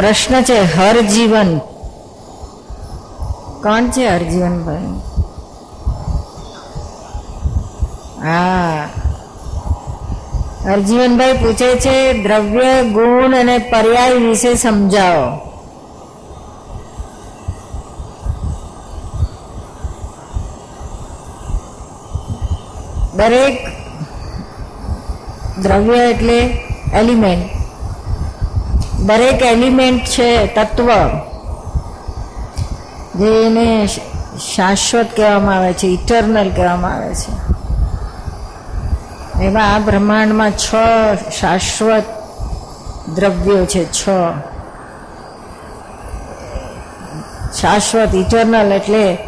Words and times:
પ્રશ્ન 0.00 0.42
છે 0.42 0.74
હરજીવન 0.74 1.58
કોણ 3.62 3.90
છે 3.90 4.08
હરજીવનભાઈ 4.08 5.00
હા. 8.22 8.88
હરજીવનભાઈ 10.64 11.32
પૂછે 11.32 11.76
છે, 11.76 12.22
દ્રવ્ય, 12.22 12.82
ગુણ 12.82 13.36
અને 13.36 13.58
પર્યાય 13.58 14.12
વિશે 14.12 14.54
સમજાવો. 14.54 15.28
દરેક 23.16 23.68
દ્રવ્ય 25.62 26.10
એટલે 26.10 26.38
એલિમેન્ટ. 26.94 27.59
દરેક 29.06 29.42
એલિમેન્ટ 29.42 30.04
છે, 30.04 30.46
તત્વ, 30.46 30.90
જે 33.18 33.46
એને 33.46 33.86
શાશ્વત 34.54 35.06
કહેવામાં 35.16 35.56
આવે 35.56 35.72
છે, 35.72 35.86
ઇટરનલ 35.86 36.50
કહેવામાં 36.50 36.94
આવે 36.94 37.14
છે. 37.14 37.32
એવા 39.44 39.60
આ 39.60 39.78
બ્રહ્માંડમાં 39.78 40.50
છ 40.50 40.74
શાશ્વત 41.40 42.02
દ્રવ્યો 43.14 43.66
છે, 43.66 43.92
છ. 43.92 44.08
શાશ્વત, 47.60 48.14
ઇટરનલ 48.14 48.72
એટલે 48.72 49.18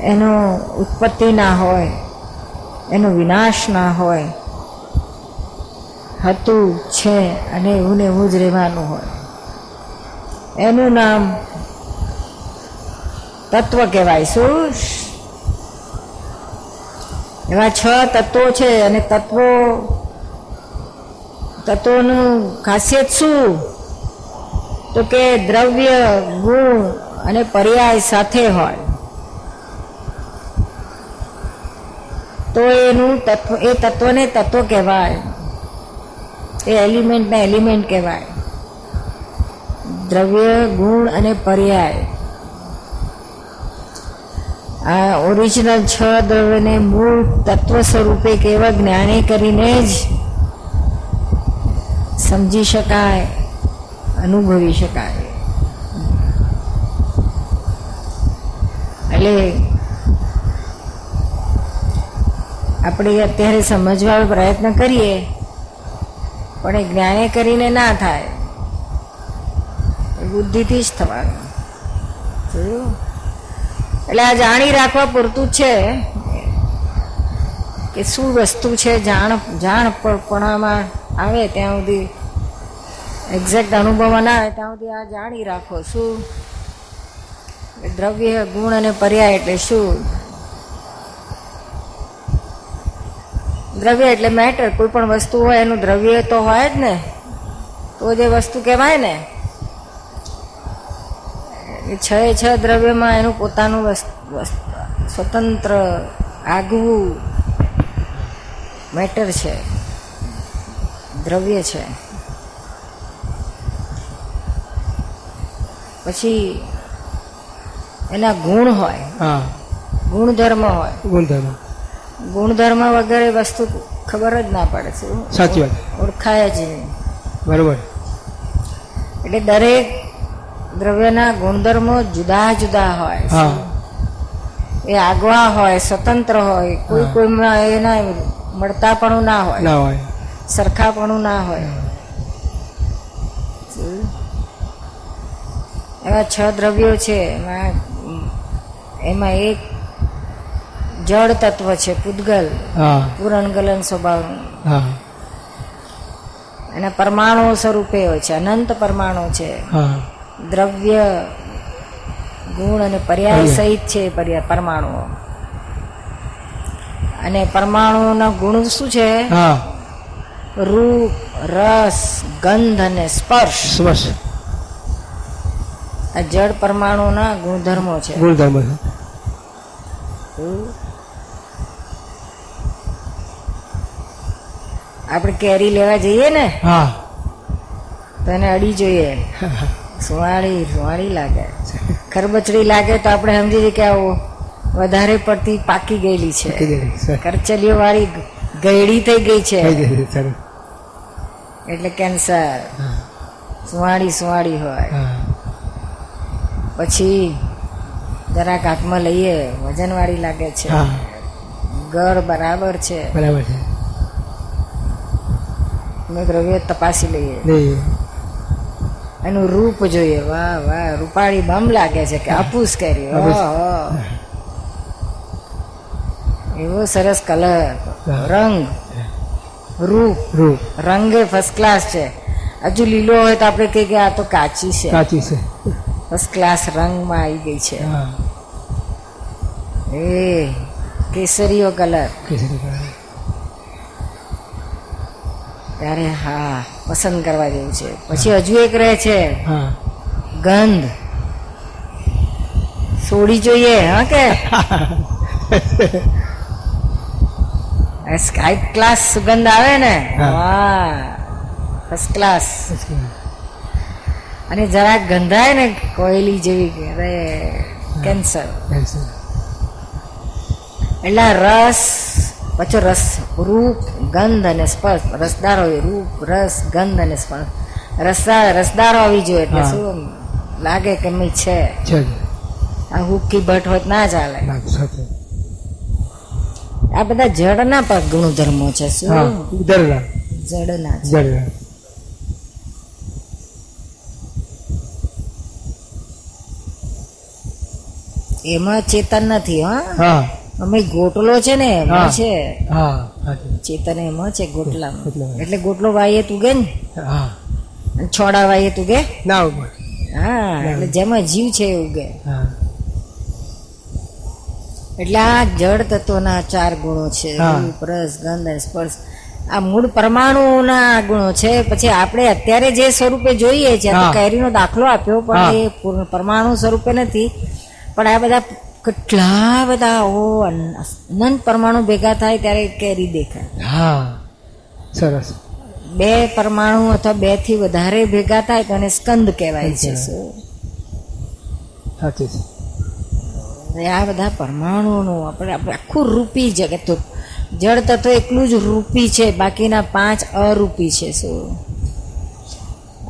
એનો 0.00 0.56
ઉત્પત્તિ 0.56 1.32
ના 1.32 1.54
હોય, 1.56 1.92
એનો 2.92 3.08
વિનાશ 3.08 3.54
ના 3.68 3.92
હોય. 3.92 4.32
હતું, 6.24 6.78
છે, 6.78 7.30
અને 7.52 7.70
એવું 7.70 7.96
ને 7.96 8.04
એવું 8.04 8.30
જ 8.30 8.34
રહેવાનું 8.34 8.90
હોય. 8.90 9.00
એનું 10.62 10.92
નામ 10.92 11.36
તત્વ 13.50 13.86
કહેવાય. 13.86 14.24
શું? 14.24 14.72
એવા 17.50 17.68
છ 17.68 17.86
તત્વો 18.14 18.50
છે 18.50 18.80
અને 18.80 19.00
તત્વો, 19.00 19.46
તત્વોનું 21.66 22.62
ખાસિયત 22.62 23.08
શું? 23.10 23.60
તો 24.94 25.02
કે 25.02 25.46
દ્રવ્ય, 25.46 25.90
ગુણ 26.20 26.80
અને 27.24 27.42
પર્યાય 27.42 28.00
સાથે 28.00 28.46
હોય. 28.46 28.74
તો 32.54 32.60
એનું 32.60 33.18
તત્વ, 33.18 33.56
એ 33.56 33.72
તત્વને 33.72 34.26
તત્વ 34.26 34.62
કહેવાય. 34.62 35.22
એ 36.66 36.70
એલિમેન્ટને 36.70 37.44
એલિમેન્ટ 37.44 37.88
કહેવાય. 37.88 38.22
દ્રવ્ય, 40.08 40.68
ગુણ 40.76 41.08
અને 41.08 41.32
પર્યાય. 41.32 42.06
આ 44.86 45.16
ઓરિજિનલ 45.16 45.86
છ 45.86 46.02
દ્રવ્યને 46.28 46.78
મૂળ 46.78 47.24
તત્વ 47.24 47.80
સ્વરૂપે 47.80 48.36
કેવા 48.36 48.70
જ્ઞાને 48.70 49.22
કરીને 49.28 49.82
જ 49.82 49.90
સમજી 52.18 52.64
શકાય, 52.64 53.26
અનુભવી 54.24 54.72
શકાય. 54.72 55.24
એટલે 59.14 59.52
આપણે 62.84 63.20
અત્યારે 63.20 63.62
સમજવાનો 63.62 64.26
પ્રયત્ન 64.26 64.72
કરીએ. 64.72 65.37
પણ 66.62 66.76
એ 66.76 66.84
જ્ઞાને 66.84 67.28
કરીને 67.28 67.70
ના 67.70 67.94
થાય. 67.94 68.22
બુદ્ધિથી 70.30 70.82
જ 70.82 70.86
થવાનું. 70.98 71.48
જોયું 72.52 72.92
એટલે 74.08 74.22
આ 74.22 74.32
જાણી 74.32 74.70
રાખવા 74.70 75.04
પૂરતું 75.04 75.48
છે 75.48 76.00
કે 77.94 78.02
શું 78.02 78.34
વસ્તુ 78.34 78.76
છે 78.76 79.00
જાણ 79.00 79.58
જાણપણામાં 79.58 80.84
આવે 81.22 81.48
ત્યાં 81.48 81.74
સુધી 81.74 82.08
એક્ઝેક્ટ 83.32 83.74
અનુભવમાં 83.74 84.22
ના 84.22 84.38
આવે 84.38 84.50
ત્યાં 84.50 84.74
સુધી 84.74 84.88
આ 84.88 85.04
જાણી 85.04 85.44
રાખો. 85.44 85.82
શું? 85.82 86.22
દ્રવ્ય, 87.96 88.44
ગુણ 88.44 88.74
અને 88.74 88.90
પર્યાય 88.90 89.34
એટલે 89.34 89.56
શું? 89.56 90.17
દ્રવ્ય 93.80 94.04
એટલે 94.04 94.28
મેટર 94.28 94.70
કોઈ 94.70 94.88
પણ 94.88 95.08
વસ્તુ 95.08 95.40
હોય 95.40 95.58
એનું 95.58 95.80
દ્રવ્ય 95.80 96.22
તો 96.22 96.42
હોય 96.42 96.68
જ 96.68 96.76
ને. 96.76 97.02
તો 97.98 98.14
જે 98.14 98.26
વસ્તુ 98.26 98.60
કહેવાય 98.60 98.96
ને. 98.96 99.26
છ 101.96 102.12
એ 102.12 102.34
છ 102.34 102.44
દ્રવ્યમાં 102.62 103.18
એનું 103.18 103.38
પોતાનું 103.38 103.94
સ્વતંત્ર 105.08 106.00
આગવું 106.46 107.16
મેટર 108.94 109.30
છે. 109.30 109.54
દ્રવ્ય 111.24 111.62
છે. 111.62 112.08
પછી 116.04 116.60
એના 118.12 118.32
ગુણ 118.32 118.72
હોય. 118.72 118.98
હા. 119.18 119.42
ગુણધર્મ 120.10 120.64
હોય. 120.66 121.08
ગુણધર્મ. 121.08 121.67
ગુણધર્મ 122.18 122.82
વગેરે 122.92 123.30
વસ્તુ 123.30 123.66
ખબર 124.06 124.42
જ 124.42 124.52
ના 124.52 124.64
પડે 124.64 124.90
છે. 124.90 125.36
સાચી 125.36 125.60
વાત. 125.60 125.70
ઓળખાય 126.00 126.50
જ 126.50 126.58
નહીં. 126.58 126.86
બરોબર. 127.46 127.74
એટલે 129.24 129.40
દરેક 129.40 129.86
દ્રવ્યના 130.78 131.32
ગુણધર્મો 131.32 132.02
જુદા 132.02 132.52
જુદા 132.52 132.92
હોય 132.92 133.22
એ 134.88 134.94
આગવા 134.94 135.48
હોય 135.48 135.78
સ્વતંત્ર 135.78 136.36
હોય 136.38 136.76
કોઈ. 136.76 137.04
કોઈમાં 137.12 137.58
એના 137.58 138.02
મળતાપણું 138.54 139.24
ના 139.24 139.42
હોય. 139.42 139.60
ના 139.60 139.76
હોય. 139.76 139.98
સરખાપણું 140.48 141.20
ના 141.20 141.40
હોય. 141.40 141.68
એવા 146.06 146.22
છ 146.22 146.40
દ્રવ્યો 146.56 146.96
છે. 146.96 147.18
એમાં 147.36 147.72
એમાં 149.02 149.30
એક 149.30 149.58
જળ 151.08 151.32
તત્વ 151.32 151.74
છે 151.74 151.92
પૂદગલ 151.94 152.46
પૂરણ 153.18 153.52
ગલન 153.52 153.80
સ્વભાવનું 153.80 154.40
અને 156.76 156.88
પરમાણુ 156.96 157.54
સ્વરૂપે 157.54 158.06
હોય 158.06 158.20
છે 158.20 158.32
અનંત 158.32 158.72
પરમાણુ 158.72 159.24
છે. 159.28 159.52
દ્રવ્ય 160.50 161.00
ગુણ 162.56 162.82
અને 162.82 162.98
પર્યાય. 163.06 163.46
સહિત 163.46 163.80
છે 163.80 164.02
પરમાણુઓ. 164.48 165.02
અને 167.26 167.40
પરમાણુના 167.52 168.28
ગુણ 168.30 168.62
શું 168.62 168.90
છે? 168.90 169.10
રૂપ 170.56 171.12
રસ 171.50 172.22
ગંધ 172.42 172.80
અને 172.80 173.08
સ્પર્શ. 173.08 173.76
સ્પર્શ. 173.76 174.06
આ 176.16 176.20
જળ 176.32 176.52
પરમાણુના 176.60 177.34
ગુણધર્મો 177.34 177.98
છે. 178.00 178.14
ગુણધર્મો 178.14 178.60
છે. 178.60 178.74
આપણે 185.10 185.32
કેરી 185.32 185.70
લેવા 185.70 185.96
જઈએ 185.96 186.30
ને 186.30 186.46
હા. 186.46 186.88
તો 188.24 188.30
એને 188.30 188.50
અડી 188.50 188.72
જોઈએ. 188.72 189.24
સુવાળી 190.08 190.64
સુવાળી 190.64 191.08
લાગે. 191.08 191.44
ખરબચડી 192.12 192.64
લાગે 192.64 192.98
તો 192.98 193.08
આપણે 193.10 193.40
સમજી 193.40 193.60
જઈએ 193.60 193.70
કે 193.70 193.84
આવો 193.84 194.20
વધારે 194.74 195.16
પડતી 195.16 195.58
પાકી 195.66 195.98
ગયેલી 195.98 196.32
છે. 196.32 196.50
કરચલીઓ 197.16 197.78
વાળી 197.78 198.08
ગયડી 198.62 199.00
થઈ 199.00 199.20
ગઈ 199.24 199.40
છે. 199.40 199.60
એટલે 201.68 201.88
કેન્સર. 201.88 202.58
સુવાળી 203.70 204.10
સુવાળી 204.10 204.58
હોય. 204.58 204.88
પછી 206.76 207.36
જરાક 208.34 208.66
હાથમાં 208.66 209.00
લઈએ 209.00 209.50
વજનવાળી 209.62 210.16
લાગે 210.16 210.50
છે. 210.50 210.68
ગળ 211.92 212.20
બરાબર 212.20 212.76
છે. 212.76 213.00
બરાબર 213.14 213.42
છે. 213.42 213.67
દ્રવ્ય 216.14 216.58
તપાસી 216.58 217.06
લઈએ. 217.06 217.76
એનું 219.28 219.48
રૂપ 219.48 219.86
જોઈએ. 219.86 220.20
વાહ 220.20 220.58
વાહ. 220.58 220.94
રૂપાળી 220.94 221.40
બમ 221.40 221.70
લાગે 221.70 222.06
છે 222.06 222.18
કે 222.18 222.30
આપુસ 222.30 222.76
કરી. 222.80 223.04
એવો 226.62 226.84
સરસ 226.84 227.20
કલર. 227.26 227.74
રંગ. 228.08 228.66
રૂપ. 229.80 230.16
રૂપ. 230.34 230.58
રંગે 230.80 231.24
ફર્સ્ટ 231.24 231.56
ક્લાસ 231.56 231.82
છે. 231.82 232.10
હજુ 232.64 232.84
લીલો 232.84 233.22
હોય 233.22 233.36
તો 233.36 233.44
આપણે 233.44 233.66
કહીએ 233.66 233.84
કે 233.84 233.98
આ 233.98 234.08
તો 234.08 234.22
કાચી 234.22 234.72
છે. 234.72 234.90
કાચી 234.90 235.20
છે. 235.20 235.36
ફર્સ્ટ 236.10 236.32
ક્લાસ 236.32 236.66
રંગમાં 236.76 237.22
આવી 237.22 237.38
ગઈ 237.38 237.58
છે. 237.58 237.78
એ 239.96 240.46
કેસરીયો 241.14 241.70
કલર. 241.70 242.06
કેસરી 242.28 242.56
કલર. 242.56 242.97
ત્યારે 245.78 246.08
હા 246.14 246.56
પસંદ 246.86 247.24
કરવા 247.24 247.48
જેવું 247.48 247.72
છે. 247.72 247.90
પછી 248.08 248.34
હજુ 248.36 248.54
એક 248.58 248.74
રહે 248.74 248.96
છે. 248.96 249.18
ગંધ. 250.42 250.88
સોડી 253.08 253.38
જોઈએ 253.38 253.76
હા 253.86 254.04
કે? 254.04 254.24
સ્કાઈપ 258.18 258.62
ક્લાસ 258.74 259.00
સુગંધ 259.14 259.46
આવે 259.46 259.78
ને? 259.78 259.94
હા. 260.18 260.32
વાહ. 260.32 260.96
ફર્સ્ટ 261.88 262.12
ક્લાસ 262.12 262.46
અને 264.50 264.66
જરાક 264.66 265.02
ગંધાય 265.08 265.54
ને 265.54 265.66
કોયલી 265.96 266.38
જેવી 266.38 266.70
કે 266.70 266.84
અરે 266.92 267.12
કેન્સર. 268.04 268.48
એટલે 271.04 271.26
રસ 271.34 271.82
પાછો 272.58 272.78
રસ 272.82 273.04
રૂપ 273.38 273.78
ગંધ 274.10 274.46
અને 274.46 274.66
સ્પર્શ 274.66 275.04
રસદાર 275.14 275.58
હોય 275.58 275.80
રૂપ 275.80 276.10
રસ 276.24 276.54
ગંધ 276.72 277.00
અને 277.00 277.16
સ્પર્શ 277.16 277.50
રસદાર 278.00 278.46
રસદાર 278.56 278.94
હોવી 278.96 279.22
જોઈએ 279.22 279.42
એટલે 279.42 279.62
શું 279.64 279.98
લાગે 280.60 280.94
કે 280.96 281.10
મી 281.10 281.32
છે 281.32 281.58
આ 282.90 283.02
હુક્કી 283.02 283.42
ભટ્ટ 283.42 283.66
હોય 283.66 283.84
ના 283.86 284.06
ચાલે 284.08 284.38
આ 286.92 287.04
બધા 287.04 287.30
જડના 287.30 287.82
પર 287.82 288.02
ગુણધર્મો 288.10 288.66
છે 288.72 288.90
શું 288.90 289.30
જડના 289.60 290.02
જડના 290.44 290.96
જડના 291.04 291.46
એમાં 298.46 298.82
ચેતન 298.84 299.24
નથી 299.30 299.62
હા 299.62 300.22
અમે 300.62 300.78
ગોટલો 300.82 301.40
છે 301.40 301.56
ને 301.56 301.68
એમાં 301.80 302.10
છે. 302.10 302.32
હા 302.70 303.08
ચેતન 303.62 303.98
એમાં 303.98 304.32
છે 304.32 304.46
ગોટલામાં. 304.46 305.38
એટલે 305.40 305.56
ગોટલો 305.56 305.92
વાઈએ 305.92 306.22
તું 306.22 306.38
ગે 306.38 306.52
ને? 306.54 306.66
હા. 306.96 307.28
છોડા 308.12 308.46
વાઈએ 308.46 308.70
તું 308.70 308.86
ગે 308.86 308.98
ના 309.26 309.42
ઉગે. 309.42 309.66
હા 310.14 310.64
એટલે 310.64 310.86
જેમાં 310.86 311.22
જીવ 311.22 311.46
છે 311.52 311.64
એવું 311.64 311.92
ગે 311.92 312.06
હા. 312.24 312.46
એટલે 314.98 315.18
આ 315.18 315.44
જળ 315.58 315.82
તત્વના 315.82 316.40
ચાર 316.42 316.72
ગુણો 316.74 317.06
છે. 317.08 317.30
રસ 317.82 318.12
ગંધ 318.22 318.58
સ્પર્શ. 318.58 318.96
આ 319.50 319.60
મૂળ 319.60 319.86
પરમાણુના 319.86 321.02
ગુણો 321.02 321.32
છે. 321.32 321.52
પછી 321.62 321.88
આપણે 321.88 322.28
અત્યારે 322.28 322.70
જે 322.70 322.90
સ્વરૂપે 322.90 323.34
જોઈએ 323.34 323.78
છે. 323.78 323.90
કેરીનો 324.12 324.50
દાખલો 324.50 324.86
આપ્યો 324.86 325.20
પણ 325.20 325.54
એ 325.54 325.68
પૂર્ણ 325.82 326.04
પરમાણુ 326.04 326.56
સ્વરૂપે 326.56 326.92
નથી. 326.92 327.28
પણ 327.94 328.06
આ 328.06 328.18
બધા 328.18 328.42
કેટલા 328.84 329.64
બધા 329.68 330.00
ઓ 330.00 330.40
અનંત 330.40 331.40
પરમાણુ 331.44 331.82
ભેગા 331.82 332.14
થાય 332.14 332.38
ત્યારે 332.38 332.68
કેરી 332.68 333.06
દેખાય. 333.06 333.64
હા 333.64 334.20
સરસ. 334.94 335.32
બે 335.96 336.26
પરમાણુ 336.26 336.88
અથવા 336.88 337.12
બેથી 337.12 337.56
વધારે 337.56 338.04
ભેગા 338.04 338.40
થાય 338.40 338.62
તો 338.62 338.74
એને 338.74 338.88
સ્કંદ 338.88 339.30
કહેવાય 339.30 339.72
છે? 339.72 339.94
સાચી 342.00 342.26
છે. 342.26 342.58
આ 343.86 344.04
બધા 344.04 344.30
પરમાણુઓનું 344.36 345.28
આપણે 345.28 345.52
આપણે 345.52 345.72
આખું 345.72 346.06
રૂપી 346.06 346.50
જગત 346.50 346.80
તો 346.86 346.96
જળ 347.58 347.80
તત્વ 347.80 348.10
એટલું 348.10 348.48
જ 348.48 348.54
રૂપી 348.54 349.08
છે 349.08 349.36
બાકીના 349.36 349.80
પાંચ 349.80 350.24
અરૂપી 350.24 350.90
છે 350.90 351.12
શું? 351.12 351.58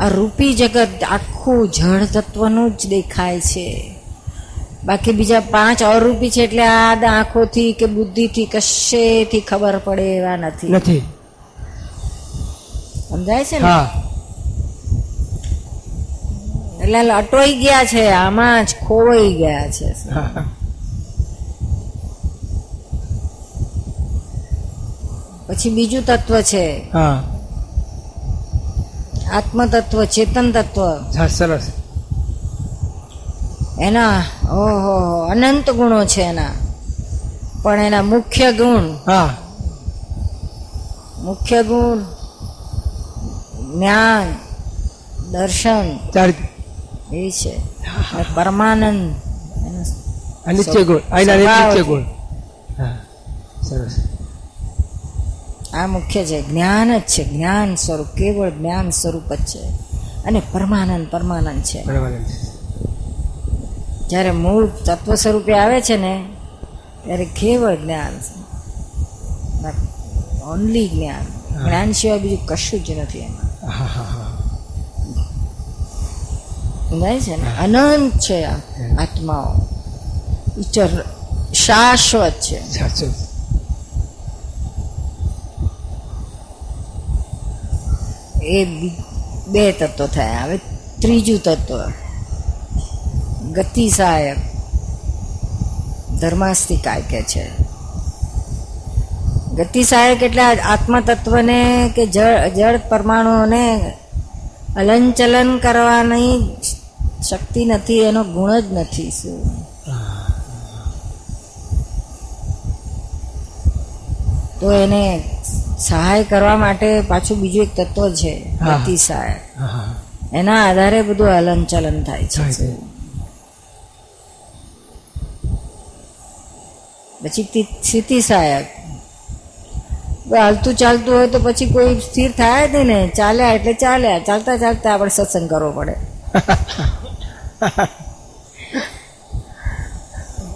આ 0.01 0.09
રૂપી 0.09 0.55
જગત 0.55 0.89
આખું 1.11 1.69
જળ 1.69 2.05
તત્વનું 2.05 2.77
જ 2.77 2.87
દેખાય 2.87 3.41
છે. 3.41 3.98
બાકી 4.89 5.13
બીજા 5.13 5.41
પાંચ 5.41 5.83
અરૂપી 5.83 6.31
છે 6.31 6.43
એટલે 6.43 6.67
આ 6.67 6.95
આંખોથી 6.95 7.73
કે 7.73 7.87
બુદ્ધિથી 7.87 8.47
કશેથી 8.47 9.41
ખબર 9.41 9.79
પડે 9.79 10.17
એવા 10.17 10.37
નથી. 10.37 10.69
નથી. 10.69 11.03
સમજાય 13.09 13.45
છે 13.45 13.59
ને? 13.59 13.69
એટલે 16.83 17.11
અટોઈ 17.11 17.55
ગયા 17.55 17.85
છે 17.85 18.11
આમાં 18.11 18.65
જ 18.65 18.69
ખોવાઈ 18.87 19.35
ગયા 19.35 19.71
છે. 19.71 19.95
પછી 25.47 25.71
બીજું 25.71 26.07
તત્વ 26.07 26.41
છે. 26.41 26.91
આત્મ 29.33 29.67
તત્વ 29.67 30.05
ચેતન 30.05 30.53
તત્વ. 30.53 31.27
સરસ. 31.27 31.67
એના 33.81 34.23
ઓહો 34.51 35.25
અનંત 35.27 35.71
ગુણો 35.71 36.05
છે 36.05 36.23
એના. 36.23 36.51
પણ 37.63 37.81
એના 37.81 38.03
મુખ્ય 38.03 38.53
ગુણ. 38.53 38.97
હા. 39.07 39.37
મુખ્ય 41.19 41.63
ગુણ 41.63 41.99
જ્ઞાન 43.75 44.37
દર્શન. 45.31 45.99
એ 47.13 47.31
છે. 47.31 47.61
પરમાનંદ. 48.35 49.17
આ 50.47 50.53
નિત્ય 50.53 50.85
ગુણ. 50.85 51.01
આ 51.13 51.19
એના 51.19 51.37
સ્વભાવ 51.37 51.69
નિત્ય 51.69 51.83
ગુણ 51.83 52.03
સરસ. 53.63 53.95
આ 55.75 55.87
મુખ્ય 55.87 56.25
છે. 56.25 56.43
જ્ઞાન 56.43 56.99
જ 56.99 57.01
છે. 57.01 57.25
જ્ઞાન 57.25 57.75
સ્વરૂપ. 57.75 58.07
કેવળ 58.07 58.51
જ્ઞાન 58.51 58.91
સ્વરૂપ 58.91 59.35
જ 59.35 59.45
છે. 59.45 59.69
અને 60.25 60.43
પરમાનંદ 60.53 61.07
પરમાનંદ 61.11 61.63
છે. 61.63 61.85
બરાબર 61.85 62.11
જ્યારે 64.09 64.31
મૂળ 64.31 64.67
તત્વ 64.67 65.15
સ્વરૂપે 65.15 65.59
આવે 65.59 65.81
છે 65.81 65.97
ને 65.97 66.25
ત્યારે 67.05 67.25
કેવળ 67.25 67.77
જ્ઞાન 67.77 68.13
ઓનલી 70.43 70.89
જ્ઞાન. 70.89 71.25
જ્ઞાન 71.65 71.93
સિવાય 71.93 72.19
બીજું 72.19 72.47
કશું 72.47 72.85
જ 72.85 72.91
નથી 72.91 73.19
એમાં. 73.19 73.49
સમજાય 76.91 77.21
છે 77.21 77.37
ને? 77.37 77.59
અનંત 77.59 78.19
છે 78.19 78.45
આત્માઓ. 78.45 79.55
ઈચર 80.59 81.05
શાશ્વત 81.53 82.33
છે. 82.33 82.61
એ 88.43 88.65
બે 89.49 89.73
તત્વો 89.73 90.07
થયા. 90.07 90.45
હવે 90.45 90.57
ત્રીજું 91.01 91.39
તત્વ. 91.45 92.08
ગતિ 93.53 93.89
સહાયક 93.89 94.37
ધર્માસ્તિકાય 96.21 97.03
કે 97.03 97.23
છે. 97.23 97.51
ગતિ 99.55 99.83
સહાયક 99.83 100.23
એટલે 100.23 100.43
આત્મતત્વને 100.43 100.63
આત્મા 100.63 101.01
તત્વને 101.01 101.93
કે 101.97 102.07
જળ 102.07 102.49
જળ 102.49 102.81
પરમાણુઓને 102.89 103.93
હલનચલન 104.77 105.59
કરવાની 105.59 106.57
શક્તિ 107.31 107.65
નથી 107.65 107.99
એનો 107.99 108.25
ગુણ 108.25 108.61
જ 108.61 108.65
નથી 108.73 109.11
શું? 109.11 109.43
તો 114.61 114.73
એને 114.73 115.23
સહાય 115.79 116.25
કરવા 116.25 116.57
માટે 116.57 117.01
પાછું 117.01 117.39
બીજું 117.39 117.67
એક 117.67 117.77
તત્વ 117.77 118.11
છે. 118.11 118.51
ગતિ 118.51 118.97
સહાયક 118.97 119.41
એના 120.33 120.71
આધારે 120.71 121.03
બધું 121.03 121.27
હલનચલન 121.27 122.03
થાય 122.03 122.25
છે. 122.25 122.88
પછી 127.25 127.43
તિ- 127.43 127.83
સ્થિતિ 127.85 128.21
સહાયક 128.21 128.67
હાલતું 130.35 130.75
ચાલતું 130.75 131.15
હોય 131.15 131.27
તો 131.27 131.39
પછી 131.39 131.67
કોઈ 131.67 131.95
સ્થિર 132.01 132.31
થાય 132.31 132.69
જ 132.69 132.75
ને. 132.75 133.09
ચાલ્યા 133.17 133.53
એટલે 133.53 133.73
ચાલ્યા. 133.73 134.19
ચાલતા 134.19 134.57
ચાલતા 134.57 134.95
આપણે 134.95 135.11
સત્સંગ 135.11 135.51
કરવો 135.51 135.71
પડે. 135.71 135.95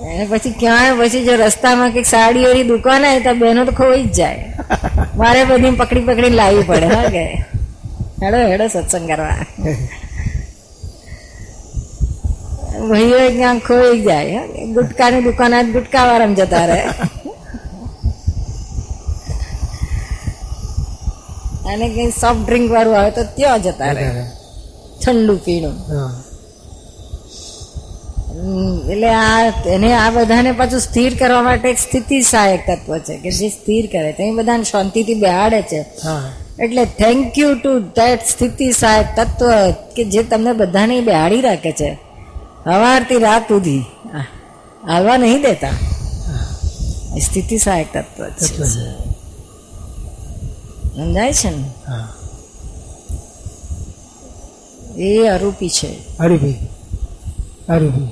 અને 0.03 0.27
પછી 0.31 0.51
ક્યાંય 0.51 0.93
પછી 0.93 1.25
જો 1.25 1.33
રસ્તામાં 1.37 1.91
કંઈક 1.91 2.07
સાડીઓની 2.07 2.63
દુકાન 2.63 3.05
આવે 3.05 3.21
તો 3.21 3.35
બહેનો 3.35 3.65
તો 3.65 3.73
ખોઈ 3.73 4.03
જ 4.03 4.13
જાય. 4.13 4.55
મારે 5.17 5.45
બધી 5.45 5.71
પકડી 5.71 6.01
પકડી 6.01 6.31
લાવવી 6.31 6.63
પડે, 6.63 6.87
હા 6.87 7.05
કે? 7.05 7.25
હેડો 8.23 8.37
હેડો 8.37 8.69
સત્સંગ 8.69 9.09
કરવા. 9.09 9.35
ભાઈઓ 12.91 13.19
ક્યાં 13.37 13.59
ખોઈ 13.69 13.99
જાય 14.09 14.41
ગુટકાની 14.77 15.23
દુકાન 15.27 15.53
આજ 15.55 15.69
ગુટકા 15.77 16.05
વાળામાં 16.09 16.39
જતા 16.41 16.65
રહે 16.71 16.81
અને 21.73 21.87
કઈ 21.95 22.11
સોફ્ટ 22.21 22.45
ડ્રિંક 22.47 22.67
વાળું 22.75 22.97
આવે 22.99 23.11
તો 23.19 23.23
ત્યાં 23.37 23.61
જતા 23.63 23.93
રહે 23.93 24.07
ઠંડુ 25.03 25.35
પીણું. 25.45 25.77
એટલે 28.93 29.11
આ 29.15 29.41
એને 29.75 29.91
આ 29.95 30.11
બધાને 30.11 30.53
પાછું 30.53 30.81
સ્થિર 30.81 31.13
કરવા 31.19 31.43
માટે 31.43 31.67
એક 31.71 31.79
સ્થિતિ 31.79 32.19
સહાયક 32.31 32.63
તત્વ 32.69 32.99
છે 32.99 33.15
કે 33.17 33.31
જે 33.31 33.49
સ્થિર 33.49 33.85
કરે 33.93 34.11
છે. 34.13 34.23
એ 34.23 34.31
બધાને 34.31 34.65
શાંતિથી 34.65 35.21
બેહાડે 35.25 35.61
છે. 35.71 35.81
એટલે 36.65 36.85
થેન્ક 37.01 37.39
યુ 37.39 37.51
ટુ 37.55 37.73
ધેટ 37.99 38.23
સ્થિતિ 38.29 38.67
સહાયક 38.73 39.09
તત્વ 39.17 39.51
કે 39.97 40.03
જે 40.15 40.23
તમને 40.33 40.53
બધાને 40.53 40.97
બેહાડી 41.01 41.41
રાખે 41.41 41.73
છે. 41.73 41.91
સવારથી 42.65 43.19
રાત 43.19 43.43
સુધી. 43.43 43.85
હાલવા 44.87 45.17
નહીં 45.17 45.43
દેતા. 45.43 45.71
સ્થિતિ 47.21 47.59
સહાયક 47.59 47.97
તત્વ 47.97 48.29
છે. 48.29 48.57
સમજાય 50.97 51.33
છે 51.33 51.51
ને? 51.51 51.71
એ 55.03 55.29
અરૂપી 55.29 55.69
છે. 55.69 56.19
અરૂપી. 56.19 56.53
અરૂપી. 57.69 58.09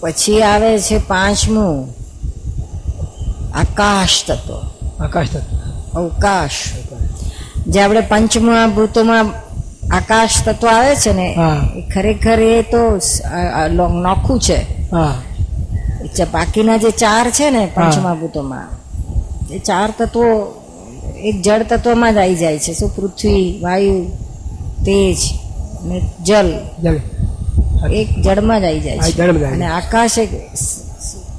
પછી 0.00 0.42
આવે 0.42 0.78
છે 0.78 0.98
પાંચમું. 0.98 1.94
આકાશ 3.54 4.24
તત્વ. 4.26 4.56
આકાશ 5.04 5.26
તત્વ. 5.30 5.56
અવકાશ. 5.98 6.52
જે 7.66 7.80
આપણે 7.80 8.00
પંચમહાભૂતોમાં 8.00 9.26
આકાશ 9.90 10.30
તત્વ 10.44 10.68
આવે 10.68 10.94
છે 10.94 11.12
ને 11.12 11.36
એ 11.76 11.80
ખરેખર 11.80 12.40
એ 12.40 12.62
તો 12.62 12.98
નોખું 13.90 14.40
છે. 14.40 14.56
હા. 14.92 15.14
બાકીના 16.32 16.76
જે 16.76 16.90
ચાર 16.90 17.30
છે 17.30 17.50
ને 17.50 17.68
પંચમહાભૂતોમાં 17.74 18.68
એ 19.50 19.58
ચાર 19.58 19.94
તત્વો 19.98 20.54
એક 21.16 21.42
જળ 21.42 21.62
તત્વમાં 21.62 22.14
જ 22.14 22.16
આવી 22.16 22.34
જાય 22.34 22.58
છે. 22.58 22.72
શું? 22.72 22.96
પૃથ્વી 22.96 23.58
વાયુ 23.62 24.04
તેજ 24.86 25.16
અને 25.82 26.00
જલ. 26.22 26.52
જલ. 26.82 27.00
એક 27.92 28.22
જળમાં 28.22 28.60
જ 28.60 28.64
આવી 28.64 28.80
જાય 28.80 28.98
છે. 28.98 29.22
અને 29.44 29.66
આકાશ 29.66 30.18
એક 30.18 30.28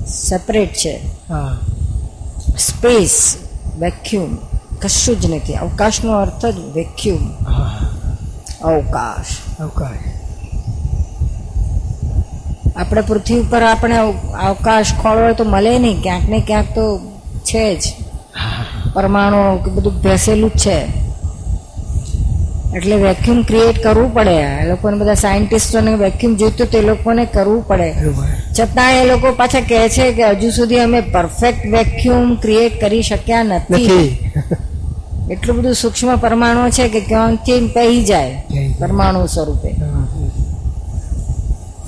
સેપરેટ 0.08 0.74
છે. 0.74 1.00
હા. 1.30 1.60
સ્પેસ 2.58 3.36
વેક્યુમ 3.80 4.38
કશું 4.82 5.22
જ 5.22 5.26
નથી. 5.32 5.54
અવકાશનો 5.54 6.12
અર્થ 6.14 6.46
જ 6.46 6.58
વેક્યુમ 6.76 7.24
અવકાશ. 8.64 9.62
અવકાશ. 9.62 10.04
આપણે 12.78 13.02
પૃથ્વી 13.02 13.40
ઉપર 13.40 13.62
આપણે 13.64 13.98
અવકાશ 14.42 14.94
ખોળવો 15.02 15.34
તો 15.34 15.44
મળે 15.44 15.80
નહીં. 15.80 16.02
ક્યાંક 16.02 16.30
ને 16.30 16.40
ક્યાંક 16.48 16.66
તો 16.76 17.00
છે 17.44 17.76
જ. 17.76 17.84
પરમાણુ 18.94 19.58
કે 19.58 19.72
બધું 19.72 20.02
ભેસેલું 20.02 20.50
જ 20.50 20.60
છે. 20.60 20.80
એટલે 22.76 22.96
વેક્યુમ 22.96 23.42
ક્રિએટ 23.42 23.84
કરવું 23.84 24.14
પડે. 24.14 24.36
એ 24.36 24.70
લોકોને 24.70 24.98
બધા 24.98 25.14
સાયન્ટિસ્ટોને 25.14 25.96
વેક્યુમ 25.96 26.36
જોઈતું 26.36 26.68
તો 26.72 26.78
એ 26.78 26.82
લોકોને 26.82 27.26
કરવું 27.26 27.68
પડે. 27.68 27.94
છતાં 28.60 28.94
એ 28.94 29.06
લોકો 29.06 29.32
પાછા 29.32 29.60
કહે 29.60 29.90
છે 29.90 30.12
કે 30.14 30.24
હજુ 30.30 30.50
સુધી 30.50 30.80
અમે 30.80 31.02
પરફેક્ટ 31.02 31.66
વેક્યુમ 31.66 32.36
ક્રિએટ 32.36 32.82
કરી 32.82 33.02
શક્યા 33.02 33.44
નથી. 33.44 34.18
એટલું 35.32 35.58
બધું 35.58 35.74
સૂક્ષ્મ 35.74 36.16
પરમાણુ 36.16 36.70
છે 36.70 36.90
કે 36.90 37.00
ક્યાંથી 37.00 37.68
પહી 37.68 38.04
જાય. 38.04 38.48
પરમાણુ 38.80 39.26
સ્વરૂપે. 39.26 39.76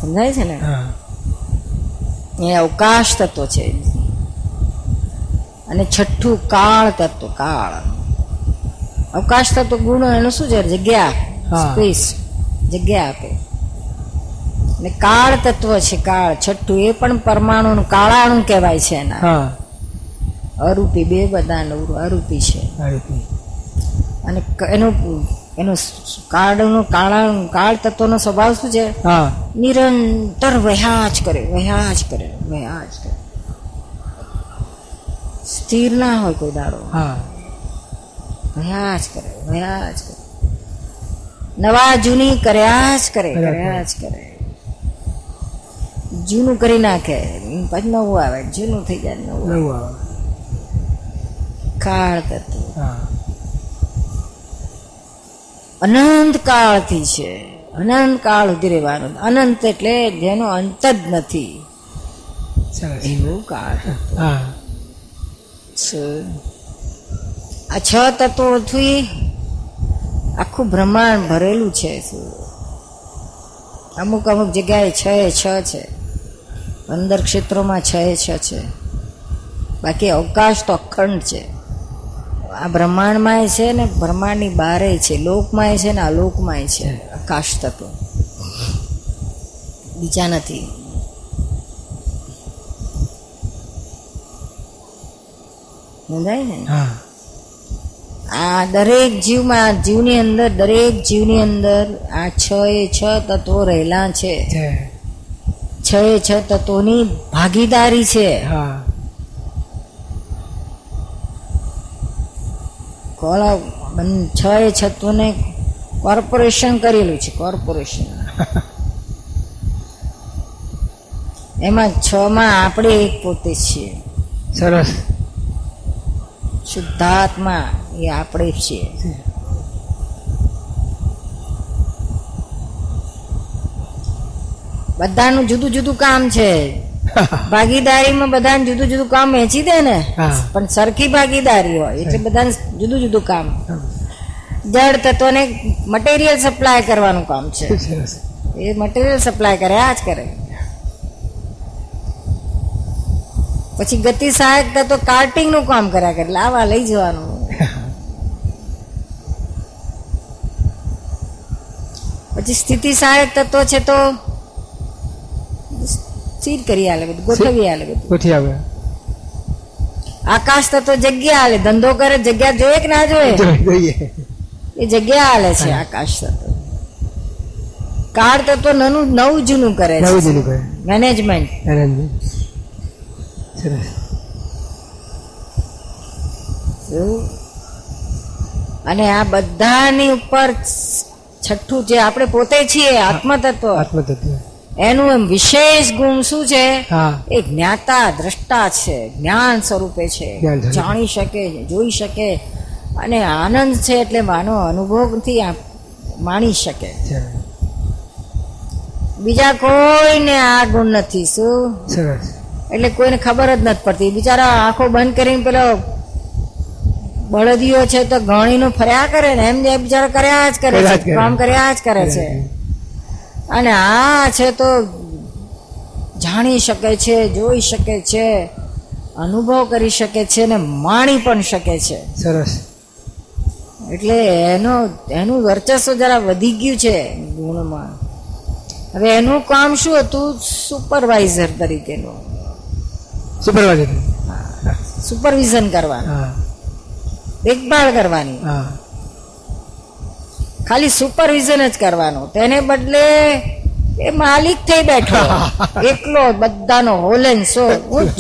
સમજાય 0.02 0.34
છે 0.34 0.44
ને? 0.44 0.60
એ 2.48 2.56
અવકાશ 2.56 3.18
તત્વ 3.18 3.46
છે. 3.46 3.76
અને 5.68 5.88
છઠ્ઠું 6.00 6.48
કાળ 6.48 6.90
તત્વ 6.90 7.28
કાળ. 7.28 7.90
અવકાશ 9.14 9.54
તત્વ 9.56 9.78
ગુણ 9.78 10.06
એનું 10.06 10.32
શું 10.32 10.48
છે? 10.48 10.78
જગ્યા. 10.78 11.10
સ્પેસ. 11.50 12.14
જગ્યા 12.64 13.10
આપે. 13.10 13.28
અને 14.80 14.90
કાળ 14.90 15.38
તત્વ 15.44 15.80
છે 15.80 15.98
કાળ. 15.98 16.36
છઠ્ઠું 16.36 16.80
એ 16.80 16.92
પણ 16.92 17.18
પરમાણુ 17.18 17.84
કાળાણું 17.90 18.48
કહેવાય 18.48 18.80
છે 18.80 18.96
એના. 18.96 19.16
હા. 19.16 19.56
અરૂપી 20.60 21.04
બે 21.04 21.26
બધા 21.26 21.56
અરૂપી 22.06 22.42
છે. 22.42 22.84
અરૂપી. 22.84 23.33
અને 24.26 24.42
એનું 24.74 24.94
એનું 25.58 25.76
કાળનું 26.28 26.84
કાળા 26.84 27.28
કાળ 27.52 27.78
તત્વનો 27.84 28.18
સ્વભાવ 28.18 28.54
શું 28.54 28.72
છે? 28.72 29.08
નિરંતર 29.60 30.58
વહ્યા 30.58 31.10
જ 31.10 31.26
કરે 31.26 31.42
વહ્યા 31.54 31.94
જ 31.94 32.06
કરે 32.10 32.38
વહ્યા 32.50 32.82
જ 32.86 33.04
કરે. 33.04 33.14
સ્થિર 35.46 35.92
ના 35.92 36.22
હોય 36.22 36.34
કોઈ 36.34 36.52
દાડો. 36.52 36.78
વહ્યા 38.58 38.98
જ 38.98 39.02
કરે 39.14 39.32
વહ્યા 39.48 39.92
જ 39.92 39.94
કરે. 39.94 40.48
નવા 41.58 41.96
જૂની 41.96 42.40
કર્યા 42.44 42.98
જ 42.98 43.02
કરે 43.14 43.34
કર્યા 43.34 43.84
જ 43.84 43.88
કરે. 44.02 44.40
જૂનું 46.30 46.56
કરી 46.60 46.78
નાખે 46.78 47.40
પછી 47.72 47.90
નવું 47.90 48.22
આવે 48.22 48.44
જૂનું 48.44 48.86
થઈ 48.86 49.00
જાય 49.00 49.16
નવું 49.16 49.50
નવું 49.50 49.76
આવે. 49.76 49.94
કાળ 51.80 52.20
તત્વ. 52.20 52.82
હા. 52.82 52.96
અનંત 55.84 56.38
કાળથી 56.38 57.06
છે. 57.06 57.32
અનંત 57.74 58.24
કાળ 58.24 58.48
સુધી 58.50 58.70
રહેવાનું 58.70 59.20
અનંત 59.20 59.66
એટલે 59.66 60.12
જેનો 60.12 60.48
અંત 60.48 60.86
જ 60.86 60.96
નથી. 61.08 61.66
એવું 63.04 63.44
કાળ. 63.46 63.78
આ 67.72 67.80
છ 67.80 67.96
તત્વોથી 68.20 69.08
આખું 70.40 70.70
બ્રહ્માંડ 70.70 71.30
ભરેલું 71.30 71.72
છે. 71.74 72.04
અમુક 73.98 74.30
અમુક 74.30 74.52
જગ્યાએ 74.52 74.92
છ 74.92 75.08
એ 75.08 75.32
છ 75.32 75.46
છે. 75.62 75.88
પંદર 76.88 77.22
ક્ષેત્રોમાં 77.22 77.82
છ 77.82 77.96
એ 77.96 78.16
છ 78.16 78.28
છે. 78.38 78.62
બાકી 79.84 80.10
અવકાશ 80.10 80.64
તો 80.68 80.74
અખંડ 80.74 81.20
છે. 81.20 81.53
આ 82.54 82.68
બ્રહ્માંડમાંય 82.68 83.48
છે 83.48 83.74
ને 83.74 83.86
બ્રહ્માંડની 83.86 84.50
બારે 84.50 84.98
છે. 84.98 85.18
લોકમાંય 85.18 85.78
છે 85.78 85.92
ને 85.92 86.02
અલોકમાંય 86.02 86.68
છે. 86.68 87.10
આકાશ 87.10 87.46
તત્વ. 87.62 87.86
બીજા 90.00 90.28
નથી. 90.28 90.68
સમજાય 96.08 96.44
ને? 96.44 96.66
હા. 96.70 96.88
આ 98.34 98.66
દરેક 98.66 99.20
જીવમાં 99.20 99.84
જીવની 99.84 100.20
અંદર 100.20 100.50
દરેક 100.50 101.04
જીવની 101.04 101.42
અંદર 101.42 101.98
આ 102.12 102.30
છ 102.30 102.52
એ 102.52 102.88
છ 102.88 103.04
તત્વો 103.28 103.64
રહેલા 103.64 104.12
છે. 104.12 104.50
છ 105.92 105.94
એ 105.94 106.20
છ 106.20 106.32
તત્વોની 106.50 107.04
ભાગીદારી 107.34 108.06
છે. 108.06 108.44
હા. 108.44 108.83
બન- 113.96 114.28
છ 114.28 114.46
એ 114.46 114.72
છત્વને 114.84 115.34
કોર્પોરેશન 116.02 116.78
કરેલું 116.78 117.18
છે 117.18 117.32
કોર્પોરેશન. 117.32 118.06
એમાં 121.64 121.92
છ 121.92 122.14
માં 122.14 122.66
આપણે 122.66 122.90
એક 122.90 123.24
પોતે 123.24 123.56
છીએ 123.56 124.02
સરસ. 124.54 124.86
શુદ્ધાત્મા 126.74 127.70
એ 128.00 128.08
આપણે 128.08 128.52
છીએ 128.52 128.92
બધાનું 134.98 135.48
જુદું 135.48 135.72
જુદું 135.72 135.96
કામ 135.96 136.30
છે. 136.30 136.82
ભાગીદારીમાં 137.52 138.32
બધાને 138.32 138.66
જુદું 138.66 138.88
જુદું 138.88 139.08
કામ 139.08 139.34
વેચી 139.34 139.64
દે 139.64 139.82
ને 139.82 140.16
પણ 140.54 140.66
સરખી 140.66 141.08
ભાગીદારી 141.08 141.78
હોય 141.78 141.96
એટલે 141.96 142.18
બધાને 142.18 142.52
જુદું 142.52 143.00
જુદું 143.00 143.22
કામ. 143.22 143.48
જળ 144.66 144.98
તત્વને 144.98 145.76
મટીરિયલ 145.88 146.40
સપ્લાય 146.40 146.82
કરવાનું 146.82 147.28
કામ 147.28 147.50
છે. 147.50 147.68
એ 148.58 148.74
મટીરિયલ 148.74 149.18
સપ્લાય 149.18 149.58
કરે 149.58 149.78
આ 149.78 149.94
જ 149.94 149.98
કરે. 150.06 150.38
પછી 153.78 153.98
ગતિ 153.98 154.32
સહાયક 154.32 154.66
તત્વ 154.78 154.98
કાર્ટિંગનું 154.98 155.66
કામ 155.66 155.90
કર્યા 155.90 156.12
કરે 156.12 156.24
લાવા 156.24 156.66
લઈ 156.66 156.86
જવાનું. 156.86 157.50
પછી 162.36 162.54
સ્થિતિ 162.54 162.94
સહાયક 162.94 163.30
તત્વ 163.36 163.64
છે 163.64 163.80
તો 163.80 163.94
સ્થિર 166.44 166.62
કરી 166.68 166.88
આલે 166.90 167.04
બધું 167.08 167.26
ગોઠવી 167.28 167.68
આલે 167.70 167.84
બધું 167.86 168.08
ગોઠવી 168.10 168.34
આવે 168.36 168.54
આકાશ 170.30 170.70
તો 170.82 170.94
જગ્યા 170.98 171.42
આલે 171.42 171.58
ધંધો 171.60 171.92
કરે 171.96 172.18
જગ્યા 172.22 172.58
જોઈએ 172.60 172.80
કે 172.80 172.88
ના 172.90 173.06
જોઈએ 173.08 173.94
એ 174.78 174.86
જગ્યા 174.88 175.30
આલે 175.32 175.50
છે 175.56 175.70
આકાશ 175.74 176.18
તત્વ 176.22 176.52
કાળ 178.14 178.42
તત્વ 178.48 178.76
નાનું 178.76 179.08
નવું 179.18 179.42
જૂનું 179.46 179.74
કરે 179.76 179.96
નવું 180.02 180.22
જૂનું 180.22 180.44
કરે 180.44 180.58
મેનેજમેન્ટ 180.86 181.50
અને 188.86 189.06
આ 189.10 189.26
બધાની 189.26 190.12
ઉપર 190.12 190.50
છઠ્ઠું 191.42 191.86
જે 191.88 191.96
આપણે 192.00 192.28
પોતે 192.28 192.58
છીએ 192.68 192.92
આત્મતત્વ. 193.00 193.64
આત્મતત્વ. 193.76 194.24
એનું 194.80 195.12
એમ 195.12 195.28
વિશેષ 195.28 195.92
ગુણ 195.94 196.22
શું 196.22 196.48
છે? 196.48 196.86
એ 197.32 197.42
જ્ઞાતા 197.42 198.12
દ્રષ્ટા 198.12 198.70
છે. 198.70 199.10
જ્ઞાન 199.10 199.62
સ્વરૂપે 199.62 200.08
છે. 200.08 200.40
જાણી 200.72 201.08
શકે 201.08 201.66
જોઈ 201.66 201.90
શકે 201.90 202.36
અને 202.98 203.24
આનંદ 203.24 203.76
છે 203.76 203.94
એટલે 203.94 204.22
માનો 204.22 204.56
અનુભવથી 204.56 205.42
આ 205.42 205.54
માણી 206.20 206.54
શકે. 206.54 206.94
બીજા 209.20 209.54
કોઈને 209.54 210.38
આ 210.40 210.66
ગુણ 210.66 210.86
નથી 210.86 211.26
શું? 211.26 211.76
એટલે 212.74 212.90
કોઈને 212.90 213.18
ખબર 213.18 213.56
જ 213.56 213.64
નથી 213.64 213.82
પડતી. 213.84 214.12
બિચારા 214.12 214.46
આંખો 214.46 214.88
બંધ 214.88 215.16
કરીને 215.16 215.44
પેલો 215.44 215.78
બળદીઓ 217.30 217.86
છે 217.86 218.04
તો 218.04 218.20
ગણીનું 218.20 218.72
ફર્યા 218.72 219.08
કરે 219.12 219.36
ને. 219.36 219.50
એમ 219.50 219.64
જે 219.64 219.78
બિચારા 219.78 220.08
કર્યા 220.08 220.50
જ 220.50 220.54
કરે 220.62 220.84
છે. 220.84 221.14
કામ 221.16 221.36
કર્યા 221.36 221.74
જ 221.74 221.78
કરે 221.86 222.10
છે. 222.10 222.63
અને 223.54 223.72
આ 223.72 224.30
છે 224.30 224.52
તો 224.52 224.64
જાણી 226.20 226.60
શકે 226.60 226.96
છે 226.96 227.30
જોઈ 227.30 227.60
શકે 227.60 228.02
છે 228.02 228.50
અનુભવ 229.18 229.66
કરી 229.66 229.90
શકે 229.90 230.26
છે 230.26 230.46
ને 230.46 230.58
માણી 230.58 231.18
પણ 231.18 231.42
શકે 231.42 231.80
છે. 231.80 232.16
સરસ. 232.16 232.60
એટલે 233.92 234.28
એનો 234.54 234.90
એનું 235.12 235.44
વર્ચસ્વ 235.44 235.94
જરા 235.94 236.18
વધી 236.18 236.52
ગયું 236.52 236.78
છે 236.78 237.16
ગુણમાં. 237.16 238.00
હવે 238.96 239.18
એનું 239.18 239.46
કામ 239.46 239.76
શું 239.76 240.00
હતું? 240.00 240.40
સુપરવાઇઝર 240.70 241.48
તરીકેનું. 241.60 242.16
સુપરવાઇઝર. 243.42 243.88
સુપરવિઝન 245.02 245.70
કરવાનું. 245.70 246.16
હા. 246.16 246.34
દેખભાળ 247.44 247.92
કરવાની. 247.92 248.38
હા. 248.38 248.78
ખાલી 250.68 250.90
સુપરવિઝન 250.90 251.62
જ 251.68 251.76
કરવાનું. 251.80 252.32
તેને 252.34 252.58
બદલે 252.62 253.06
એ 254.00 254.12
માલિક 254.12 254.60
થઈ 254.68 254.84
બેઠો. 254.84 255.22
એકલો 255.92 256.24
બધાનો 256.34 256.94
હોલેન 256.98 257.40
સો 257.46 257.64
ઉચ્ચ 257.92 258.20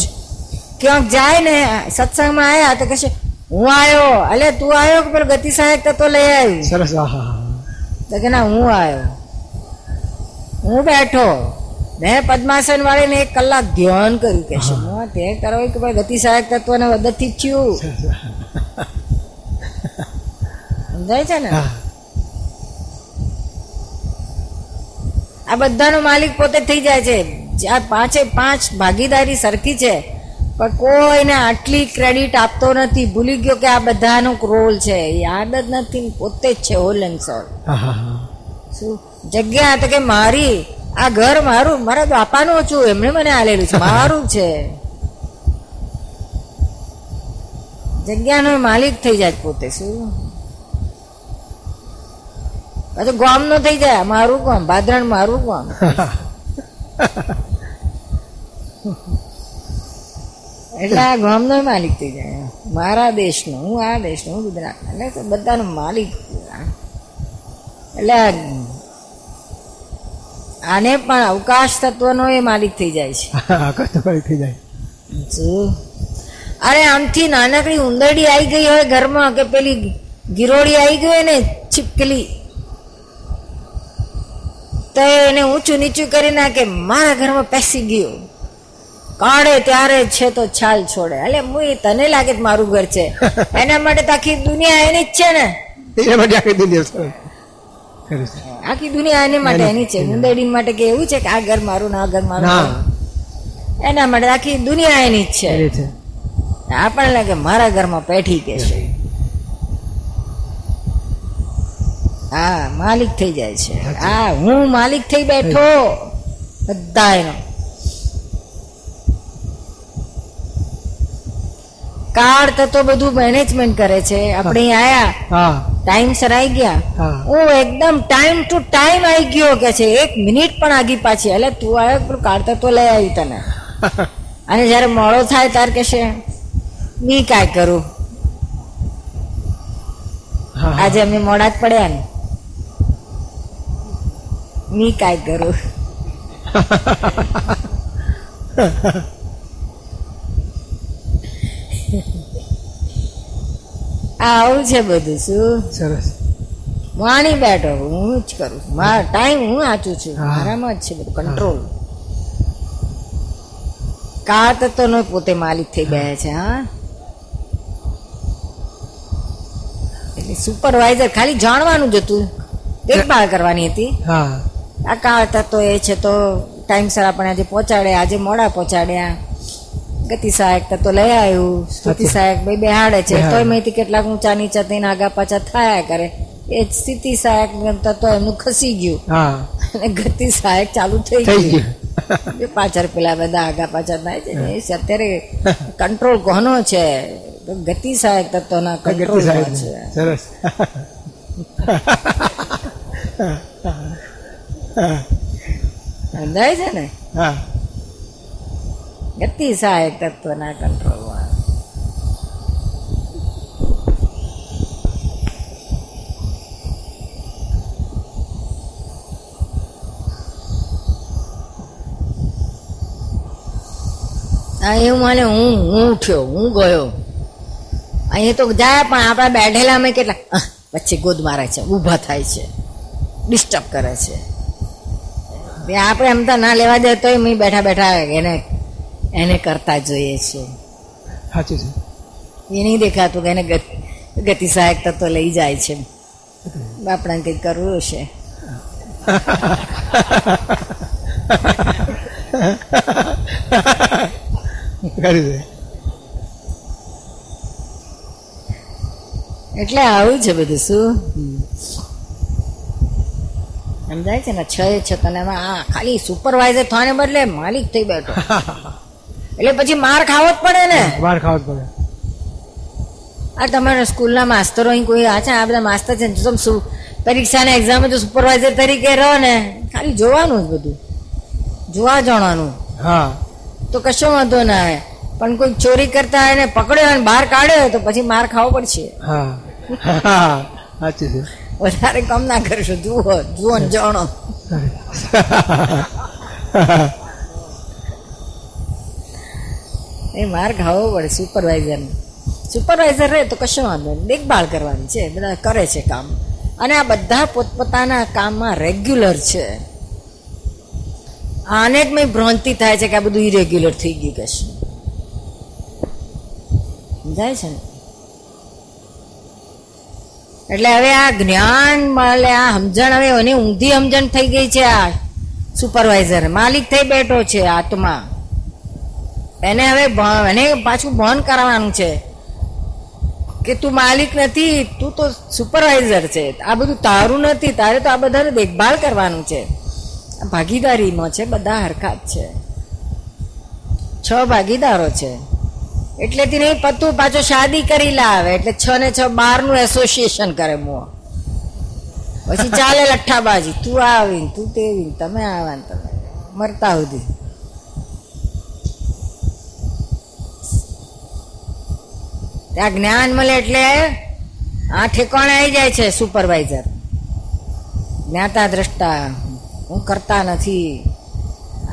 ક્યાંક 0.80 1.06
જાય 1.10 1.40
ને 1.40 1.56
સત્સંગમાં 1.90 2.50
આવ્યા 2.52 2.76
તો 2.76 2.86
કહેશે 2.86 3.10
હું 3.52 3.68
આવ્યો 3.74 4.14
અલે 4.32 4.48
તું 4.52 4.72
આવ્યો 4.78 5.02
કે 5.04 5.10
પેલો 5.10 5.26
ગતિ 5.26 5.52
સહાયક 5.52 5.82
તત્વ 5.84 6.08
લઈ 6.08 6.30
આવી? 6.32 6.64
સરસ 6.64 6.94
તો 8.10 8.16
કે 8.22 8.28
ના 8.30 8.44
હું 8.44 8.64
આવ્યો 8.72 9.04
હું 10.64 10.82
બેઠો. 10.86 11.28
મેં 12.00 12.24
પદ્માસન 12.28 12.82
વાળીને 12.84 13.18
એક 13.22 13.32
કલાક 13.34 13.66
ધ્યાન 13.76 14.14
કર્યું 14.18 14.44
કે 14.44 14.56
હું. 14.58 15.08
તે 15.14 15.24
કરો 15.42 15.58
કે 15.74 15.78
ભાઈ 15.80 15.98
ગતિ 16.00 16.16
સહાયક 16.18 16.46
તત્વને 16.50 16.86
મદદથી 16.86 17.32
જ 17.32 17.36
થયું 17.40 17.74
સમજાય 20.94 21.26
છે 21.26 21.40
ને? 21.40 21.50
આ 25.54 25.56
બધાનો 25.56 26.02
માલિક 26.02 26.38
પોતે 26.38 26.60
થઈ 26.60 26.82
જાય 26.82 27.02
છે. 27.02 27.20
આ 27.68 27.80
પાંચે 27.90 28.24
પાંચ 28.24 28.62
ભાગીદારી 28.74 29.36
સરખી 29.36 29.78
છે 29.78 29.96
પણ 30.58 30.68
કોઈને 30.68 31.34
આટલી 31.34 31.86
ક્રેડિટ 31.86 32.36
આપતો 32.36 32.74
નથી. 32.74 33.06
ભૂલી 33.06 33.38
ગયો 33.38 33.56
કે 33.56 33.68
આ 33.68 33.80
બધાનો 33.80 34.32
રોલ 34.44 34.80
છે. 34.80 35.00
યાદ 35.22 35.56
જ 35.56 35.66
નથી 35.70 36.14
પોતે 36.18 36.54
જ 36.54 36.56
છે 36.56 36.76
હોલ 36.76 37.04
એન્ડ 37.04 37.20
સોલ 37.20 37.46
શું? 38.80 39.00
જગ્યા 39.30 39.76
તો 39.76 39.88
કે 39.88 39.98
મારી 39.98 40.66
આ 40.98 41.10
ઘર 41.10 41.42
મારું 41.42 41.86
મારા 41.86 42.06
બાપાનું 42.06 42.64
છું 42.64 42.84
એમણે 42.84 43.12
મને 43.12 43.30
આલેલું 43.30 43.68
છે. 43.68 43.78
મારું 43.78 44.28
છે. 44.28 44.50
જગ્યાનો 48.08 48.58
માલિક 48.58 49.04
થઈ 49.04 49.18
જાય 49.18 49.34
પોતે 49.42 49.70
શું? 49.70 50.33
પાછું 52.96 53.16
ગોમ 53.22 53.42
નો 53.50 53.56
થઈ 53.66 53.78
જાય. 53.84 54.04
મારું 54.14 54.40
ગામ 54.46 54.62
ભાદરણ 54.72 55.06
મારું 55.14 55.42
ગામ. 55.48 55.66
એટલે 60.84 61.02
આ 61.02 61.16
ગામનો 61.26 61.56
માલિક 61.70 61.94
થઈ 62.00 62.12
જાય. 62.12 62.50
મારા 62.78 63.10
દેશનો 63.22 63.58
હું 63.64 63.76
આ 63.88 63.98
દેશનો 64.06 64.30
હું 64.36 64.44
ગુજરાત 64.44 64.78
એટલે 64.90 65.24
બધાનો 65.32 65.66
માલિક 65.80 66.10
એટલે 67.98 68.16
આને 70.74 70.92
પણ 71.08 71.24
અવકાશ 71.32 71.76
તત્વનો 71.82 72.26
એ 72.30 72.40
માલિક 72.50 72.74
થઈ 72.78 72.92
જાય 72.98 73.14
છે. 73.20 73.28
આકાશ 73.54 73.90
થઈ 74.28 74.40
જાય. 74.42 74.58
અરે 76.70 76.84
આમથી 76.92 77.28
નાનકડી 77.36 77.80
ઉંદરડી 77.88 78.28
આવી 78.34 78.50
ગઈ 78.54 78.66
હોય 78.68 78.86
ઘરમાં 78.94 79.32
કે 79.38 79.44
પેલી 79.54 79.78
ગિરોડી 80.38 80.78
આવી 80.82 81.00
ગઈ 81.02 81.12
હોય 81.14 81.24
ને 81.30 81.36
છીપકલી? 81.74 82.26
તો 84.96 85.02
એને 85.02 85.42
ઊંચું 85.42 85.80
નીચું 85.80 86.08
કરી 86.08 86.32
નાખે 86.32 86.64
મારા 86.64 87.14
ઘરમાં 87.14 87.44
પેસી 87.44 87.82
ગયું. 87.82 88.34
કાઢે 89.18 89.60
ત્યારે 89.60 90.06
છે 90.06 90.30
તો 90.30 90.48
છાલ 90.48 90.86
છોડે. 90.86 91.16
એટલે 91.16 91.40
હું 91.40 91.76
તને 91.84 92.08
લાગે 92.08 92.32
મારું 92.32 92.70
ઘર 92.70 92.86
છે. 92.86 93.14
એના 93.62 93.80
માટે 93.80 94.02
તો 94.02 94.14
આખી 94.14 94.36
દુનિયા 94.36 94.80
એની 94.80 95.04
જ 95.04 95.08
છે 95.08 95.34
ને. 95.34 95.56
એના 96.06 96.18
માટે 96.18 96.36
આખી 96.36 96.54
દુનિયા 96.54 97.12
આખી 98.70 98.90
દુનિયા 98.90 99.26
એની 99.26 99.38
માટે 99.38 99.64
એની 99.64 99.86
છે. 99.86 99.98
ઉંદરડી 99.98 100.46
માટે 100.46 100.74
કે 100.74 100.90
એવું 100.90 101.08
છે 101.08 101.20
કે 101.20 101.28
આ 101.28 101.40
ઘર 101.40 101.60
મારું 101.60 101.92
ને 101.92 101.98
આ 101.98 102.06
ઘર 102.06 102.22
મારું? 102.22 102.50
એના 103.86 104.08
માટે 104.08 104.28
આખી 104.28 104.58
દુનિયા 104.58 105.00
એની 105.00 105.24
જ 105.24 105.28
છે. 105.28 105.70
છે. 105.70 105.88
આપણને 106.74 107.14
લાગે 107.14 107.34
મારા 107.34 107.70
ઘરમાં 107.70 108.06
પેઠી 108.06 108.40
કે 108.40 108.60
છે. 108.60 109.03
હા 112.34 112.70
માલિક 112.70 113.10
થઈ 113.10 113.32
જાય 113.32 113.56
છે. 113.56 113.74
હા 113.98 114.28
હું 114.34 114.72
માલિક 114.72 115.02
થઈ 115.02 115.24
બેઠો. 115.24 115.70
બધા 116.68 117.16
એનો 117.16 117.34
કાળ 122.16 122.50
તત્વ 122.58 122.82
બધું 122.84 123.14
મેનેજમેન્ટ 123.14 123.78
કરે 123.78 124.02
છે. 124.02 124.32
આપણે 124.34 124.74
આયા. 124.74 125.14
ટાઈમ 125.86 126.14
સર 126.14 126.34
આવી 126.34 126.48
ગયા. 126.48 126.80
હું. 127.00 127.52
એકદમ 127.52 128.02
ટાઈમ 128.10 128.44
ટુ 128.44 128.60
ટાઈમ 128.60 129.06
આવી 129.06 129.26
ગયો 129.26 129.56
કે 129.56 129.72
છે. 129.72 129.84
એક 129.84 130.12
મિનિટ 130.18 130.60
પણ 130.62 130.72
આગી 130.72 130.96
પાછી. 130.96 131.30
એટલે 131.30 131.50
તું 131.50 131.82
આવ્યો 131.82 132.00
પેલું 132.00 132.22
કાળ 132.22 132.42
તત્વ 132.42 132.70
લઈ 132.70 132.88
આવી 132.88 133.10
તને. 133.10 133.40
અને 134.50 134.68
જ્યારે 134.68 134.86
મોડો 134.86 135.24
થાય 135.24 135.50
ત્યારે 135.50 135.84
છે 135.84 136.04
મી 137.02 137.24
કાંઈ 137.24 137.48
કરું. 137.48 137.84
આજે 140.82 141.02
અમે 141.02 141.18
મોડા 141.18 141.50
જ 141.50 141.54
પડ્યા 141.62 141.88
ને. 141.88 142.04
મી 144.74 144.92
કાંઈ 144.92 145.26
કરું 145.26 145.56
આવું 154.20 154.66
છે 154.66 154.82
બધું 154.82 155.18
શું? 155.18 155.64
સરસ. 155.72 156.08
વાણી 156.98 157.34
બેઠો 157.34 157.72
હું 157.82 158.22
જ 158.22 158.36
કરું. 158.38 158.62
મારા 158.76 159.02
ટાઈમ 159.02 159.40
હું 159.50 159.62
આચું 159.68 159.96
છું. 159.96 160.14
મારામાં 160.28 160.76
જ 160.76 160.82
છે 160.82 160.94
બધું 160.96 161.14
કંટ્રોલ 161.16 161.60
કાળ 164.28 164.56
તત્વનો 164.60 165.04
પોતે 165.04 165.34
માલિક 165.34 165.68
થઈ 165.74 165.86
ગયા 165.86 166.16
છે 166.16 166.30
હા. 166.30 166.60
એટલે 170.18 170.34
સુપરવાઇઝર 170.34 171.08
ખાલી 171.08 171.34
જાણવાનું 171.34 171.92
જ 171.92 171.96
હતું. 171.96 172.24
દેખભાળ 172.86 173.28
કરવાની 173.28 173.68
હતી. 173.70 173.92
હા. 174.08 174.40
આ 174.88 174.96
કાળ 174.96 175.26
થતો 175.26 175.62
એ 175.62 175.80
છે 175.80 175.96
તો 175.96 176.40
ટાઈમસર 176.68 177.04
આપણે 177.04 177.30
આજે 177.30 177.44
પહોંચાડ્યા 177.44 178.00
આજે 178.00 178.18
મોડા 178.18 178.48
પહોંચાડ્યા. 178.48 179.16
ગતિ 180.08 180.30
સહાયક 180.30 180.74
તો 180.84 180.92
લઈ 180.92 181.12
આવ્યું. 181.12 181.70
સ્થિતિ 181.70 182.06
સહાયક 182.06 182.44
ભાઈ 182.44 182.56
બેહાડે 182.56 183.02
છે. 183.02 183.32
તોય 183.32 183.44
માહિતી 183.44 183.72
કેટલાક 183.72 184.06
ઊંચા 184.06 184.34
નીચા 184.34 184.64
થઈને 184.64 184.88
આગા 184.88 185.10
પાછા 185.10 185.38
થયા 185.38 185.82
કરે. 185.82 186.12
એ 186.52 186.64
સ્થિતિ 186.64 187.16
સહાયક 187.16 187.50
તત્વ 187.84 188.08
એમનું 188.08 188.36
ખસી 188.36 188.74
ગયું. 188.74 189.06
અને 189.06 189.88
ગતિ 189.88 190.30
સહાયક 190.30 190.74
ચાલુ 190.74 190.98
થઈ 190.98 191.24
ગયું. 191.24 191.62
પાછળ 192.54 192.86
પેલા 192.86 193.16
બધા 193.16 193.40
આગા 193.40 193.66
પાછા 193.66 193.98
થાય 193.98 194.20
છે 194.20 194.34
ને 194.34 194.60
અત્યારે 194.74 195.32
કંટ્રોલ 195.80 196.18
કોનો 196.18 196.62
છે? 196.62 197.16
તો 197.46 197.54
ગતિ 197.54 197.94
સહાયક 197.94 198.32
તત્વના 198.36 198.76
ગતિ 198.76 198.94
કંટ્રોલમાં 198.94 199.56
છે? 199.56 199.94
સરસ. 199.96 200.20
સમજાય 204.74 206.56
છે 206.56 206.72
ને? 206.74 206.90
હા. 207.16 207.38
ગતિ 209.18 209.54
સહાયક 209.54 210.04
તત્વના 210.04 210.54
કંટ્રોલમાં. 210.54 211.24
આ 224.66 224.76
એવું 224.76 225.00
માને 225.00 225.22
હું 225.22 225.58
હું 225.58 225.92
ઉઠ્યો 225.92 226.24
હું 226.24 226.54
ગયો. 226.54 226.86
અહીંયા 228.12 228.34
તો 228.34 228.54
જાય 228.54 228.84
પણ 228.84 229.00
આપણા 229.00 229.30
બેઠેલા 229.30 229.76
અમે 229.76 229.92
કેટલા? 229.92 230.16
પછી 230.74 230.98
ગોદ 230.98 231.22
મારે 231.22 231.48
છે 231.48 231.62
ઊભા 231.62 231.98
થાય 231.98 232.24
છે 232.24 232.50
ડિસ્ટર્બ 233.30 233.64
કરે 233.72 233.96
છે. 233.96 234.33
આપણે 235.72 236.10
એમ 236.10 236.26
તો 236.26 236.38
ના 236.38 236.54
લેવા 236.54 236.78
દે 236.78 236.96
તોય 236.96 237.18
મેં 237.18 237.38
બેઠા 237.38 237.62
બેઠા 237.62 237.94
એને 237.94 238.44
એને 239.14 239.38
કરતા 239.38 239.78
જોઈએ 239.78 240.18
છીએ 240.18 240.46
સાચું 241.34 241.58
છે. 241.58 241.68
એ 242.56 242.64
નહીં 242.64 242.80
દેખાતું 242.80 243.24
કે 243.24 243.30
એને 243.30 243.44
ગત- 243.44 244.48
સહાયક 244.48 244.88
તત્વ 244.88 245.08
લઈ 245.08 245.32
જાય 245.32 245.56
છે. 245.56 245.78
આપણે 246.92 247.22
કંઈક 247.22 247.44
કરવું 247.44 247.82
છે. 247.82 248.10
એટલે 259.62 259.82
આવું 259.82 260.22
છે 260.22 260.34
બધું 260.34 260.58
શું? 260.58 260.98
સમજાય 263.94 264.22
છે 264.22 264.32
ને? 264.32 264.44
છ 264.44 264.60
એ 264.60 264.82
છ 264.82 264.92
તને 264.94 265.20
આ 265.20 265.64
ખાલી 265.74 265.98
સુપરવાઇઝર 265.98 266.64
થવાને 266.64 266.92
બદલે 266.92 267.26
માલિક 267.26 267.66
થઈ 267.74 267.84
બેઠો. 267.84 268.14
એટલે 269.40 269.52
પછી 269.52 269.74
માર 269.74 270.02
ખાવો 270.06 270.30
જ 270.30 270.36
પડે 270.44 270.66
ને? 270.68 270.82
માર 271.00 271.20
ખાવો 271.20 271.38
જ 271.38 271.44
પડે. 271.44 271.66
આ 273.38 273.48
તમારા 273.48 273.84
સ્કૂલના 273.84 274.26
માસ્તરો 274.26 274.70
અહીં 274.70 274.86
કોઈ 274.86 275.06
આ 275.06 275.20
છે? 275.20 275.32
આ 275.32 275.46
બધા 275.46 275.62
માસ્તર 275.62 275.96
છે 275.96 276.08
ને? 276.08 276.14
તમે 276.14 276.38
શું 276.38 276.62
પરીક્ષાના 277.06 277.56
એક્ઝામ 277.56 277.86
જો 277.88 277.98
સુપરવાઇઝર 277.98 278.52
તરીકે 278.52 278.96
રહો 278.96 279.18
ને 279.18 279.34
ખાલી 279.74 279.94
જોવાનું 279.94 280.42
જ 280.44 280.50
બધું. 280.50 280.78
જોવા 281.74 282.02
જાણવાનું 282.02 282.54
હા. 282.84 283.12
તો 283.72 283.80
કશો 283.80 284.12
વાંધો 284.12 284.44
ના 284.44 284.56
આવે. 284.56 284.82
પણ 285.20 285.38
કોઈ 285.38 285.54
ચોરી 285.54 285.88
કરતા 285.88 286.22
હોય 286.22 286.36
ને 286.36 286.46
પકડ્યો 286.46 286.90
અને 286.90 287.02
બહાર 287.02 287.26
કાઢ્યો 287.26 287.70
તો 287.70 287.80
પછી 287.80 288.02
માર 288.02 288.28
ખાવો 288.28 288.50
પડશે. 288.52 288.92
હા 289.08 289.38
હા. 290.06 290.46
સાચું 290.80 291.10
છે. 291.14 291.43
વધારે 291.60 292.02
કામ 292.02 292.26
ના 292.26 292.40
કરશો. 292.40 292.76
જુઓ 292.76 293.22
જુઓ 293.22 293.58
ને 293.58 293.70
જાણો. 293.70 294.08
એ 300.16 300.26
માર 300.26 300.54
ખાવો 300.54 300.92
પડે 300.92 301.08
સુપરવાઇઝરને 301.08 301.88
સુપરવાઇઝર 302.54 303.08
રહે 303.08 303.26
તો 303.26 303.36
કશો 303.36 303.64
વાંધો 303.64 303.94
નહીં. 303.94 304.06
દેખભાળ 304.06 304.46
કરવાની 304.46 304.88
છે. 304.88 305.10
બધા 305.10 305.36
કરે 305.36 305.66
છે 305.66 305.82
કામ. 305.82 306.10
અને 306.60 306.76
આ 306.76 306.84
બધા 306.84 307.26
પોતપોતાના 307.26 308.04
કામમાં 308.04 308.56
રેગ્યુલર 308.56 309.14
છે. 309.14 309.60
આને 311.48 311.84
જ 311.84 311.88
મેં 311.88 312.12
ભ્રાંતિ 312.12 312.54
થાય 312.54 312.78
છે 312.78 312.88
કે 312.88 312.96
આ 312.96 313.00
બધું 313.00 313.22
ઇરેગ્યુલર 313.22 313.72
થઈ 313.72 313.94
ગયું 313.94 314.16
કશું. 314.16 314.64
સમજાય 317.04 317.36
છે 317.36 317.50
ને? 317.50 317.73
એટલે 320.50 320.76
હવે 320.76 320.94
આ 320.94 321.12
જ્ઞાન 321.12 321.90
મળે, 321.90 322.32
આ 322.32 322.52
સમજણ 322.58 322.94
હવે 322.94 323.08
એની 323.08 323.34
ઊંધી 323.34 323.72
સમજણ 323.72 324.08
થઈ 324.08 324.28
ગઈ 324.28 324.50
છે 324.50 324.64
આ 324.64 324.90
સુપરવાઇઝર 325.60 326.28
માલિક 326.28 326.64
થઈ 326.64 326.88
બેઠો 326.88 327.24
છે 327.24 327.46
આત્મા. 327.46 328.10
એને 329.44 329.68
હવે 329.68 329.84
એને 330.30 330.54
પાછું 330.54 330.98
ભાન 330.98 331.20
કરવાનું 331.20 331.74
છે. 331.74 332.02
કે 333.46 333.56
તું 333.56 333.74
માલિક 333.74 334.10
નથી, 334.16 334.64
તું 334.64 334.92
તો 334.92 335.10
સુપરવાઇઝર 335.10 336.08
છે. 336.08 336.32
આ 336.32 336.56
બધું 336.56 336.76
તારું 336.76 337.20
નથી, 337.20 337.48
તારે 337.48 337.80
તો 337.80 337.90
આ 337.90 337.98
બધાને 337.98 338.32
દેખભાળ 338.32 338.76
કરવાનું 338.76 339.24
છે. 339.24 339.48
ભાગીદારીમાં 340.32 341.10
છે, 341.10 341.26
બધા 341.26 341.54
હરખાત 341.54 341.98
છે. 341.98 342.34
છ 344.02 344.26
ભાગીદારો 344.26 344.90
છે. 344.90 345.33
એટલે 346.00 346.26
તે 346.26 346.40
નહીં 346.40 346.62
પતું 346.62 346.94
પાછો 346.94 347.22
શાદી 347.22 347.62
કરી 347.62 347.92
લાવે. 347.92 348.36
એટલે 348.36 348.52
છ 348.52 348.70
ને 348.80 348.92
છ 348.92 349.00
બારનું 349.08 349.58
એસોસિએશન 349.58 350.32
કરે 350.32 350.56
મો 350.56 350.88
પછી 352.28 352.50
ચાલે 352.50 352.84
લઠ્ઠાબાજી. 352.84 353.52
તું 353.52 353.84
આવી 353.86 354.28
તું 354.36 354.50
તેવી 354.50 354.92
તમે 355.00 355.24
આવા 355.24 355.56
તમે. 355.56 355.90
મરતા 356.34 356.76
સુધી. 356.76 357.06
ત્યાં 362.54 362.74
જ્ઞાન 362.74 363.14
મળે 363.14 363.38
એટલે 363.38 363.66
આ 364.76 364.88
ઠેકાણે 364.88 365.34
આવી 365.40 365.52
જાય 365.52 365.72
છે 365.72 365.90
સુપરવાઇઝર 365.90 366.64
જ્ઞાતા 368.10 368.48
દ્રષ્ટા. 368.48 369.08
હું 369.70 369.86
કરતા 369.86 370.24
નથી. 370.24 370.84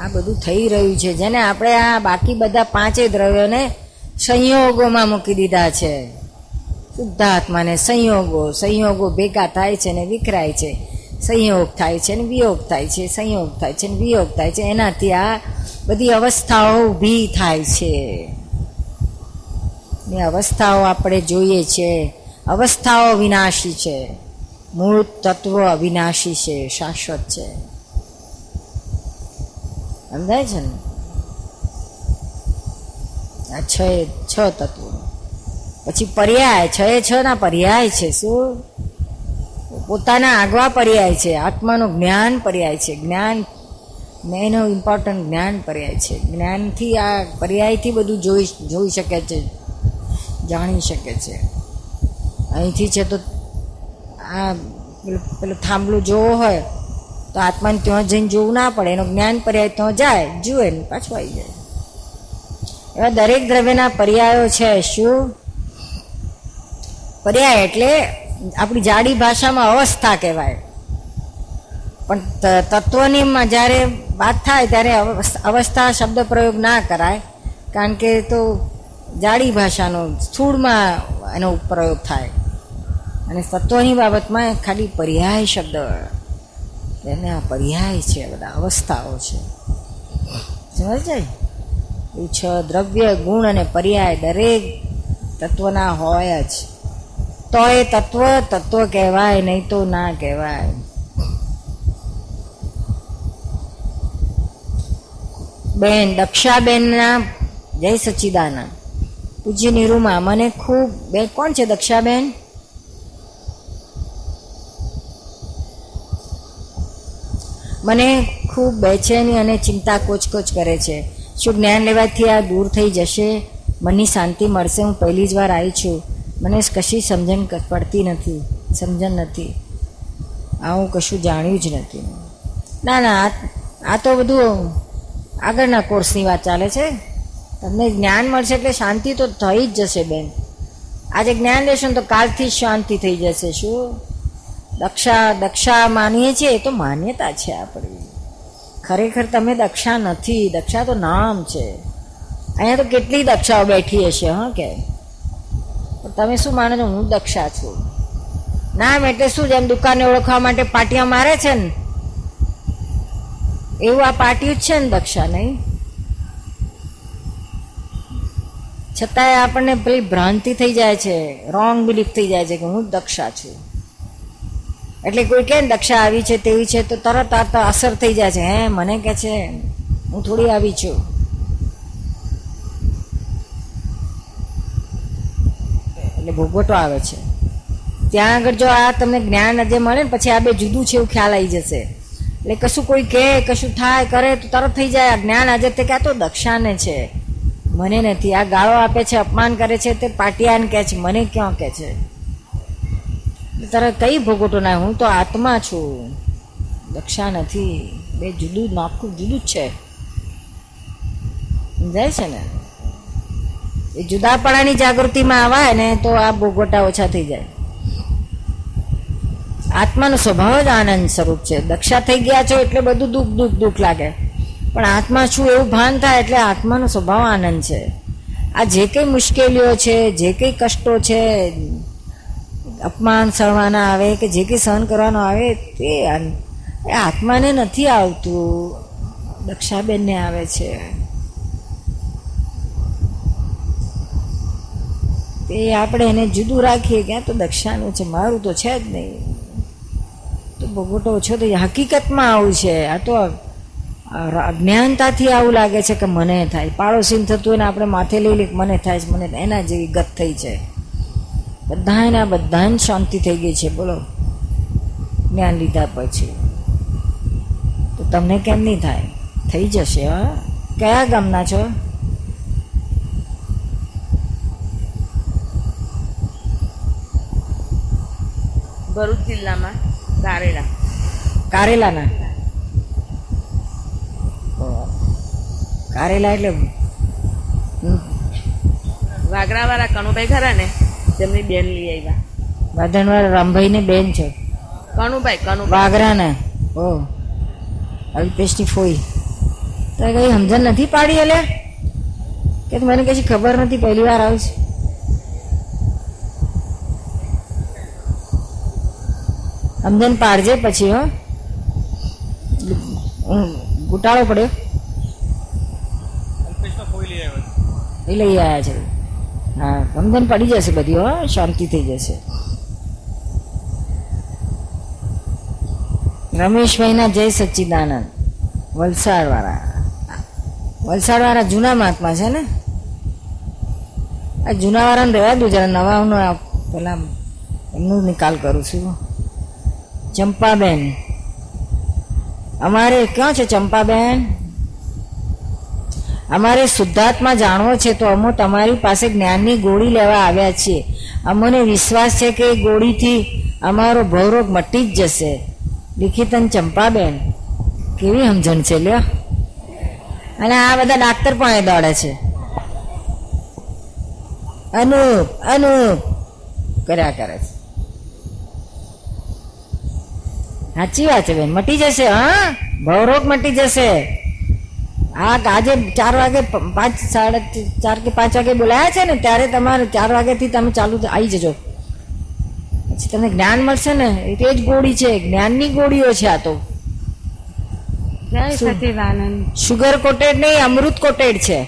આ 0.02 0.08
બધું 0.08 0.36
થઈ 0.36 0.68
રહ્યું 0.68 0.96
છે. 0.96 1.12
જેને 1.12 1.42
આપણે 1.42 1.74
આ 1.74 1.98
બાકી 1.98 2.34
બધા 2.34 2.62
પાંચે 2.62 3.08
દ્રવ્યોને 3.08 3.70
સંયોગોમાં 4.26 5.08
મૂકી 5.08 5.34
દીધા 5.34 5.70
છે. 5.70 6.10
શુદ્ધાત્માને 6.96 7.76
સંયોગો 7.76 8.52
સંયોગો 8.52 9.10
ભેગા 9.10 9.46
થાય 9.46 9.76
છે 9.76 9.92
ને 9.92 10.06
વિખરાય 10.06 10.52
છે. 10.52 10.88
સંયોગ 11.22 11.68
થાય 11.68 11.98
છે 11.98 12.14
ને 12.14 12.22
વિયોગ 12.22 12.68
થાય 12.68 12.88
છે, 12.88 13.06
સંયોગ 13.06 13.60
થાય 13.60 13.72
છે 13.72 13.88
ને 13.88 13.94
વિયોગ 13.94 14.28
થાય 14.36 14.50
છે. 14.50 14.62
એનાથી 14.62 15.12
આ 15.12 15.40
બધી 15.86 16.08
અવસ્થાઓ 16.08 16.88
ઊભી 16.88 17.26
થાય 17.26 17.64
છે. 17.64 18.28
ને 20.08 20.22
અવસ્થાઓ 20.22 20.80
આપણે 20.80 21.20
જોઈએ 21.20 21.64
છે. 21.64 22.14
અવસ્થાઓ 22.46 23.16
વિનાશી 23.16 23.72
છે. 23.72 24.16
મૂળ 24.74 25.02
તત્વ 25.02 25.68
અવિનાશી 25.68 26.34
છે, 26.34 26.68
શાશ્વત 26.68 27.18
છે. 27.18 27.54
સમજાય 30.10 30.46
છે 30.46 30.60
ને? 30.60 30.89
આ 33.52 33.60
છ 33.60 33.80
એ 33.80 34.04
છ 34.04 34.40
તત્વો. 34.58 34.90
પછી 35.84 36.04
પર્યાય, 36.04 36.68
છ 36.68 36.80
એ 36.80 37.00
છ 37.00 37.12
ના 37.22 37.34
પર્યાય 37.34 37.90
છે, 37.90 38.10
શું? 38.10 38.56
પોતાના 39.86 40.28
આગવા 40.28 40.68
પર્યાય 40.68 41.14
છે, 41.14 41.36
આત્માનું 41.36 41.96
જ્ઞાન 41.96 42.38
પર્યાય 42.38 42.76
છે, 42.76 42.96
જ્ઞાન 42.96 43.44
એનો 44.34 44.66
ઇમ્પોર્ટન્ટ 44.66 45.26
જ્ઞાન 45.26 45.60
પર્યાય 45.60 45.94
છે. 45.94 46.18
જ્ઞાનથી 46.18 46.98
આ 46.98 47.24
પર્યાયથી 47.38 47.90
બધું 47.90 48.20
જોઈ 48.20 48.44
જોઈ 48.44 48.90
શકે 48.90 49.20
છે, 49.20 49.42
જાણી 50.48 50.80
શકે 50.80 51.14
છે. 51.14 51.40
અહીંથી 52.54 52.88
છે 52.88 53.04
તો 53.04 53.16
આ 54.24 54.52
પેલું 55.40 55.60
થાંભલું 55.60 56.04
જોવો 56.04 56.36
હોય, 56.36 56.62
તો 57.34 57.40
આત્માને 57.40 57.78
ત્યાં 57.82 58.06
જઈને 58.06 58.28
જોવું 58.28 58.54
ના 58.54 58.70
પડે, 58.70 58.90
એનો 58.90 59.04
જ્ઞાન 59.04 59.38
પર્યાય 59.38 59.68
ત્યાં 59.68 59.96
જાય, 59.96 60.40
જુએ 60.40 60.70
ને 60.70 60.80
પાછું 60.80 61.18
આવી 61.18 61.28
જાય. 61.28 61.59
એવા 62.96 63.08
દરેક 63.08 63.48
દ્રવ્યના 63.48 63.88
પર્યાયો 63.88 64.48
છે, 64.48 64.80
શું? 64.80 65.34
પર્યાય 67.22 67.64
એટલે 67.64 68.08
આપણી 68.56 68.80
જાડી 68.80 69.14
ભાષામાં 69.14 69.70
અવસ્થા 69.70 70.16
કહેવાય. 70.16 70.62
પણ 72.06 72.20
તત્વની 72.70 73.22
જ્યારે 73.48 73.84
વાત 74.16 74.34
થાય 74.34 74.66
ત્યારે 74.66 74.94
અવસ્થા 75.44 75.92
શબ્દ 75.92 76.18
પ્રયોગ 76.18 76.58
ના 76.58 76.80
કરાય. 76.80 77.18
કારણ 77.74 77.94
કે 77.94 78.20
તો 78.20 78.70
જાડી 79.20 79.50
ભાષાનો 79.50 80.18
સ્થૂળમાં 80.18 80.96
એનો 81.34 81.56
પ્રયોગ 81.68 81.98
થાય. 81.98 82.30
અને 83.28 83.44
તત્વની 83.52 83.94
બાબતમાં 83.94 84.54
ખાલી 84.54 84.86
પર્યાય 84.86 85.46
શબ્દ. 85.46 85.76
એને 87.06 87.30
આ 87.30 87.40
પર્યાય 87.48 88.00
છે, 88.00 88.32
બધા 88.32 88.46
અવસ્થાઓ 88.46 89.18
છે. 89.18 89.38
સમજ 90.76 91.04
જાય 91.04 91.22
છ 92.26 92.44
દ્રવ્ય, 92.68 93.14
ગુણ 93.14 93.48
અને 93.48 93.66
પર્યાય 93.72 94.16
દરેક 94.16 94.82
તત્વના 95.40 95.92
હોય 95.92 96.42
જ. 96.42 96.50
તો 97.52 97.68
એ 97.68 97.84
તત્વ 97.84 98.22
તત્વ 98.50 98.86
કહેવાય, 98.86 99.42
નહીં 99.42 99.68
તો 99.68 99.84
ના 99.84 100.12
કહેવાય. 100.12 100.72
બેન, 105.76 106.16
દક્ષાબેનના, 106.16 107.22
જય 107.80 107.96
સચિદાના 107.96 108.64
પૂજ્ય 109.44 109.70
નિરૂમા 109.70 110.20
મને 110.20 110.50
ખૂબ 110.50 110.90
બે 110.90 111.26
કોણ 111.26 111.52
છે 111.52 111.64
દક્ષાબેન? 111.64 112.32
મને 117.84 118.28
ખૂબ 118.54 118.74
બેચેની 118.74 119.38
અને 119.38 119.56
ચિંતા 119.56 119.98
કોચકોચ 119.98 120.54
કરે 120.54 120.78
છે. 120.78 121.19
શું 121.44 121.54
જ્ઞાન 121.54 121.82
લેવાથી 121.82 122.24
આ 122.24 122.40
દૂર 122.40 122.68
થઈ 122.68 122.90
જશે? 122.90 123.46
મનની 123.82 124.06
શાંતિ 124.06 124.46
મળશે, 124.46 124.82
હું 124.82 124.94
પહેલી 124.94 125.26
જ 125.26 125.34
વાર 125.34 125.50
આવી 125.50 125.70
છું. 125.70 126.02
મને 126.42 126.60
કશી 126.74 127.00
સમજણ 127.00 127.44
પડતી 127.68 128.02
નથી, 128.02 128.40
સમજણ 128.74 129.10
નથી. 129.10 129.54
આ 130.62 130.74
હું 130.74 130.90
કશું 130.90 131.22
જાણ્યું 131.22 131.60
જ 131.60 131.72
નથી. 131.72 132.02
ના 132.84 133.00
ના, 133.00 133.30
આ 133.86 133.96
તો 133.96 134.16
બધું 134.16 134.72
આગળના 135.42 135.80
કોર્સની 135.80 136.24
વાત 136.24 136.42
ચાલે 136.42 136.68
છે. 136.68 136.90
તમને 137.62 137.90
જ્ઞાન 137.90 138.30
મળશે 138.30 138.54
એટલે 138.54 138.72
શાંતિ 138.72 139.14
તો 139.14 139.26
થઈ 139.26 139.66
જ 139.66 139.74
જશે, 139.74 140.02
બેન. 140.02 140.30
આજે 141.12 141.34
જ્ઞાન 141.34 141.64
લેશો 141.64 141.88
ને 141.88 141.94
તો 141.94 142.00
કાલથી 142.00 142.50
શાંતિ 142.50 142.96
થઈ 142.96 143.16
જશે, 143.16 143.52
શું? 143.52 144.00
દક્ષા 144.78 145.32
દક્ષા 145.32 145.88
માનીએ 145.88 146.32
છીએ, 146.32 146.50
એ 146.50 146.58
તો 146.58 146.70
માન્યતા 146.70 147.32
છે 147.32 147.52
આપણી. 147.52 148.09
ખરેખર 148.90 149.26
તમે 149.32 149.54
દક્ષા 149.54 149.98
નથી. 149.98 150.48
દક્ષા 150.48 150.84
તો 150.84 150.94
નામ 150.94 151.44
છે. 151.44 151.74
અહીંયા 152.58 152.76
તો 152.76 152.84
કેટલી 152.84 153.22
દક્ષાઓ 153.22 153.64
બેઠી 153.64 154.06
હશે, 154.06 154.28
હા, 154.28 154.50
કે? 154.50 154.76
તમે 156.16 156.36
શું 156.36 156.54
માનો 156.54 156.76
છો? 156.76 156.82
હું 156.82 157.08
દક્ષા 157.08 157.48
છું. 157.48 157.76
નામ 158.76 159.06
એટલે 159.06 159.28
શું? 159.28 159.48
જેમ 159.48 159.66
દુકાને 159.66 160.04
ઓળખવા 160.04 160.38
માટે 160.38 160.62
પાટિયા 160.62 161.04
મારે 161.04 161.36
છે 161.36 161.54
ને? 161.54 161.70
એવું 163.82 164.06
આ 164.06 164.10
પાટિયું 164.10 164.56
જ 164.56 164.60
છે 164.60 164.78
ને 164.78 164.88
દક્ષા, 164.88 165.26
નહીં? 165.26 165.58
છતાંય 169.02 169.34
આપણને 169.34 169.74
પેલી 169.74 170.00
ભ્રાંતિ 170.00 170.54
થઈ 170.54 170.72
જાય 170.72 170.96
છે. 170.96 171.50
રોંગ 171.50 171.86
બિલીફ 171.86 172.06
થઈ 172.06 172.26
જાય 172.26 172.46
છે 172.46 172.56
કે 172.56 172.64
હું 172.64 172.90
દક્ષા 172.90 173.30
છું. 173.30 173.69
એટલે 175.06 175.24
કોઈ 175.24 175.42
કે 175.42 175.66
દક્ષા 175.66 175.96
આવી 175.96 176.22
છે, 176.22 176.36
તેવી 176.36 176.66
છે, 176.66 176.88
તો 176.88 176.96
તરત 176.96 177.34
આ 177.34 177.68
અસર 177.68 177.94
થઈ 177.94 178.14
જાય 178.14 178.30
છે. 178.30 178.40
હે, 178.40 178.68
મને 178.68 178.98
કે 178.98 179.14
છે, 179.14 179.50
હું 180.12 180.22
થોડી 180.22 180.50
આવી 180.50 180.72
છું. 180.72 181.20
એટલે 186.18 186.32
ભોગવટો 186.32 186.74
આવે 186.74 187.00
છે. 187.00 187.30
ત્યાં 188.10 188.36
આગળ 188.36 188.54
જો 188.54 188.66
આ 188.66 188.92
તમને 188.92 189.20
જ્ઞાન 189.20 189.68
જે 189.68 189.78
મળે 189.78 190.02
ને, 190.02 190.10
પછી 190.10 190.30
આ 190.30 190.38
બે 190.38 190.52
જુદું 190.52 190.84
છે 190.84 190.96
એવું 190.96 191.08
ખ્યાલ 191.08 191.34
આવી 191.34 191.48
જશે. 191.48 191.76
એટલે 191.76 192.54
કશું 192.54 192.86
કોઈ 192.86 193.02
કહે, 193.02 193.40
કશું 193.40 193.70
થાય, 193.70 194.04
કરે, 194.04 194.36
તો 194.36 194.48
તરત 194.48 194.76
થઈ 194.76 194.88
જાય. 194.88 195.10
આ 195.10 195.16
જ્ઞાન 195.16 195.48
આજે 195.48 195.70
તે 195.70 195.84
કે 195.84 195.98
તો 195.98 196.14
દક્ષાને 196.14 196.76
છે. 196.76 197.10
મને 197.66 198.00
નથી. 198.00 198.34
આ 198.34 198.44
ગાળો 198.44 198.72
આપે 198.72 199.04
છે, 199.04 199.16
અપમાન 199.16 199.54
કરે 199.54 199.78
છે, 199.78 199.94
તે 199.94 200.08
પાટિયાને 200.08 200.66
કહે 200.66 200.84
છે, 200.84 200.96
મને 200.96 201.24
ક્યાં 201.32 201.58
કહે 201.58 201.70
છે? 201.70 202.09
તરત 203.72 203.94
કઈ 204.00 204.18
ભોગવટો 204.18 204.60
ના 204.60 204.78
હું 204.78 204.98
તો 204.98 205.04
આત્મા 205.04 205.58
છું. 205.58 206.10
દક્ષા 206.92 207.30
નથી. 207.30 207.92
બે 208.18 208.32
જુદું, 208.32 208.74
નાખું, 208.74 209.16
જુદું 209.16 209.40
જ 209.40 209.42
છે. 209.42 209.68
સમજાય 211.78 212.10
છે 212.10 212.28
ને? 212.28 212.40
એ 213.96 214.02
જુદાપણાની 214.02 214.74
જાગૃતિમાં 214.74 215.44
આવાય 215.44 215.74
ને 215.74 215.98
તો 216.02 216.08
આ 216.08 216.30
ભોગવટા 216.30 216.82
ઓછા 216.82 217.06
થઈ 217.06 217.26
જાય. 217.26 217.44
આત્માનો 219.74 220.16
સ્વભાવ 220.16 220.62
જ 220.62 220.68
આનંદ 220.68 221.08
સ્વરૂપ 221.08 221.38
છે. 221.38 221.60
દક્ષા 221.60 222.00
થઈ 222.00 222.20
ગયા 222.20 222.42
છો 222.42 222.58
એટલે 222.58 222.80
બધું 222.80 223.10
દુઃખ 223.10 223.26
દુઃખ 223.26 223.50
દુઃખ 223.50 223.80
લાગે. 223.80 224.10
પણ 224.72 224.84
આત્મા 224.84 225.26
છું 225.26 225.46
એવું 225.46 225.70
ભાન 225.70 225.98
થાય 225.98 226.20
એટલે 226.20 226.36
આત્માનો 226.36 226.86
સ્વભાવ 226.86 227.20
આનંદ 227.20 227.62
છે. 227.62 227.92
આ 228.54 228.64
જે 228.64 228.86
કંઈ 228.86 229.04
મુશ્કેલીઓ 229.04 229.76
છે, 229.76 230.10
જે 230.10 230.32
કંઈ 230.32 230.52
કષ્ટો 230.52 230.98
છે 230.98 231.52
અપમાન 232.84 233.30
સહવાના 233.30 233.92
આવે 233.92 234.16
કે 234.16 234.28
જે 234.28 234.44
કંઈ 234.44 234.58
સહન 234.58 234.84
કરવાનો 234.84 235.18
આવે 235.18 235.54
તે 235.54 236.08
એ 236.88 236.92
આત્માને 236.92 237.52
નથી 237.52 237.86
આવતું. 237.86 238.76
દક્ષાબેનને 239.46 240.18
આવે 240.18 240.46
છે. 240.46 240.78
તે 245.48 245.74
આપણે 245.74 246.04
એને 246.04 246.26
જુદું 246.26 246.62
રાખીએ 246.62 247.02
ક્યાં 247.02 247.22
તો 247.26 247.32
દક્ષાનું 247.32 247.94
છે. 247.94 248.04
મારું 248.04 248.42
તો 248.42 248.52
છે 248.52 248.78
જ 248.78 248.92
નહીં. 248.92 249.36
તો 250.60 250.66
ભોગવટો 250.66 251.10
ઓછો 251.16 251.36
તો 251.36 251.46
હકીકતમાં 251.46 252.34
આવું 252.34 252.52
છે. 252.52 252.86
આ 252.86 252.98
તો 252.98 253.12
અજ્ઞાનતાથી 254.48 255.28
આવું 255.28 255.52
લાગે 255.52 255.82
છે 255.82 255.94
કે 255.94 256.06
મને 256.06 256.46
થાય. 256.52 256.70
પાડોશીને 256.76 257.24
થતું 257.24 257.50
હોય 257.50 257.56
ને 257.56 257.64
આપણે 257.64 257.84
માથે 257.84 258.20
લઈ 258.20 258.34
લઈએ 258.34 258.48
મને 258.52 258.78
થાય 258.78 259.00
છે. 259.00 259.10
મને 259.10 259.24
એના 259.24 259.62
જેવી 259.62 259.86
ગત 259.86 260.06
થઈ 260.18 260.32
છે. 260.32 260.69
બધાને 261.70 262.24
બધાને 262.24 262.78
શાંતિ 262.78 263.18
થઈ 263.18 263.36
ગઈ 263.36 263.54
છે 263.54 263.68
બોલો. 263.68 263.96
જ્ઞાન 265.30 265.54
લીધા 265.54 265.86
પછી. 265.94 266.32
તો 267.96 268.04
તમને 268.12 268.38
કેમ 268.38 268.60
નહીં 268.60 268.80
થાય? 268.80 269.06
થઈ 269.52 269.68
જશે 269.68 270.08
હા? 270.08 270.30
કયા 270.78 271.04
ગામના 271.04 271.44
છો? 271.44 271.62
ભરૂચ 278.94 279.20
જિલ્લામાં 279.26 279.74
કારેલા. 280.22 280.64
કારેલાના? 281.50 282.08
કારેલા 285.94 286.32
એટલે 286.32 286.48
હમ, 286.48 287.98
વાગરાવાળા 289.30 289.86
કનુભાઈ 289.86 290.26
ખરા 290.26 290.52
ને? 290.52 290.66
તેમની 291.20 291.42
બેન 291.42 291.66
લઈ 291.66 291.88
આવ્યા. 291.94 292.18
વાધણવાળા 292.74 293.32
રામભાઈને 293.36 293.80
બેન 293.80 294.12
છે. 294.12 294.26
કનુભાઈ 294.96 295.36
કનુભાઈ. 295.36 295.70
વાગરાના 295.70 296.34
ઓ 296.80 296.86
અલ્પેશની 298.14 298.64
ફોઈ. 298.64 298.96
તો 299.98 300.04
કઈ 300.14 300.30
સમજણ 300.32 300.60
નથી 300.60 300.86
પાડી 300.86 301.18
એટલે 301.24 301.38
કે 302.70 302.78
મને 302.78 303.02
કશી 303.04 303.22
ખબર 303.22 303.58
નથી 303.58 303.76
પહેલી 303.76 304.02
વાર 304.02 304.20
આવું 304.20 304.38
છે. 304.38 304.52
સમજણ 309.82 310.14
પાડજે 310.14 310.54
પછી 310.54 310.90
હો. 310.92 311.02
હું 313.26 313.44
ગુટાળો 313.88 314.24
પડ્યો. 314.24 314.48
એ 318.08 318.14
લઈ 318.14 318.36
આવ્યા 318.36 318.62
છે. 318.62 318.99
હા 319.58 319.84
સમજણ 319.94 320.26
પડી 320.26 320.46
જશે 320.46 320.72
બધી, 320.72 320.96
હો, 320.96 321.26
શાંતિ 321.26 321.66
થઈ 321.66 321.82
જશે. 321.82 322.20
રમેશભાઈના 326.34 327.08
જય 327.08 327.30
સચ્ચિદાનંદ, 327.30 328.04
વલસાડવાળા. 328.78 329.60
વલસાડવાળા 330.84 331.42
જૂના 331.42 331.74
મહાત્મા 331.74 332.14
છે 332.14 332.28
ને? 332.28 332.46
આ 334.48 334.52
જૂનાવાળાને 334.52 335.12
રહેવા 335.12 335.34
દો, 335.34 335.48
જરા 335.48 335.66
નવાનું 335.66 336.18
આ 336.18 336.32
પેલા 336.72 336.92
એમનું 337.74 338.04
નિકાલ 338.04 338.36
કરું 338.36 338.64
છું 338.64 338.96
ચંપાબેન. 340.12 340.92
અમારે 342.62 343.06
ક્યાં 343.06 343.34
છે 343.34 343.46
ચંપાબેન? 343.46 344.39
અમારે 346.30 346.66
શુદ્ધાત્મા 346.66 347.34
જાણવો 347.34 347.76
છે 347.76 347.92
તો 347.92 348.06
અમો 348.06 348.30
તમારી 348.30 348.72
પાસે 348.72 349.08
જ્ઞાનની 349.08 349.56
ગોળી 349.56 349.90
લેવા 349.90 350.18
આવ્યા 350.18 350.52
છીએ. 350.52 350.84
અમોને 351.26 351.60
વિશ્વાસ 351.60 352.10
છે 352.10 352.30
કે 352.30 352.44
એ 352.44 352.62
ગોળીથી 352.62 353.42
અમારો 353.62 354.02
ભવરોગ 354.02 354.50
મટી 354.50 354.92
જ 354.92 354.98
જશે. 354.98 355.40
લિખિતન 355.98 356.48
ચંપાબેન, 356.48 357.18
કેવી 358.00 358.26
સમજણ 358.26 358.62
છે 358.62 358.78
લ્યો? 358.78 358.96
અને 360.38 360.54
આ 360.54 360.76
બધા 360.76 360.96
ડાક્ટર 360.96 361.34
પણ 361.34 361.50
એ 361.50 361.60
દોડે 361.60 361.94
છે. 361.94 362.12
અનુપ 364.74 365.26
અનુપ, 365.42 365.98
કર્યા 366.86 367.10
કરે 367.10 367.38
છે. 367.38 367.60
સાચી 370.74 371.06
વાત 371.06 371.28
છે 371.28 371.34
બેન, 371.34 371.52
મટી 371.52 371.76
જશે, 371.76 372.08
હા? 372.08 372.56
ભવરોગ 372.84 373.26
મટી 373.26 373.50
જશે. 373.50 374.16
આ 375.20 375.38
આજે 375.56 375.90
ચાર 375.90 376.16
વાગે 376.16 376.40
પાંચ 376.74 376.94
સાડા 377.12 377.38
ચાર 377.82 377.98
કે 377.98 378.10
પાંચ 378.10 378.36
વાગે 378.36 378.52
બોલાયા 378.52 378.90
છે 378.90 379.04
ને 379.04 379.16
ત્યારે 379.16 379.46
તમારે 379.46 379.86
ચાર 379.86 380.12
વાગ્યાથી 380.12 380.48
તમે 380.48 380.70
ચાલુ 380.70 381.00
આવી 381.10 381.28
જજો. 381.28 381.52
પછી 382.90 383.08
તમને 383.08 383.28
જ્ઞાન 383.28 383.60
મળશે 383.60 383.94
ને 383.94 384.36
એ 384.40 384.54
જ 384.54 384.64
ગોળી 384.64 384.94
છે 384.94 385.18
જ્ઞાનની 385.18 385.68
ગોળીઓ 385.68 386.12
છે 386.12 386.26
આ 386.26 386.36
તો. 386.36 386.60
સુગર? 389.54 389.96
કોટેડ 389.96 390.38
નહીં 390.38 390.64
અમૃત 390.64 391.00
કોટેડ 391.00 391.38
છે. 391.38 391.64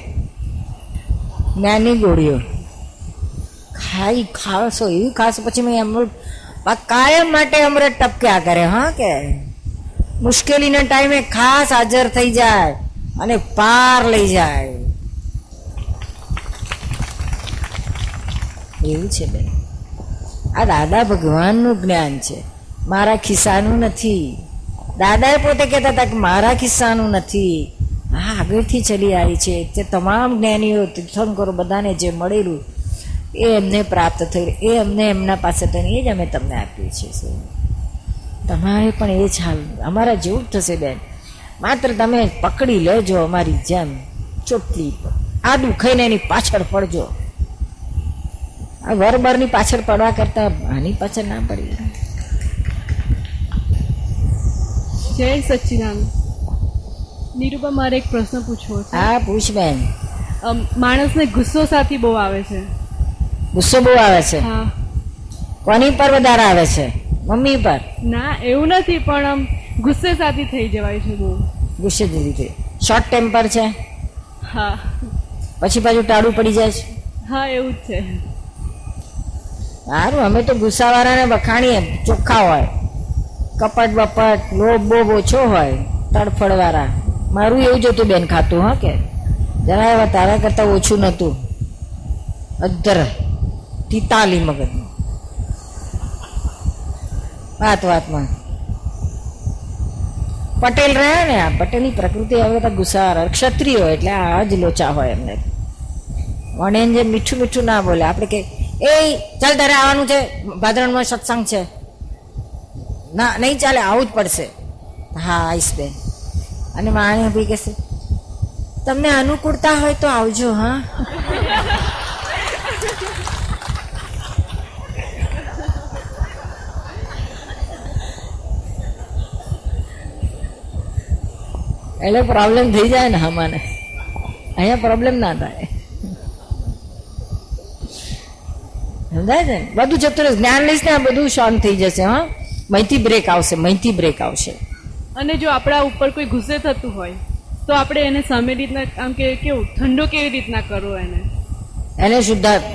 જ્ઞાનની 1.56 1.98
ગોળીઓ. 1.98 2.38
ખાઈ 3.74 4.22
ખાશો 4.22 4.88
એવી 4.88 5.10
ખાશો 5.10 5.42
પછી 5.42 5.60
મેં 5.60 5.80
અમૃત 5.80 6.10
આ 6.66 6.74
કાયમ 6.74 7.32
માટે 7.32 7.62
અમૃત 7.62 7.92
ટપક્યા 8.00 8.38
કરે 8.38 8.64
હા 8.64 8.90
કે? 8.90 9.34
મુશ્કેલીના 10.22 10.78
ટાઈમે 10.78 11.20
ખાસ 11.20 11.72
હાજર 11.72 12.08
થઈ 12.08 12.30
જાય. 12.30 12.81
અને 13.22 13.36
પાર 13.36 14.06
લઈ 14.06 14.28
જાય. 14.28 14.68
એવું 18.84 19.08
છે 19.10 19.26
બેન. 19.26 19.48
આ 20.56 20.64
દાદા 20.64 21.02
ભગવાનનું 21.02 21.82
જ્ઞાન 21.82 22.18
છે. 22.18 22.42
મારા 22.88 23.16
ખિસ્સાનું 23.16 23.78
નથી. 23.78 24.36
દાદાએ 24.98 25.36
પોતે 25.36 25.66
કહેતા 25.66 25.88
હતા 25.88 26.04
કે 26.04 26.16
મારા 26.16 26.54
ખિસ્સાનું 26.54 27.10
નથી. 27.10 27.72
આ 28.14 28.40
આગળથી 28.40 28.80
ચલી 28.80 29.14
આવી 29.14 29.36
છે. 29.36 29.56
તે 29.74 29.82
તમામ 29.82 30.38
જ્ઞાનીઓ 30.38 30.86
તીર્થંકરો 30.86 31.52
બધાને 31.52 31.94
જે 31.94 32.10
મળેલું 32.10 32.60
એ 33.36 33.46
એમને 33.56 33.82
પ્રાપ્ત 33.82 34.22
થયું 34.22 34.48
એ 34.62 34.78
અમને 34.78 35.04
એમના 35.10 35.36
પાસે 35.36 35.66
થઈને 35.66 35.88
એ 35.88 36.02
જ 36.04 36.08
અમે 36.08 36.26
તમને 36.26 36.54
આપ્યું 36.54 36.90
છે 36.90 37.08
તમારે 38.48 38.90
પણ 38.90 39.10
એ 39.10 39.28
જ 39.28 39.40
હાલ, 39.46 39.60
અમારા 39.84 40.14
જેવું 40.14 40.44
જ 40.44 40.52
થશે 40.52 40.76
બેન. 40.76 41.11
માત્ર 41.62 41.92
તમે 41.98 42.30
પકડી 42.40 42.78
લેજો 42.78 43.24
અમારી 43.24 43.52
જેમ. 43.52 43.88
ચોટલી 44.46 44.92
આ 45.44 45.56
દુખાઈને 45.56 46.06
એની 46.06 46.16
પાછળ 46.16 46.62
પડજો. 46.70 47.04
આ 48.86 48.92
વરબરની 48.92 49.46
પાછળ 49.46 49.80
પડવા 49.86 50.10
કરતા 50.10 50.46
આની 50.46 50.92
પાછળ 50.92 51.24
ના 51.24 51.40
પડી. 51.48 51.76
જય 55.16 55.40
સચ્ચિદાનંદ 55.40 56.06
નિરૂપા 57.36 57.70
મારે 57.70 57.96
એક 57.96 58.10
પ્રશ્ન 58.10 58.40
પૂછવો 58.40 58.82
છે. 58.82 58.96
હા 58.96 59.18
પૂછ 59.18 59.52
બેન. 59.52 59.76
માણસને 60.76 61.26
ગુસ્સો 61.26 61.64
સાથી 61.64 61.96
બહુ 61.96 62.12
આવે 62.12 62.42
છે. 62.42 62.60
ગુસ્સો 63.54 63.80
બહુ 63.80 63.94
આવે 64.04 64.22
છે. 64.22 64.38
હા. 64.38 64.70
કોની 65.64 65.90
પર 65.90 66.14
વધારે 66.14 66.42
આવે 66.42 66.66
છે? 66.66 67.01
મમ્મી 67.22 67.56
પર. 67.56 67.80
ના 68.02 68.36
એવું 68.44 68.68
નથી 68.68 68.98
પણ 68.98 69.26
આમ 69.26 69.40
ગુસ્સે 69.80 70.14
સાથી 70.14 70.44
થઈ 70.44 70.68
જવાય 70.68 71.00
છે 71.00 71.14
બહુ. 71.16 71.30
ગુસ્સે 71.80 72.04
જ 72.06 72.32
થઈ 72.36 72.50
શોર્ટ 72.80 73.06
ટેમ્પર 73.08 73.46
છે? 73.48 73.64
હા. 74.52 74.78
પછી 75.60 75.80
પાછું 75.80 76.04
ટાળું 76.04 76.34
પડી 76.34 76.52
જાય 76.52 76.72
છે? 76.72 76.82
હા 77.28 77.46
એવું 77.48 77.72
જ 77.72 77.76
છે. 77.86 77.98
સારું 79.86 80.24
અમે 80.24 80.42
તો 80.42 80.54
ગુસ્સાવાળાને 80.54 81.26
બખાણીએ 81.26 81.80
ચોખ્ખા 82.06 82.42
હોય. 82.48 82.68
કપટ 83.60 83.90
બપટ 83.90 84.52
લોભ 84.52 84.82
બોબ 84.82 85.08
ઓછો 85.10 85.40
હોય 85.48 85.76
તડફડવાળા. 86.12 86.88
મારું 87.32 87.62
એવું 87.62 87.80
જ 87.80 87.86
હતું 87.86 88.06
બેન 88.06 88.26
ખાતું 88.26 88.62
હા 88.62 88.74
કે 88.74 88.92
જરા 89.66 89.90
એવા 89.92 90.06
તારા 90.06 90.38
કરતાં 90.38 90.66
ઓછું 90.66 91.00
નહોતું. 91.00 91.34
અધર 92.62 92.98
તિતાલી 93.90 94.40
મગજ 94.40 94.60
વાત 97.62 97.84
વાતમાં. 97.84 98.26
પટેલ 100.60 100.96
રહ્યા 100.96 101.26
ને 101.26 101.40
આ, 101.40 101.48
પટેલની 101.58 101.90
પ્રકૃતિ 101.90 102.34
હવે 102.34 102.58
બધા 102.58 102.68
ક્ષત્રિય 102.68 103.28
ક્ષત્રિયો 103.28 103.88
એટલે 103.88 104.10
આ 104.10 104.42
જ 104.42 104.54
લોચા 104.54 104.90
હોય 104.90 105.08
એમને. 105.08 105.36
અને 106.60 106.86
જે 106.86 107.02
મીઠું 107.02 107.38
મીઠું 107.38 107.64
ના 107.64 107.80
બોલે, 107.80 108.04
આપણે 108.04 108.26
કે, 108.26 108.40
એ, 108.82 109.16
ચાલ 109.38 109.54
તારે 109.58 109.74
આવવાનું 109.74 110.06
છે 110.06 110.44
ભાદરણમાં 110.44 111.04
સત્સંગ 111.04 111.44
છે. 111.46 111.62
ના, 113.14 113.38
નહીં 113.38 113.58
ચાલે, 113.58 113.80
આવું 113.80 114.06
જ 114.06 114.08
પડશે. 114.08 114.44
હા 115.24 115.48
આવીશ 115.50 115.72
બેન. 115.76 115.92
અને 116.74 116.90
માણી 116.90 117.28
ભાઈ 117.28 117.44
કહેશે, 117.44 117.72
તમને 118.86 119.08
અનુકૂળતા 119.08 119.72
હોય 119.80 119.94
તો 120.00 120.08
આવજો, 120.08 120.52
હા. 120.52 120.82
એટલે 132.06 132.22
પ્રોબ્લેમ 132.22 132.72
થઈ 132.72 132.88
જાય 132.88 133.08
ને 133.08 133.18
અમાને 133.26 133.58
અહીંયા 134.56 134.76
પ્રોબ્લેમ 134.76 135.14
ના 135.18 135.34
થાય. 135.34 135.66
સમજાય 139.10 139.44
છે 139.44 139.52
ને? 139.52 139.68
બધું 139.76 139.98
જતું 139.98 140.24
રહેશે 140.24 140.36
જ્ઞાન 140.36 140.62
લઈશ 140.68 140.84
ને 140.84 140.90
આ 140.90 140.98
બધું 140.98 141.28
શાંત 141.28 141.62
થઈ 141.62 141.76
જશે 141.76 142.02
હા? 142.02 142.22
મહીથી 142.70 142.98
બ્રેક 142.98 143.28
આવશે 143.28 143.56
મહીથી 143.56 143.92
બ્રેક 143.92 144.20
આવશે. 144.20 144.52
અને 145.16 145.34
જો 145.36 145.48
આપણા 145.50 145.82
ઉપર 145.90 146.10
કોઈ 146.10 146.24
ગુસ્સે 146.26 146.58
થતું 146.58 146.92
હોય 146.94 147.14
તો 147.66 147.74
આપણે 147.74 148.00
એને 148.10 148.20
સામે 148.28 148.54
રીતના 148.54 148.86
આમ 149.04 149.12
કે 149.12 149.36
કેવું 149.36 149.66
ઠંડો 149.76 150.06
કેવી 150.06 150.30
રીતના 150.30 150.62
કરવો 150.68 150.96
એને? 150.96 151.20
એને 151.98 152.22
શુદ્ધાર્થ 152.22 152.66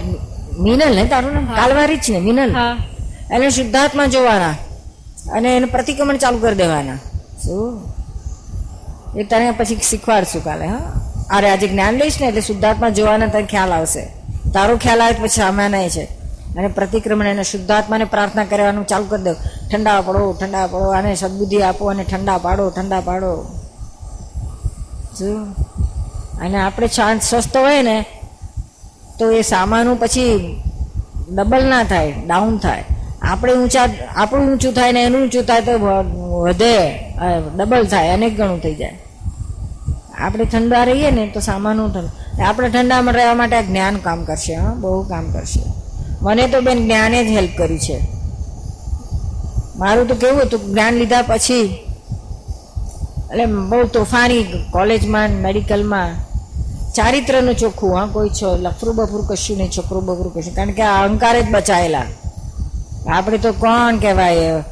મિનલ 0.66 0.96
ને 0.96 1.06
તારું 1.06 1.34
નામ? 1.34 1.46
કાલવારી 1.56 1.98
જ 1.98 2.12
ને 2.12 2.20
મિનલ? 2.20 2.52
હા. 2.54 2.76
એને 3.36 3.50
શુદ્ધાત્મા 3.50 4.08
જોવાના 4.08 4.56
અને 5.36 5.48
એને 5.58 5.68
પ્રતિક્રમણ 5.76 6.18
ચાલુ 6.18 6.38
કરી 6.44 6.56
દેવાના. 6.64 7.00
શું? 7.44 7.74
એ 9.18 9.24
તને 9.24 9.52
પછી 9.52 9.80
શીખવાડશું 9.90 10.44
કાલે, 10.44 10.66
હા? 10.66 10.78
અરે 11.30 11.50
આજે 11.50 11.68
જ્ઞાન 11.68 11.96
લઈશ 11.96 12.22
ને 12.22 12.28
એટલે 12.28 12.42
શુદ્ધાત્મા 12.42 12.90
જોવાના 12.90 13.28
તને 13.28 13.44
ખ્યાલ 13.44 13.74
આવશે. 13.74 14.04
તારો 14.54 14.78
ખ્યાલ 14.78 15.02
આવે 15.02 15.14
પછી 15.14 15.36
સામાન્ય 15.36 15.90
છે. 15.90 16.04
અને 16.58 16.68
પ્રતિક્રમણ 16.68 17.28
એને 17.28 17.44
શુદ્ધાત્માને 17.44 18.06
પ્રાર્થના 18.06 18.44
કરવાનું 18.44 18.86
ચાલુ 18.88 19.06
કરી 19.06 19.24
દો. 19.24 19.34
ઠંડા 19.72 20.02
પડો 20.02 20.34
ઠંડા 20.34 20.68
પડો, 20.68 20.88
આને 20.90 21.16
સદબુદ્ધિ 21.16 21.62
આપો 21.62 21.86
અને 21.86 22.04
ઠંડા 22.04 22.38
પાડો 22.38 22.70
ઠંડા 22.70 23.00
પાડો. 23.00 23.32
શું 25.20 25.52
અને 26.42 26.58
આપણે 26.62 26.88
શાંત, 26.88 27.22
સ્વસ્થ 27.22 27.58
હોય 27.58 27.82
ને, 27.82 28.06
તો 29.20 29.32
એ 29.32 29.42
સામાનું 29.42 30.00
પછી 30.00 30.62
ડબલ 31.32 31.66
ના 31.66 31.84
થાય 31.84 32.14
ડાઉન 32.28 32.58
થાય. 32.58 32.84
આપણે 33.22 33.54
ઊંચા, 33.54 33.86
આપણું 34.16 34.52
ઊંચું 34.52 34.74
થાય 34.74 34.92
ને 34.92 35.04
એનું 35.04 35.22
ઊંચું 35.22 35.44
થાય 35.44 35.62
તો 35.62 35.72
વધે 36.42 36.78
ડબલ 37.58 37.86
થાય, 37.86 38.10
અનેક 38.10 38.38
ગણું 38.38 38.60
થઈ 38.62 38.76
જાય. 38.76 39.00
આપણે 40.18 40.46
ઠંડા 40.46 40.84
રહીએ 40.84 41.12
ને 41.12 41.32
તો 41.34 41.40
સામાનું 41.40 41.94
ઠંડુ 41.94 42.44
આપણે 42.44 42.70
ઠંડામાં 42.70 43.14
રહેવા 43.14 43.34
માટે 43.34 43.64
જ્ઞાન 43.64 43.96
કામ 43.96 44.24
કરશે, 44.24 44.56
હા? 44.56 44.74
બહુ 44.74 45.04
કામ 45.04 45.32
કરશે. 45.32 45.62
મને 46.22 46.48
તો 46.48 46.62
બેન 46.62 46.84
જ્ઞાને 46.84 47.24
જ 47.24 47.28
હેલ્પ 47.28 47.58
કરી 47.58 47.80
છે. 47.80 48.02
મારું 49.76 50.08
તો 50.08 50.16
કેવું 50.16 50.42
હતું 50.42 50.60
જ્ઞાન 50.74 50.94
લીધા 50.94 51.22
પછી, 51.22 51.64
એટલે 53.32 53.46
બહુ 53.46 53.88
તોફાની 53.88 54.44
કોલેજમાં, 54.72 55.30
મેડિકલમાં, 55.30 56.16
ચારિત્રનું 56.94 57.56
ચોખ્ખું, 57.56 57.96
હા? 57.98 58.06
કોઈ 58.06 58.30
છો 58.30 58.58
લફરું 58.58 58.96
બફરું 58.96 59.28
કશું 59.28 59.58
નહીં, 59.58 59.72
છોકરું 59.72 60.06
બફરું 60.06 60.34
કશું 60.34 60.56
કારણ 60.56 60.72
કે 60.72 60.82
આ 60.82 61.04
અહંકાર 61.04 61.42
જ 61.42 61.52
બચાયેલા. 61.52 62.06
આપણે 63.08 63.38
તો 63.38 63.52
કોણ 63.52 63.98
કહેવાય? 63.98 64.64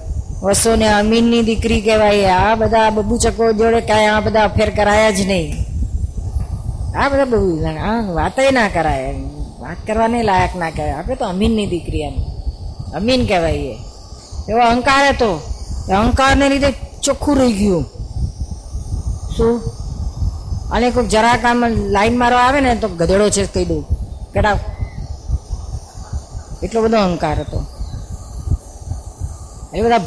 વસોને 0.45 0.87
અમીનની 0.87 1.43
દીકરી 1.43 1.81
કહેવાય. 1.81 2.25
આ 2.25 2.55
બધા 2.55 2.89
બબુચકો 2.89 3.53
જોડે 3.53 3.81
કાંઈ 3.81 4.05
આ 4.05 4.19
બધા 4.19 4.43
અફેર 4.43 4.75
કરાયા 4.75 5.11
જ 5.11 5.21
નહીં. 5.21 5.65
આ 6.97 7.09
બધા 7.09 7.25
બહુ 7.25 7.65
આ 7.65 8.11
વાતય 8.11 8.51
ના 8.51 8.69
કરાય. 8.69 9.13
વાત 9.59 9.87
કરવાને 9.87 10.23
લાયક 10.23 10.55
ના 10.55 10.69
કહેવાય. 10.69 10.93
આપણે 10.93 11.15
તો 11.15 11.25
અમીનની 11.25 11.67
દીકરી 11.67 12.01
એમ. 12.01 12.13
અમીન 12.95 13.25
કહેવાય 13.25 13.53
એવો 13.53 14.59
અહંકાર 14.59 15.07
હતો. 15.07 15.41
અહંકારને 15.89 16.49
લીધે 16.49 16.71
ચોખ્ખું 17.03 17.37
રહી 17.37 17.53
ગયું. 17.53 17.85
શું? 19.37 19.61
અને 20.71 20.91
કોઈ 20.91 21.07
જરાક 21.07 21.45
આમ 21.45 21.65
લાઈન 21.67 22.17
મારવા 22.17 22.39
આવે 22.39 22.61
ને 22.61 22.75
તો 22.75 22.87
ગધેડો 22.87 23.29
છે 23.29 23.45
કહી 23.45 23.65
દઉં. 23.65 23.83
કેટા 24.33 24.59
એટલો 26.63 26.81
બધો 26.81 26.97
અહંકાર 26.97 27.39
હતો. 27.39 27.74
એ 29.75 29.81
બધા 29.81 29.99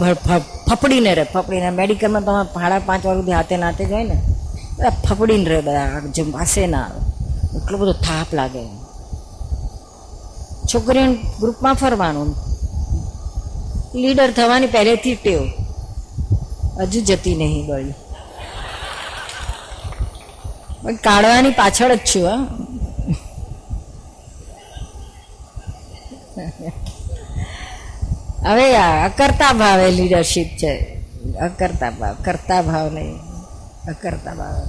ફફડીને 0.69 1.15
રહે 1.15 1.25
ફફડીને. 1.25 1.71
મેડિકલમાં 1.71 2.25
તમે 2.25 2.45
ભાડા 2.55 2.79
પાંચ 2.79 3.07
વાર 3.07 3.17
સુધી 3.17 3.33
હાથે 3.33 3.57
નાતે 3.57 3.85
જ 3.85 3.93
હોય 3.93 4.05
ને. 4.05 4.23
બધા 4.79 4.91
ફફડીને 4.91 5.45
રહે 5.45 5.61
બધા 5.61 6.01
જેમ 6.11 6.31
પાસે 6.31 6.67
ના. 6.67 6.83
આવે 6.85 7.01
એટલો 7.59 7.79
બધો 7.79 7.93
થાપ 7.93 8.35
લાગે. 8.35 8.65
છોકરીઓને 10.67 11.15
ગ્રુપમાં 11.41 11.75
ફરવાનું. 11.75 12.35
લીડર 13.95 14.31
થવાની 14.31 14.67
પહેલેથી 14.67 15.15
ટેવ. 15.15 15.41
હજુ 16.79 17.01
જતી 17.01 17.35
નહીં 17.37 17.67
ગળી 17.67 17.95
કાઢવાની 21.05 21.51
પાછળ 21.51 21.95
જ 21.95 21.99
છું, 21.99 22.27
હા. 22.27 22.47
હવે 28.47 28.77
આ 28.77 29.09
અકર્તા 29.09 29.53
ભાવે 29.53 29.91
લીડરશીપ 29.91 30.47
છે. 30.47 30.99
અકર્તા 31.41 31.91
ભાવ, 31.91 32.17
કરતા 32.25 32.63
ભાવ 32.63 32.91
નહીં. 32.91 33.17
અકર્તા 33.89 34.35
ભાવ. 34.35 34.67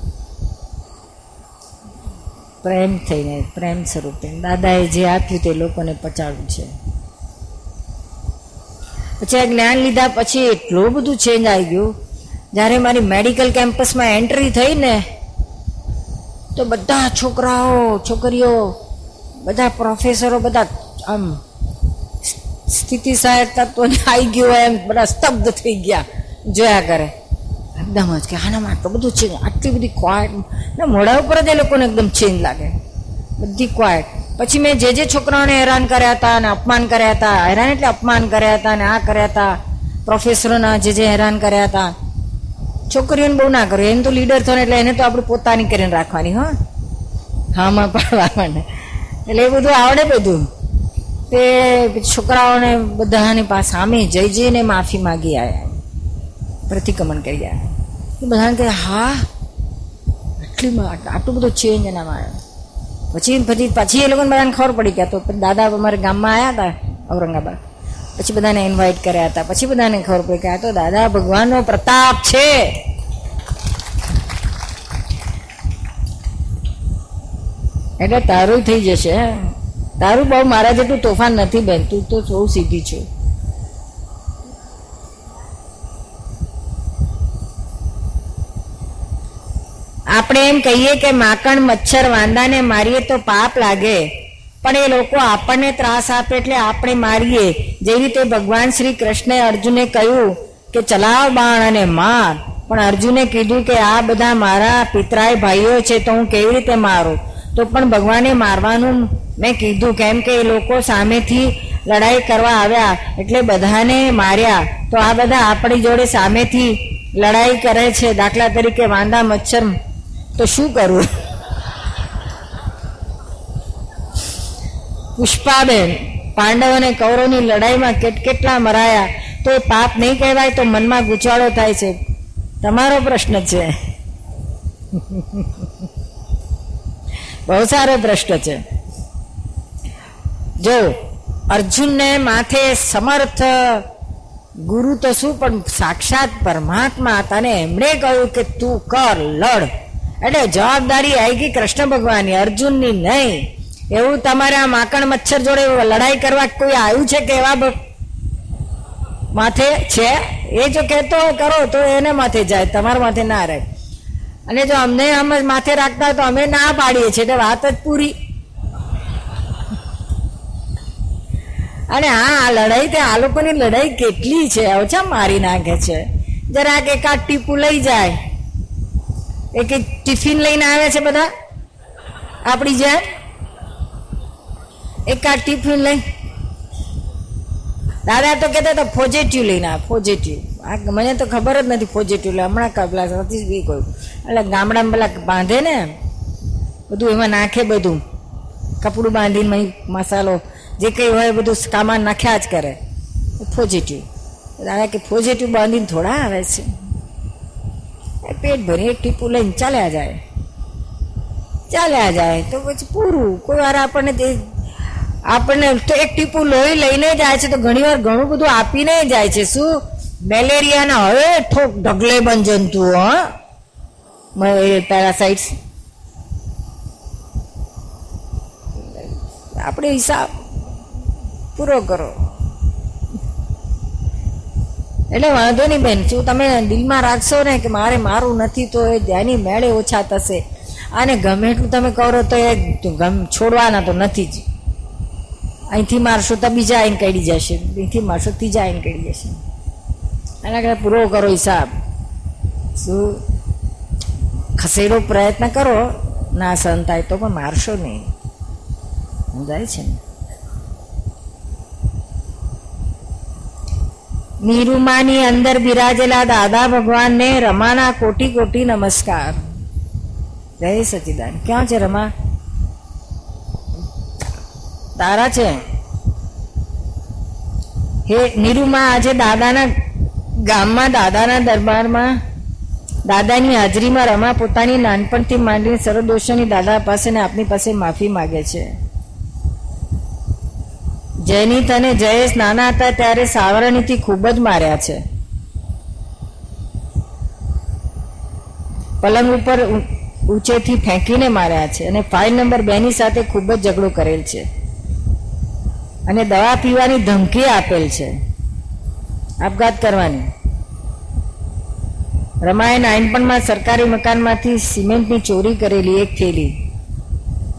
પ્રેમ 2.64 2.98
થઈને, 2.98 3.44
પ્રેમ 3.56 3.84
સ્વરૂપે. 3.84 4.40
દાદાએ 4.40 4.88
જે 4.88 5.06
આપ્યું 5.06 5.42
તે 5.42 5.54
લોકોને 5.54 5.94
પચાડવું 6.02 6.48
છે. 6.48 6.66
પછી 9.20 9.40
આ 9.40 9.46
જ્ઞાન 9.46 9.78
લીધા 9.78 10.08
પછી 10.08 10.46
એટલું 10.46 10.94
બધું 10.94 11.18
ચેન્જ 11.18 11.46
આવી 11.46 11.66
ગયું. 11.66 11.96
જ્યારે 12.54 12.78
મારી 12.78 13.00
મેડિકલ 13.00 13.52
કેમ્પસમાં 13.52 14.18
એન્ટ્રી 14.18 14.50
થઈ 14.50 14.76
ને, 14.76 15.04
તો 16.58 16.66
બધા 16.66 17.10
છોકરાઓ, 17.24 18.00
છોકરીઓ, 18.00 18.76
બધા 19.44 19.70
પ્રોફેસરો 19.70 20.40
બધા 20.40 20.68
આમ 21.08 21.40
સ્થિતિ 22.70 23.14
સહાયક 23.14 23.48
તત્વને 23.56 24.12
આવી 24.12 24.26
ગયું 24.26 24.56
એમ 24.56 24.88
બધા 24.88 25.06
સ્તબ્ધ 25.06 25.50
થઈ 25.50 25.76
ગયા. 25.76 26.06
જોયા 26.48 26.82
કરે. 26.82 27.08
એકદમ 27.80 28.18
જ 28.18 28.28
કે 28.28 28.36
આના 28.36 28.60
માટે 28.60 28.90
બધું 28.90 29.12
ચેન્જ 29.12 29.34
આટલી 29.44 29.72
બધી 29.72 29.88
ક્વાયટ 29.88 30.32
ને, 30.80 30.86
મોઢા 30.86 31.18
ઉપર 31.18 31.42
જ 31.42 31.48
એ 31.48 31.54
લોકોને 31.54 31.86
એકદમ 31.86 32.10
ચેન્જ 32.10 32.42
લાગે. 32.42 32.70
બધી 33.40 33.66
ક્વાયટ 33.66 34.06
પછી 34.38 34.60
મેં 34.60 34.78
જે 34.78 34.94
જે 34.94 35.06
છોકરાઓને 35.06 35.60
હેરાન 35.60 35.86
કર્યા 35.86 36.12
હતા 36.12 36.36
અને 36.36 36.48
અપમાન 36.48 36.88
કર્યા 36.88 37.12
હતા, 37.12 37.48
હેરાન 37.48 37.70
એટલે 37.70 37.88
અપમાન 37.88 38.28
કર્યા 38.28 38.56
હતા 38.56 38.72
અને 38.72 38.84
આ 38.84 39.00
કર્યા 39.00 39.26
હતા 39.26 39.58
પ્રોફેસરોના 40.06 40.78
જે 40.78 40.94
જે 40.94 41.08
હેરાન 41.08 41.40
કર્યા 41.40 41.64
હતા. 41.64 41.94
છોકરીઓને 42.96 43.34
બહુ 43.34 43.50
ના 43.50 43.66
કર્યું. 43.66 43.92
એને 43.92 44.02
તો 44.02 44.12
લીડર 44.12 44.40
થયો 44.40 44.56
ને 44.56 44.62
એટલે 44.62 44.80
એને 44.80 44.94
તો 44.94 45.04
આપણે 45.04 45.22
પોતાની 45.22 45.64
કરીને 45.64 45.92
રાખવાની, 45.92 46.34
હા? 46.34 46.52
હામાં 47.56 47.92
પાડવા 47.92 48.30
માટે. 48.38 48.64
એટલે 49.30 49.44
એ 49.44 49.50
બધું 49.50 49.76
આવડે 49.76 50.04
બધું. 50.04 50.59
તે 51.32 51.44
છોકરાઓને 52.02 52.78
બધાની 52.78 53.42
પાસે 53.42 53.72
સામે 53.72 54.06
જઈ 54.06 54.30
જઈને 54.30 54.62
માફી 54.62 54.98
માગી 54.98 55.38
આવ્યા 55.38 55.66
પ્રતિક્રમણ 56.70 57.20
કરી 57.20 57.46
આવ્યા 57.46 57.62
એ 58.24 58.26
બધાને 58.26 58.56
કહે, 58.56 58.68
હા, 58.68 59.14
આટલી 60.42 60.80
આટલું 61.16 61.36
બધું 61.36 61.52
ચેન્જ 61.52 61.86
એનામાં 61.86 62.16
આવ્યો. 62.16 62.34
પછી 63.12 63.40
પછી 63.40 63.68
પછી 63.68 64.00
એ 64.00 64.08
લોકોને 64.08 64.30
બધાને 64.30 64.52
ખબર 64.52 64.72
પડી 64.72 64.92
ગયા 64.92 65.06
તો 65.06 65.20
દાદા 65.20 65.66
અમારે 65.66 65.98
ગામમાં 65.98 66.34
આવ્યા 66.34 66.50
હતા 66.50 67.16
ઔરંગાબાદ. 67.16 67.58
પછી 68.18 68.34
બધાને 68.34 68.66
ઇન્વાઇટ 68.66 68.96
કર્યા 69.04 69.26
હતા. 69.26 69.44
પછી 69.44 69.66
બધાને 69.66 70.02
ખબર 70.02 70.22
પડી 70.22 70.38
કે 70.38 70.58
તો 70.58 70.72
દાદા 70.72 71.08
ભગવાનનો 71.08 71.62
પ્રતાપ 71.62 72.16
છે. 72.16 72.50
એટલે 78.02 78.20
તારું 78.20 78.62
થઈ 78.62 78.82
જશે. 78.82 79.16
તારું 80.02 80.28
બહુ 80.32 80.44
મારા 80.48 80.76
જેટલું 80.78 81.02
તોફાન 81.06 81.34
નથી 81.34 81.66
બેન, 81.70 81.82
તું 81.90 82.04
તો 82.10 82.18
બહુ 82.28 82.48
સીધી 82.48 82.82
છું. 82.82 83.04
આપણે 90.18 90.42
એમ 90.50 90.58
કહીએ 90.62 90.94
કે 91.04 91.12
માકણ, 91.24 91.62
મચ્છર, 91.62 92.06
વાંદાને 92.10 92.60
મારીએ 92.62 93.02
તો 93.10 93.18
પાપ 93.30 93.58
લાગે, 93.58 93.98
પણ 94.64 94.76
એ 94.76 94.88
લોકો 94.88 95.18
આપણને 95.24 95.72
ત્રાસ 95.72 96.08
આપે 96.12 96.34
એટલે 96.38 96.56
આપણે 96.56 96.94
મારીએ. 97.06 97.46
જેવી 97.82 98.04
રીતે 98.04 98.24
ભગવાન 98.24 98.70
શ્રી 98.70 98.94
કૃષ્ણે 98.94 99.38
અર્જુને 99.40 99.84
કહ્યું 99.86 100.36
કે, 100.74 100.82
ચલાવ 100.82 101.26
બાણ 101.34 101.62
અને 101.70 101.84
માર. 102.00 102.34
પણ 102.68 102.82
અર્જુને 102.82 103.24
કીધું 103.26 103.64
કે, 103.64 103.76
આ 103.92 104.02
બધા 104.02 104.34
મારા 104.46 104.82
પિતરાય 104.94 105.36
ભાઈઓ 105.36 105.80
છે, 105.82 105.98
તો 106.00 106.12
હું 106.12 106.26
કેવી 106.26 106.56
રીતે 106.56 106.76
મારું? 106.76 107.18
તો 107.56 107.66
પણ 107.66 107.90
ભગવાને 107.90 108.32
મારવાનું 108.34 108.98
મેં 109.40 109.54
કીધું, 109.54 109.94
કેમ 109.94 110.22
કે 110.22 110.32
એ 110.32 110.44
લોકો 110.44 110.82
સામેથી 110.82 111.48
લડાઈ 111.88 112.20
કરવા 112.28 112.52
આવ્યા, 112.52 112.98
એટલે 113.20 113.42
બધાને 113.42 114.12
માર્યા. 114.12 114.68
તો 114.92 114.98
આ 114.98 115.14
બધા 115.14 115.38
આપણી 115.38 115.82
જોડે 115.82 116.06
સામેથી 116.06 116.72
લડાઈ 117.16 117.58
કરે 117.58 117.92
છે, 117.92 118.14
દાખલા 118.14 118.48
તરીકે 118.48 118.86
વાંદા 118.86 119.24
મચ્છર. 119.24 119.64
તો 120.38 120.46
શું 120.46 120.74
કરવું 120.74 121.08
પુષ્પાબેન, 125.18 125.90
પાંડવ 126.36 126.76
અને 126.76 126.92
કૌરવની 126.92 127.42
લડાઈમાં 127.42 127.94
કેટ 127.94 128.18
કેટલા 128.24 128.60
મરાયા. 128.60 129.08
તો 129.46 129.52
પાપ 129.60 129.92
નહીં 129.98 130.20
કહેવાય 130.20 130.50
તો 130.50 130.64
મનમાં 130.64 131.06
ગુચાળો 131.06 131.50
થાય 131.50 131.74
છે. 131.74 131.90
તમારો 132.64 133.00
પ્રશ્ન 133.00 133.40
છે. 133.42 133.64
બહુ 137.48 137.64
સારો 137.66 137.98
પ્રશ્ન 137.98 138.38
છે. 138.38 138.56
જો 140.60 140.94
અર્જુનને 141.52 142.18
માથે 142.18 142.74
સમર્થ, 142.74 143.42
ગુરુ 144.58 144.96
તો 144.96 145.12
શું 145.14 145.40
પણ 145.40 145.62
સાક્ષાત 145.62 146.30
પરમાત્મા 146.44 147.24
તને 147.30 147.62
એમણે 147.62 147.94
કહ્યું 147.94 148.28
કે 148.28 148.44
તું 148.44 148.80
કર, 148.80 149.16
લડ. 149.20 149.64
એટલે 150.26 150.48
જવાબદારી 150.48 151.14
આવી 151.14 151.36
ગઈ 151.36 151.52
કૃષ્ણ 151.52 151.90
ભગવાનની, 151.90 152.36
અર્જુનની 152.36 152.92
નહીં. 152.92 153.56
એવું 153.92 154.20
તમારે 154.20 154.66
માકણ 154.66 155.08
મચ્છર 155.08 155.38
જોડે 155.38 155.84
લડાઈ 155.84 156.16
કરવા 156.16 156.46
કોઈ 156.46 156.72
આવ્યું 156.72 157.08
છે 157.08 157.20
કે 157.20 157.34
એવા 157.34 157.56
માથે? 159.34 159.90
છે? 159.90 160.10
એ 160.50 160.70
જો 160.70 160.82
કહેતો 160.82 161.34
કરો 161.34 161.66
તો 161.66 161.78
એને 161.78 162.12
માથે 162.12 162.44
જાય, 162.44 162.66
તમારા 162.66 163.00
માથે 163.00 163.24
ના 163.24 163.46
રહે. 163.46 163.60
અને 164.48 164.66
જો 164.66 164.74
અમને 164.84 165.12
આમ 165.12 165.34
માથે 165.44 165.76
રાખતા 165.76 166.12
તો 166.12 166.22
અમે 166.22 166.46
ના 166.46 166.72
પાડીએ 166.72 167.12
છીએ, 167.12 167.24
એટલે 167.24 167.36
વાત 167.36 167.66
જ 167.66 167.76
પૂરી. 167.84 168.16
અને 171.90 172.08
આ 172.08 172.52
લડાઈ 172.52 172.88
તે 172.88 173.00
આ 173.00 173.18
લોકોની 173.18 173.52
લડાઈ 173.52 173.90
કેટલી 173.90 174.50
છે? 174.50 174.64
ઓછા 174.74 175.04
મારી 175.04 175.40
નાખે 175.40 175.78
છે? 175.78 175.98
જરાક 176.52 176.88
એકાદ 176.88 177.20
ટીપું 177.26 177.60
લઈ 177.60 177.80
જાય. 177.80 178.18
એક 179.56 179.72
ટિફિન 180.04 180.38
લઈને 180.38 180.66
આવે 180.66 180.90
છે 180.90 181.00
બધા? 181.00 181.30
આપણી 182.46 182.74
જેમ? 182.74 183.02
એકાદ 185.08 185.40
ટિફિન 185.40 185.80
લઈ. 185.88 186.02
દાદા 188.06 188.36
તો 188.36 188.48
કહેતા 188.48 188.72
હતા 188.72 188.84
પોઝિટિવ 188.84 189.44
લઈને 189.44 189.68
આ 189.68 189.78
પોઝિટિવ 189.78 190.40
આ 190.64 190.78
મને 190.92 191.14
તો 191.14 191.26
ખબર 191.26 191.58
જ 191.62 191.68
નથી 191.68 191.86
પોઝિટિવ 191.86 192.32
એટલે 192.32 192.44
હમણાં 192.44 192.72
કપલા 192.74 193.08
સતીશ 193.08 193.48
બી 193.48 193.64
કહ્યું 193.64 193.86
એટલે 194.30 194.44
ગામડામાં 194.44 194.92
પેલા 194.92 195.08
બાંધે 195.26 195.58
ને, 195.62 195.76
બધું 196.90 197.12
એમાં 197.12 197.30
નાખે 197.30 197.64
બધું. 197.64 198.00
કપડું 198.84 199.14
બાંધીને 199.14 199.74
મસાલો 199.90 200.42
જે 200.80 200.90
કંઈ 200.90 201.08
હોય 201.08 201.32
બધું 201.32 201.56
કામાં 201.72 202.00
નાખ્યા 202.00 202.38
જ 202.38 202.42
કરે. 202.52 202.78
પોઝિટિવ 203.56 204.02
દાદા 204.66 204.86
કે 204.86 204.98
પોઝિટિવ 205.10 205.52
બાંધીને 205.52 205.86
થોડા 205.86 206.10
આવે 206.10 206.44
છે. 206.44 206.64
પેટ 208.42 208.68
ભરીને 208.68 208.92
એક 208.92 209.02
ટીપું 209.02 209.32
લઈને 209.32 209.52
ચાલ્યા 209.52 209.90
જાય. 209.90 210.24
ચાલ્યા 211.72 212.12
જાય 212.12 212.42
તો 212.42 212.60
પછી 212.60 212.88
પૂરું. 212.94 213.40
કોઈ 213.40 213.58
વાર 213.58 213.76
આપણને 213.76 214.38
આપણને 215.26 215.74
તો 215.74 215.96
એક 215.96 216.16
ટીપું 216.16 216.46
લોહી 216.46 216.76
લઈને 216.76 217.16
જાય 217.16 217.38
છે 217.38 217.48
તો 217.48 217.58
ઘણી 217.58 217.82
વાર 217.82 217.98
ઘણું 217.98 218.30
બધું 218.30 218.52
આપીને 218.52 219.04
જાય 219.06 219.30
છે. 219.30 219.44
શું? 219.44 219.82
મેલેરિયાના 220.22 221.08
હવે 221.08 221.40
ઠોક 221.40 221.78
ઢગલે 221.78 222.20
બન 222.20 222.44
જંતુઓ, 222.44 222.96
હા. 222.96 223.32
પેરાસાઇટ્સ 224.90 225.48
આપણે 229.58 229.90
હિસાબ 229.90 230.39
પૂરો 231.60 231.82
કરો. 231.82 232.12
એટલે 235.16 235.30
વાંધો 235.30 235.64
નહીં 235.68 235.82
બેન, 235.82 236.08
શું 236.08 236.26
તમે 236.26 236.66
દિલમાં 236.66 237.02
રાખશો 237.02 237.44
ને 237.44 237.58
કે 237.58 237.68
મારે 237.68 237.98
મારું 237.98 238.38
નથી 238.38 238.66
તો 238.66 238.88
એ 238.88 239.00
ધ્યાની 239.00 239.36
મેળે 239.36 239.72
ઓછા 239.72 240.02
થશે. 240.02 240.40
અને 240.94 241.18
ગમે 241.18 241.52
એટલું 241.52 241.70
તમે 241.70 241.92
કરો 241.92 242.22
તો 242.24 242.36
એ 242.36 242.74
ગમ- 242.74 243.26
છોડવાના 243.26 243.82
તો 243.82 243.94
નથી 243.94 244.26
જ. 244.26 244.30
અહીંથી 245.72 246.00
મારશો 246.00 246.36
તો 246.36 246.50
બીજા 246.50 246.80
આઈને 246.80 246.96
કડી 246.96 247.26
જશે. 247.26 247.58
અહીંથી 247.58 248.00
મારશો 248.00 248.32
ત્રીજા 248.32 248.62
આઈને 248.62 248.82
કડી 248.82 249.04
જશે. 249.04 249.30
એના 250.48 250.62
કરતાં 250.62 250.84
પૂરો 250.84 251.08
કરો 251.08 251.30
હિસાબ. 251.30 251.68
શું? 252.76 253.16
ખસેડો 254.56 255.00
પ્રયત્ન 255.00 255.48
કરો. 255.48 255.90
ના 256.34 256.56
થાય 256.56 257.02
તો 257.02 257.18
પણ 257.18 257.34
મારશો 257.34 257.74
નહીં. 257.74 258.06
સમજાય 259.32 259.66
છે 259.66 259.82
ને? 259.82 260.09
નીરુમાની 264.40 265.24
અંદર 265.24 265.58
બિરાજેલા 265.60 266.26
દાદા 266.26 266.68
ભગવાનને 266.70 267.28
રમાના 267.40 267.94
કોટી 267.94 268.30
કોટી 268.30 268.66
નમસ્કાર 268.66 269.34
જય 270.60 270.86
સચિદાન 270.86 271.36
ક્યાં 271.46 271.68
છે 271.68 271.80
રમા 271.80 272.08
તારા 274.98 275.30
છે 275.32 275.48
હે 278.10 278.20
નીરુમા 278.38 278.88
આજે 278.88 279.14
દાદાના 279.16 279.68
ગામમાં 280.44 280.92
દાદાના 280.92 281.46
દરબારમાં 281.46 282.22
દાદાની 283.06 283.56
હાજરીમાં 283.56 284.10
રમા 284.10 284.34
પોતાની 284.36 284.78
નાનપણથી 284.80 285.46
માંડીને 285.46 285.80
સર્વદોષોની 285.80 286.50
દાદા 286.50 286.80
પાસે 286.82 287.12
ને 287.12 287.22
આપની 287.22 287.46
પાસે 287.46 287.74
માફી 287.76 288.10
માગે 288.12 288.44
છે 288.44 288.64
જયનીત 291.30 291.72
અને 291.72 291.94
જયેશ 291.94 292.38
નાના 292.38 292.68
હતા 292.68 292.92
ત્યારે 292.92 293.26
સાવરણીથી 293.26 293.98
ખૂબ 293.98 294.28
જ 294.28 294.40
માર્યા 294.40 294.78
છે. 294.78 295.04
પલંગ 299.02 299.36
ઉપર 299.36 299.68
ઊંચેથી 300.30 300.76
ફેંકીને 300.76 301.28
માર્યા 301.28 301.68
છે 301.68 301.88
અને 301.88 302.02
ફાઇલ 302.02 302.34
નંબર 302.36 302.62
બેની 302.62 302.92
સાથે 302.92 303.22
ખૂબ 303.22 303.54
જ 303.54 303.62
ઝઘડો 303.62 303.90
કરેલ 303.90 304.22
છે. 304.24 304.44
અને 306.08 306.24
દવા 306.24 306.56
પીવાની 306.56 307.00
ધમકી 307.00 307.44
આપેલ 307.44 307.90
છે. 307.90 308.10
આપઘાત 309.42 309.82
કરવાની. 309.82 310.32
રમાએ 312.42 312.78
નાનપણમાં 312.78 313.40
સરકારી 313.40 313.84
મકાનમાંથી 313.84 314.58
સિમેન્ટની 314.58 315.20
ચોરી 315.20 315.56
કરેલી 315.56 315.96
એક 315.96 316.18
થેલી. 316.20 316.69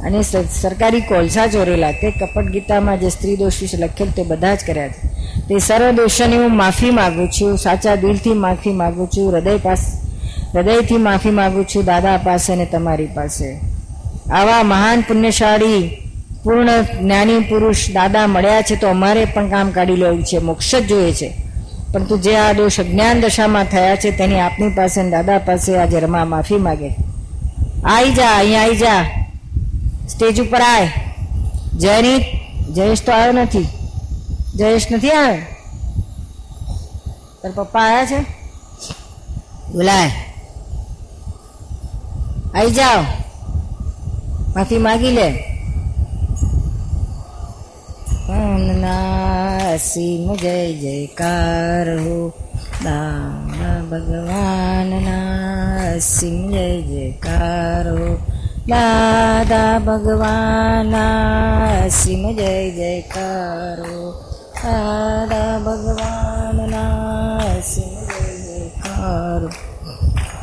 અને 0.07 0.23
સરકારી 0.63 1.01
કોલસા 1.01 1.47
ચોરેલા 1.47 1.93
તે 1.93 2.11
કપટ 2.11 2.45
ગીતામાં 2.45 3.01
જે 3.01 3.09
સ્ત્રી 3.09 3.37
દોષ 3.37 3.53
વિશે 3.61 3.77
લખેલ 3.77 4.11
તે 4.11 4.23
બધા 4.23 4.55
જ 4.55 4.59
કર્યા 4.67 4.89
છે. 4.89 5.09
તે 5.49 5.59
સર્વ 5.59 5.91
દોષોની 5.91 6.37
હું 6.37 6.57
માફી 6.57 6.91
માગું 6.91 7.29
છું, 7.29 7.59
સાચા 7.59 7.95
દિલથી 7.95 8.33
માફી 8.35 8.73
માગું 8.73 9.09
છું, 9.09 9.33
હૃદય 9.33 9.57
પાસે, 9.57 10.09
હૃદયથી 10.55 10.97
માફી 10.97 11.31
માગું 11.31 11.65
છું, 11.65 11.85
દાદા 11.85 12.17
પાસે 12.17 12.53
અને 12.53 12.67
તમારી 12.67 13.07
પાસે. 13.07 13.61
આવા 14.31 14.63
મહાન 14.63 15.01
પુણ્યશાળી, 15.01 16.03
પૂર્ણ 16.45 16.83
જ્ઞાની 16.83 17.41
પુરુષ 17.41 17.77
દાદા 17.95 18.27
મળ્યા 18.27 18.63
છે 18.63 18.77
તો 18.77 18.89
અમારે 18.89 19.25
પણ 19.25 19.49
કામ 19.49 19.71
કાઢી 19.71 19.97
લેવું 19.97 20.25
છે, 20.25 20.39
મોક્ષ 20.39 20.75
જ 20.75 20.87
જોઈએ 20.87 21.13
છે. 21.13 21.35
પરંતુ 21.93 22.17
જે 22.17 22.37
આ 22.37 22.53
દોષ 22.53 22.81
અજ્ઞાન 22.81 23.21
દશામાં 23.21 23.65
થયા 23.65 23.97
છે 23.97 24.11
તેની 24.11 24.41
આપની 24.41 24.69
પાસે 24.69 25.11
દાદા 25.11 25.39
પાસે 25.39 25.79
આજે 25.79 26.01
રમા 26.01 26.25
માફી 26.25 26.57
માગે. 26.57 26.95
આઈ 27.85 28.11
જા, 28.11 28.39
અહીંયા 28.39 28.63
આઈ 28.63 28.77
જા. 28.77 29.30
સ્ટેજ 30.11 30.41
ઉપર 30.41 30.61
આય. 30.61 30.91
જયનીત, 31.77 32.23
જયેશ 32.73 33.03
તો 33.03 33.13
આવ્યો 33.13 33.33
નથી. 33.33 33.69
જયેશ 34.55 34.87
નથી 34.93 35.11
આવ્યો? 35.11 35.43
તાર 37.43 37.53
પપ્પા 37.53 37.81
આવ્યા 37.81 38.07
છે? 38.07 38.21
બોલાય. 39.73 40.11
આવી 42.55 42.71
જાઓ. 42.71 43.03
માફી 44.57 44.79
માગી 44.79 45.11
લે. 45.11 45.47
ના 48.81 49.77
સિંહ 49.77 50.37
જય 50.37 50.73
જયકાર 50.73 51.99
હો. 51.99 52.29
દાદા 52.85 53.85
ભગવાનના 53.85 55.19
સિંહ 55.99 56.51
જય 56.51 56.83
જયકાર 56.83 57.89
હો. 57.89 58.30
દાદા 58.69 59.79
ભગવાનના 59.79 61.89
સિંહ 61.89 62.37
જય 62.37 62.71
જયકાર. 62.71 63.81
હો 63.81 64.25
દાદા 64.63 65.59
ભગવાનના 65.59 67.61
સિંહ 67.61 67.85
જય 67.85 68.43
જયકાર. 68.43 69.45
હો. 69.45 69.51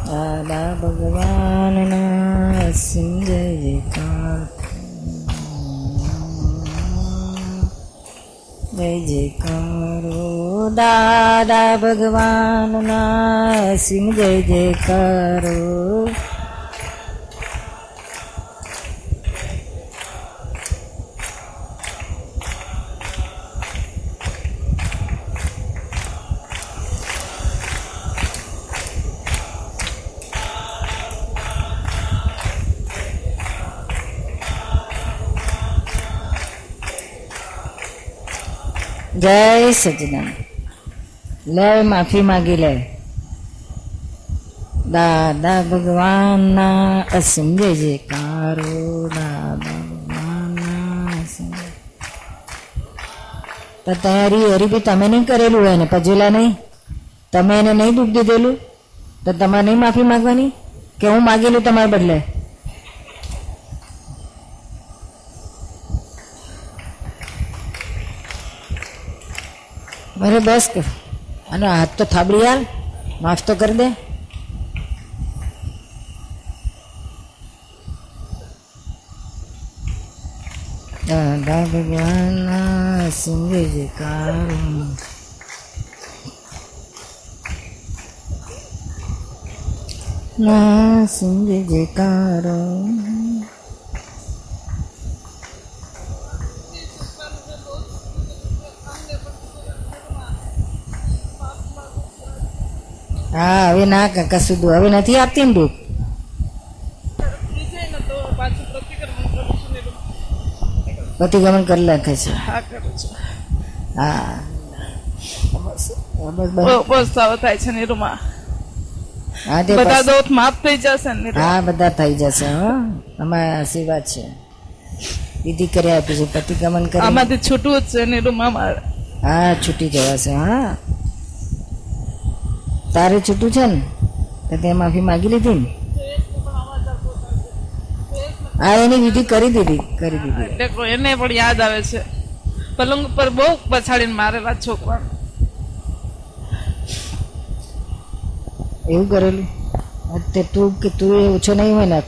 દાદા 0.07 0.73
ભગવાનના 0.73 2.71
સિંહ 2.71 3.25
જય 3.25 3.57
જયકાર. 3.57 4.47
જય 8.77 9.05
જયકારો. 9.05 10.69
દાદા 10.69 11.77
ભગવાનના 11.77 13.75
સિંહ 13.75 14.15
જય 14.15 14.41
જયકારો. 14.41 16.09
જય 39.17 39.71
સચિદાન 39.71 40.27
લે 41.47 41.81
માફી 41.81 42.21
માગી 42.21 42.55
લે. 42.55 42.97
દાદા 44.91 45.61
ભગવાનના 45.61 47.01
અસીમ 47.01 47.55
જય 47.55 47.97
કારો 47.97 49.07
દાદા 49.07 49.79
ભગવાનના 49.89 51.23
જય. 51.23 51.45
તો 53.85 53.93
તૈયારી 53.93 54.53
હરી 54.53 54.65
બી 54.65 54.79
તમે 54.79 55.07
નહીં 55.07 55.23
કરેલું 55.23 55.61
હોય 55.61 55.77
ને, 55.77 55.85
પજેલા 55.85 56.29
નહીં? 56.29 56.55
તમે 57.33 57.59
એને 57.59 57.73
નહીં 57.73 57.95
દુઃખ 57.95 58.09
દીધેલું? 58.09 58.57
તો 59.25 59.33
તમારે 59.33 59.63
નહીં 59.63 59.79
માફી 59.79 60.03
માંગવાની? 60.03 60.51
કે 61.01 61.07
હું 61.07 61.25
માગેલું 61.25 61.63
તમારા 61.63 61.85
બદલે? 61.85 62.21
અરે 70.25 70.39
બસ 70.47 70.65
કે 70.73 70.81
આનો 71.51 71.67
હાથ 71.71 71.93
તો 71.97 72.03
થાબડી 72.13 72.45
હાલ, 72.47 72.61
માફ 73.23 73.43
તો 73.47 73.53
કરી 73.61 73.77
દે. 73.81 73.87
દાદા 81.07 81.63
ભગવાન 81.71 82.49
સિંગે 83.13 83.61
જયકાર 83.73 84.35
ના 90.37 91.07
સિંગે 91.07 91.59
જયકાર 91.69 92.45
હા 103.37 103.65
હવે 103.69 103.85
ના 103.87 104.07
કાકા 104.09 104.39
સુધું 104.41 104.73
હવે 104.75 104.89
નથી 104.91 105.17
આપતી 105.17 105.45
ને 105.45 105.53
દુઃખ 105.53 105.75
પ્રતિક્રમણ 111.17 111.65
કરી 111.65 111.85
નાખે 111.85 112.13
છે 112.15 112.31
હા. 113.97 114.39
બહુ 116.55 117.05
થાય 117.37 117.71
નિરૂમાં 117.71 118.17
હા 119.43 119.61
તે 119.63 119.73
બધા 119.75 120.03
દોત 120.03 120.27
માફ 120.31 120.57
થઈ 120.61 120.77
જશે 120.79 121.11
ને 121.15 121.29
હા 121.35 121.61
બધા 121.63 121.91
થઈ 121.91 122.13
જશે 122.15 122.47
હો 122.53 122.69
અમારા 123.19 123.55
આશીર્વાદ 123.57 124.05
છે 124.07 124.23
વિધિ 125.43 125.67
કરી 125.69 125.91
આપી 125.91 126.17
છે 126.17 126.25
પ્રતિક્રમણ 126.27 126.85
કરી 126.87 127.01
આમાંથી 127.01 127.39
છૂટવું 127.39 127.81
જ 127.81 127.91
છે 127.91 128.05
નિરૂમાં 128.07 128.53
હા 129.23 129.51
છૂટી 129.57 129.89
જવાશે 129.91 130.31
હા 130.35 130.69
તારે 132.97 133.17
છૂટું 133.25 133.51
છે 133.55 133.65
ને 133.71 133.81
તો 134.49 134.55
તે 134.61 134.69
માફી 134.81 135.05
માગી 135.09 135.31
લીધી 135.33 135.59
ને. 135.61 135.69
હા 138.61 138.75
એની 138.83 139.01
વિધિ 139.05 139.21
કરી 139.31 139.51
દીધી 139.55 139.81
કરી 139.99 140.19
દીધી. 140.23 140.49
એને 140.93 141.09
પણ 141.19 141.33
યાદ 141.41 141.59
આવે 141.65 141.81
છે. 141.89 142.01
પલંગ 142.77 143.03
પર 143.17 143.29
બહુ 143.37 143.47
પછાડીને 143.69 144.15
મારેલા 144.21 144.57
છોકરા. 144.65 145.01
એવું 148.93 149.07
કરેલું? 149.11 149.47
તે 150.33 150.41
તું 150.53 150.67
કે 150.81 150.89
તું 150.99 151.13
એ 151.21 151.27
ઓછો 151.37 151.53
નહીં 151.59 151.75
હોય 151.77 151.87
ને 151.93 151.99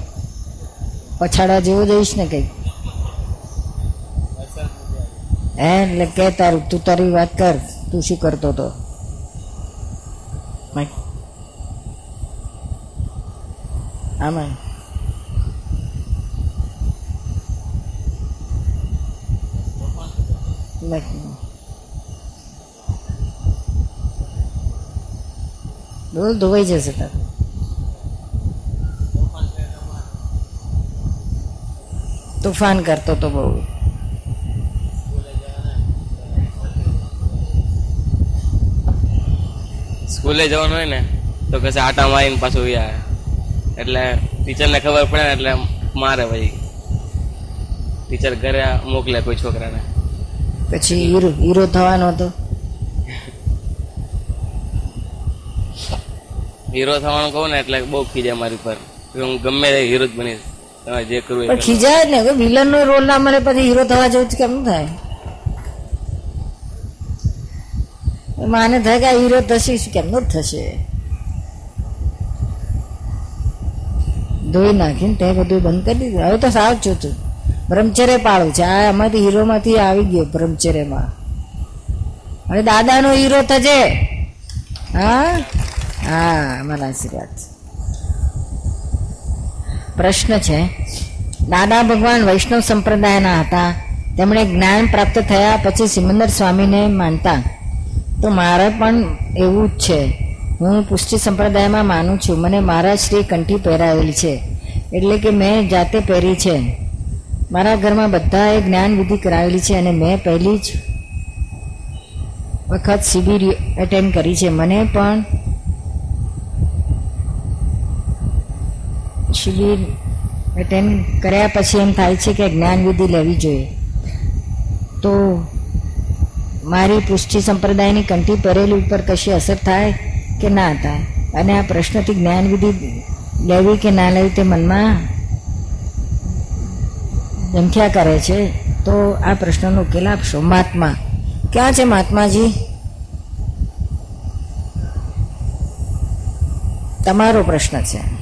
પછાડા 1.19 1.61
જેવો 1.65 1.81
જઈશ 1.89 2.13
ને 2.19 2.25
કઈ 2.31 2.45
હે 5.61 5.71
એટલે 5.83 6.05
કે 6.15 6.25
તારું 6.39 6.63
તું 6.69 6.81
તારી 6.87 7.11
વાત 7.17 7.31
કર 7.39 7.55
તું 7.89 8.01
શું 8.07 8.19
કરતો 8.23 8.67
તો 10.69 10.75
માય. 10.75 10.89
આમાં 14.21 14.51
લખ. 20.81 21.11
ડોલ 26.11 26.33
ધોવાઈ 26.39 26.65
જશે 26.65 26.93
તારું 26.93 27.25
તુફાન 32.43 32.79
કરતો 32.83 33.13
તો 33.15 33.29
બહુ 33.29 33.43
સ્કૂલે 40.13 40.43
જવાનું 40.51 40.77
હોય 40.77 40.87
ને 40.93 40.99
તો 41.51 41.55
કશે 41.63 41.79
આટા 41.85 42.07
મારીને 42.13 42.37
પાછું 42.43 42.65
આવે. 42.81 42.97
એટલે 43.81 44.01
ટીચરને 44.41 44.79
ખબર 44.83 45.05
પડે 45.11 45.23
ને 45.27 45.31
એટલે 45.35 45.51
મારે 46.01 46.23
ભાઈ 46.31 46.51
ટીચર 48.05 48.33
ઘરે 48.43 48.63
મોકલે 48.91 49.19
કોઈ 49.25 49.39
છોકરાને. 49.41 49.81
પછી 50.69 51.01
હીરો 51.11 51.29
હીરો 51.41 51.63
થવાનો 51.75 52.05
હતો? 52.11 52.27
હીરો 56.73 56.93
થવાનું 57.03 57.31
કહું 57.35 57.49
ને 57.51 57.57
એટલે 57.63 57.77
બહુ 57.91 57.99
ખીજે 58.13 58.33
મારી 58.41 58.63
પર 58.63 58.77
હું 59.19 59.31
ગમે 59.43 59.67
તે 59.75 59.81
હીરો 59.91 60.05
જ 60.09 60.13
બનીશ 60.17 60.43
તમે 60.83 60.99
જે 61.09 61.17
કરવું. 61.27 61.47
ખીજાય 61.65 62.03
ને 62.11 62.19
વિલન 62.41 62.67
નો 62.71 62.79
રોલ 62.89 63.03
ના 63.09 63.19
મળે 63.25 63.39
પછી 63.47 63.67
હીરો 63.69 63.83
થવા 63.91 64.09
જેવું 64.13 64.35
કેમ 64.41 64.53
થાય? 64.67 64.89
માને 68.49 68.79
થાય 68.79 68.99
કે 68.99 69.05
આ 69.05 69.11
હીરો 69.11 69.41
થશે 69.41 69.77
કેમનો 69.77 70.21
જ 70.21 70.23
થશે? 70.23 70.85
ધોઈ 74.51 74.73
નાખીને 74.73 75.13
તે 75.13 75.31
બધું 75.31 75.61
બંધ 75.61 75.85
કરી 75.85 75.93
દીધું. 75.93 76.21
હવે 76.21 76.37
તો 76.37 76.49
સાવ 76.49 76.73
છું 76.73 77.29
બ્રહ્મચર્ય 77.69 78.17
પાળું 78.17 78.53
છે. 78.53 78.61
આ 78.61 78.89
અમારી 78.89 79.19
હીરોમાંથી 79.19 79.77
આવી 79.77 80.05
ગયો 80.05 80.25
બ્રહ્મચર્યમાં. 80.25 81.19
અને 82.49 82.61
દાદાનો 82.61 83.11
હીરો 83.11 83.41
થજે. 83.41 83.89
હા? 84.93 85.37
હા 86.09 86.63
મારા 86.63 86.87
આશીર્વાદ. 86.87 87.27
પ્રશ્ન 89.97 90.37
છે. 90.37 90.65
દાદા 91.49 91.83
ભગવાન 91.83 92.25
વૈષ્ણવ 92.25 92.59
સંપ્રદાયના 92.59 93.39
હતા. 93.39 93.73
તેમણે 94.17 94.45
જ્ઞાન 94.45 94.85
પ્રાપ્ત 94.85 95.19
થયા 95.19 95.59
પછી 95.63 95.87
સિમંદર 95.87 96.27
સ્વામીને 96.27 96.87
માનતા. 96.87 97.58
તો 98.21 98.29
મારે 98.29 98.69
પણ 98.69 99.17
એવું 99.37 99.69
જ 99.69 99.71
છે. 99.71 100.13
હું 100.61 100.83
પુષ્ટિ 100.83 101.17
સંપ્રદાયમાં 101.17 101.85
માનું 101.85 102.19
છું. 102.19 102.37
મને 102.37 102.59
મારા 102.59 102.95
શ્રી 102.95 103.23
કંઠી 103.23 103.55
પહેરાવેલી 103.55 104.13
છે. 104.13 104.41
એટલે 104.93 105.17
કે 105.17 105.29
મેં 105.29 105.69
જાતે 105.69 105.99
પહેરી 105.99 106.35
છે. 106.35 106.75
મારા 107.51 107.75
ઘરમાં 107.75 108.11
બધાએ 108.11 108.61
જ્ઞાનવિધિ 108.61 109.17
કરાવેલી 109.17 109.59
છે 109.59 109.73
અને 109.73 109.91
મેં 109.91 110.23
પહેલી 110.23 110.57
જ 110.57 110.71
વખત 112.69 112.99
શિબિર 112.99 113.43
એટેન્ડ 113.79 114.13
કરી 114.13 114.35
છે. 114.35 114.49
મને 114.49 114.83
પણ 114.83 115.21
શિબિર 119.33 119.77
એટેન્ડ 120.59 121.05
કર્યા 121.23 121.47
પછી 121.47 121.77
એમ 121.77 121.91
થાય 121.91 122.15
છે 122.15 122.33
કે 122.33 122.49
જ્ઞાનવિધિ 122.49 123.07
લેવી 123.07 123.35
જોઈએ. 123.35 123.65
તો 125.03 125.43
મારી 126.69 126.99
પુષ્ટિ 126.99 127.41
સંપ્રદાયની 127.41 128.03
કંઠી 128.03 128.35
પરેલી 128.35 128.71
ઉપર 128.71 129.01
કશી 129.01 129.31
અસર 129.31 129.55
થાય 129.55 129.91
કે 130.41 130.49
ના 130.49 130.73
થાય? 130.73 130.99
અને 131.33 131.59
આ 131.59 131.61
પ્રશ્નથી 131.61 132.15
જ્ઞાન 132.15 132.47
વિધિ 132.47 133.01
લેવી 133.45 133.77
કે 133.77 133.91
ના 133.91 134.09
લેવી 134.09 134.29
તે 134.29 134.43
મનમાં 134.43 134.97
ઝંખ્યા 137.53 137.87
કરે 137.87 138.19
છે? 138.19 138.51
તો 138.85 139.11
આ 139.11 139.33
પ્રશ્નનો 139.33 139.81
ઉકેલ 139.81 140.07
આપશો. 140.07 140.41
મહાત્મા. 140.41 140.95
ક્યાં 141.53 141.73
છે 141.73 141.83
મહાત્માજી? 141.83 142.53
તમારો 147.05 147.43
પ્રશ્ન 147.43 147.81
છે. 147.81 148.18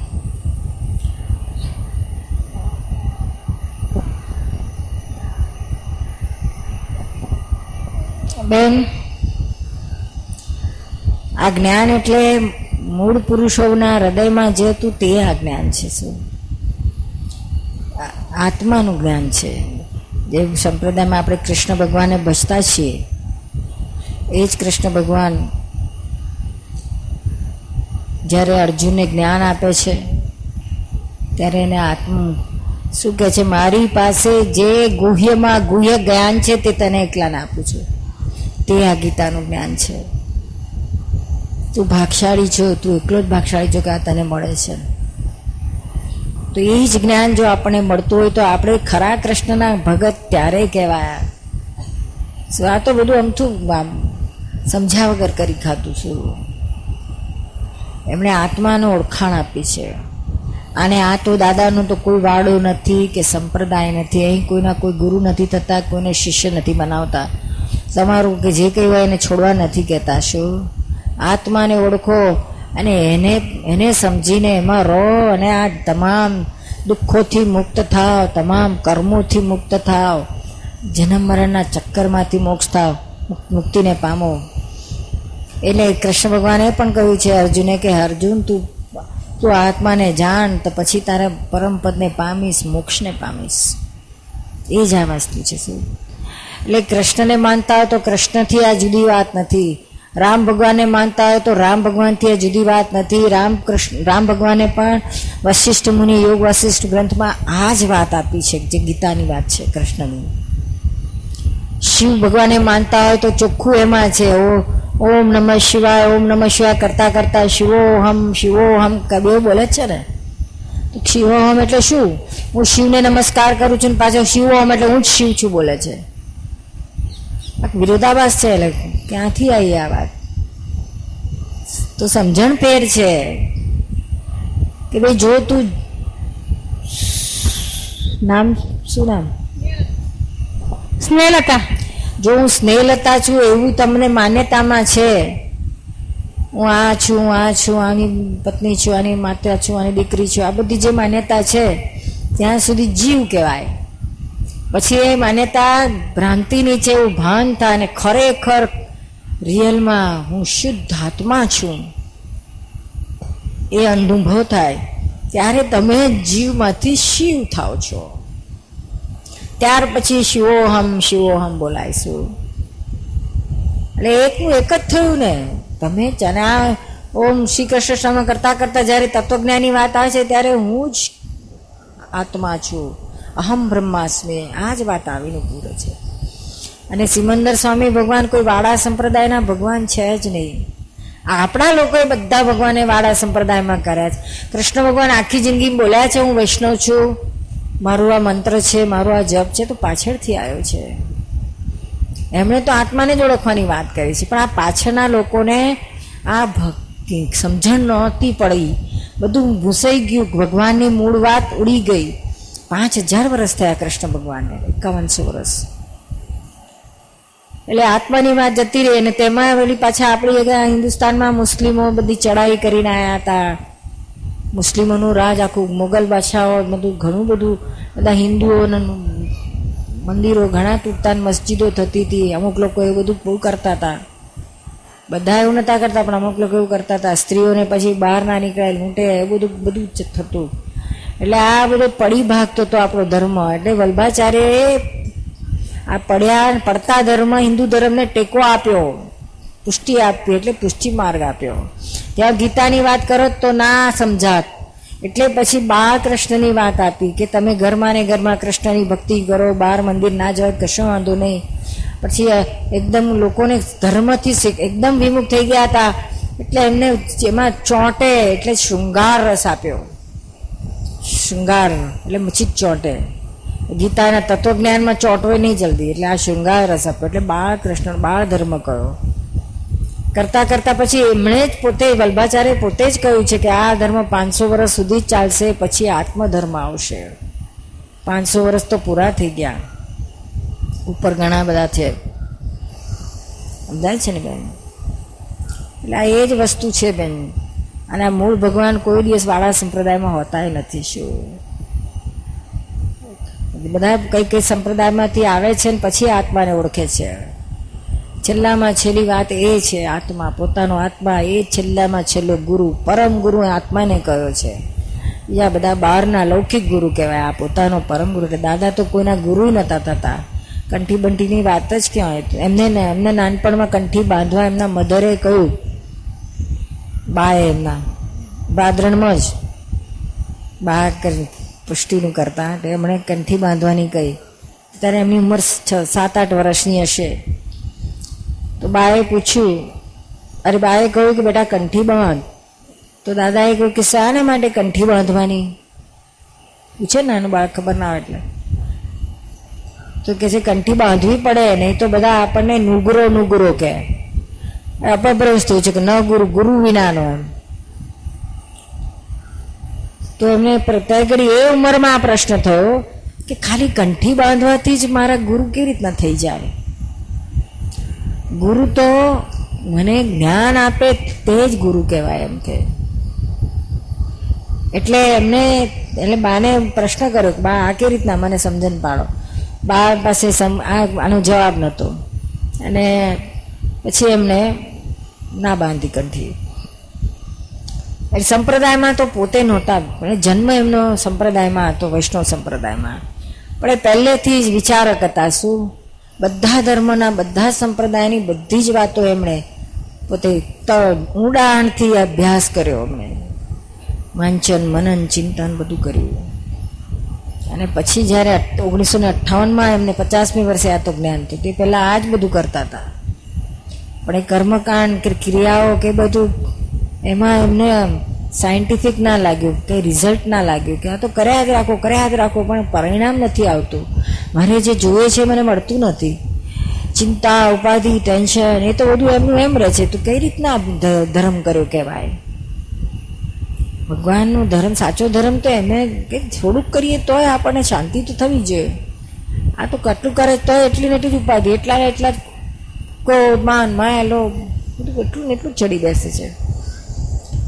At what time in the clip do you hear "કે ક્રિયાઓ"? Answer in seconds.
415.03-415.71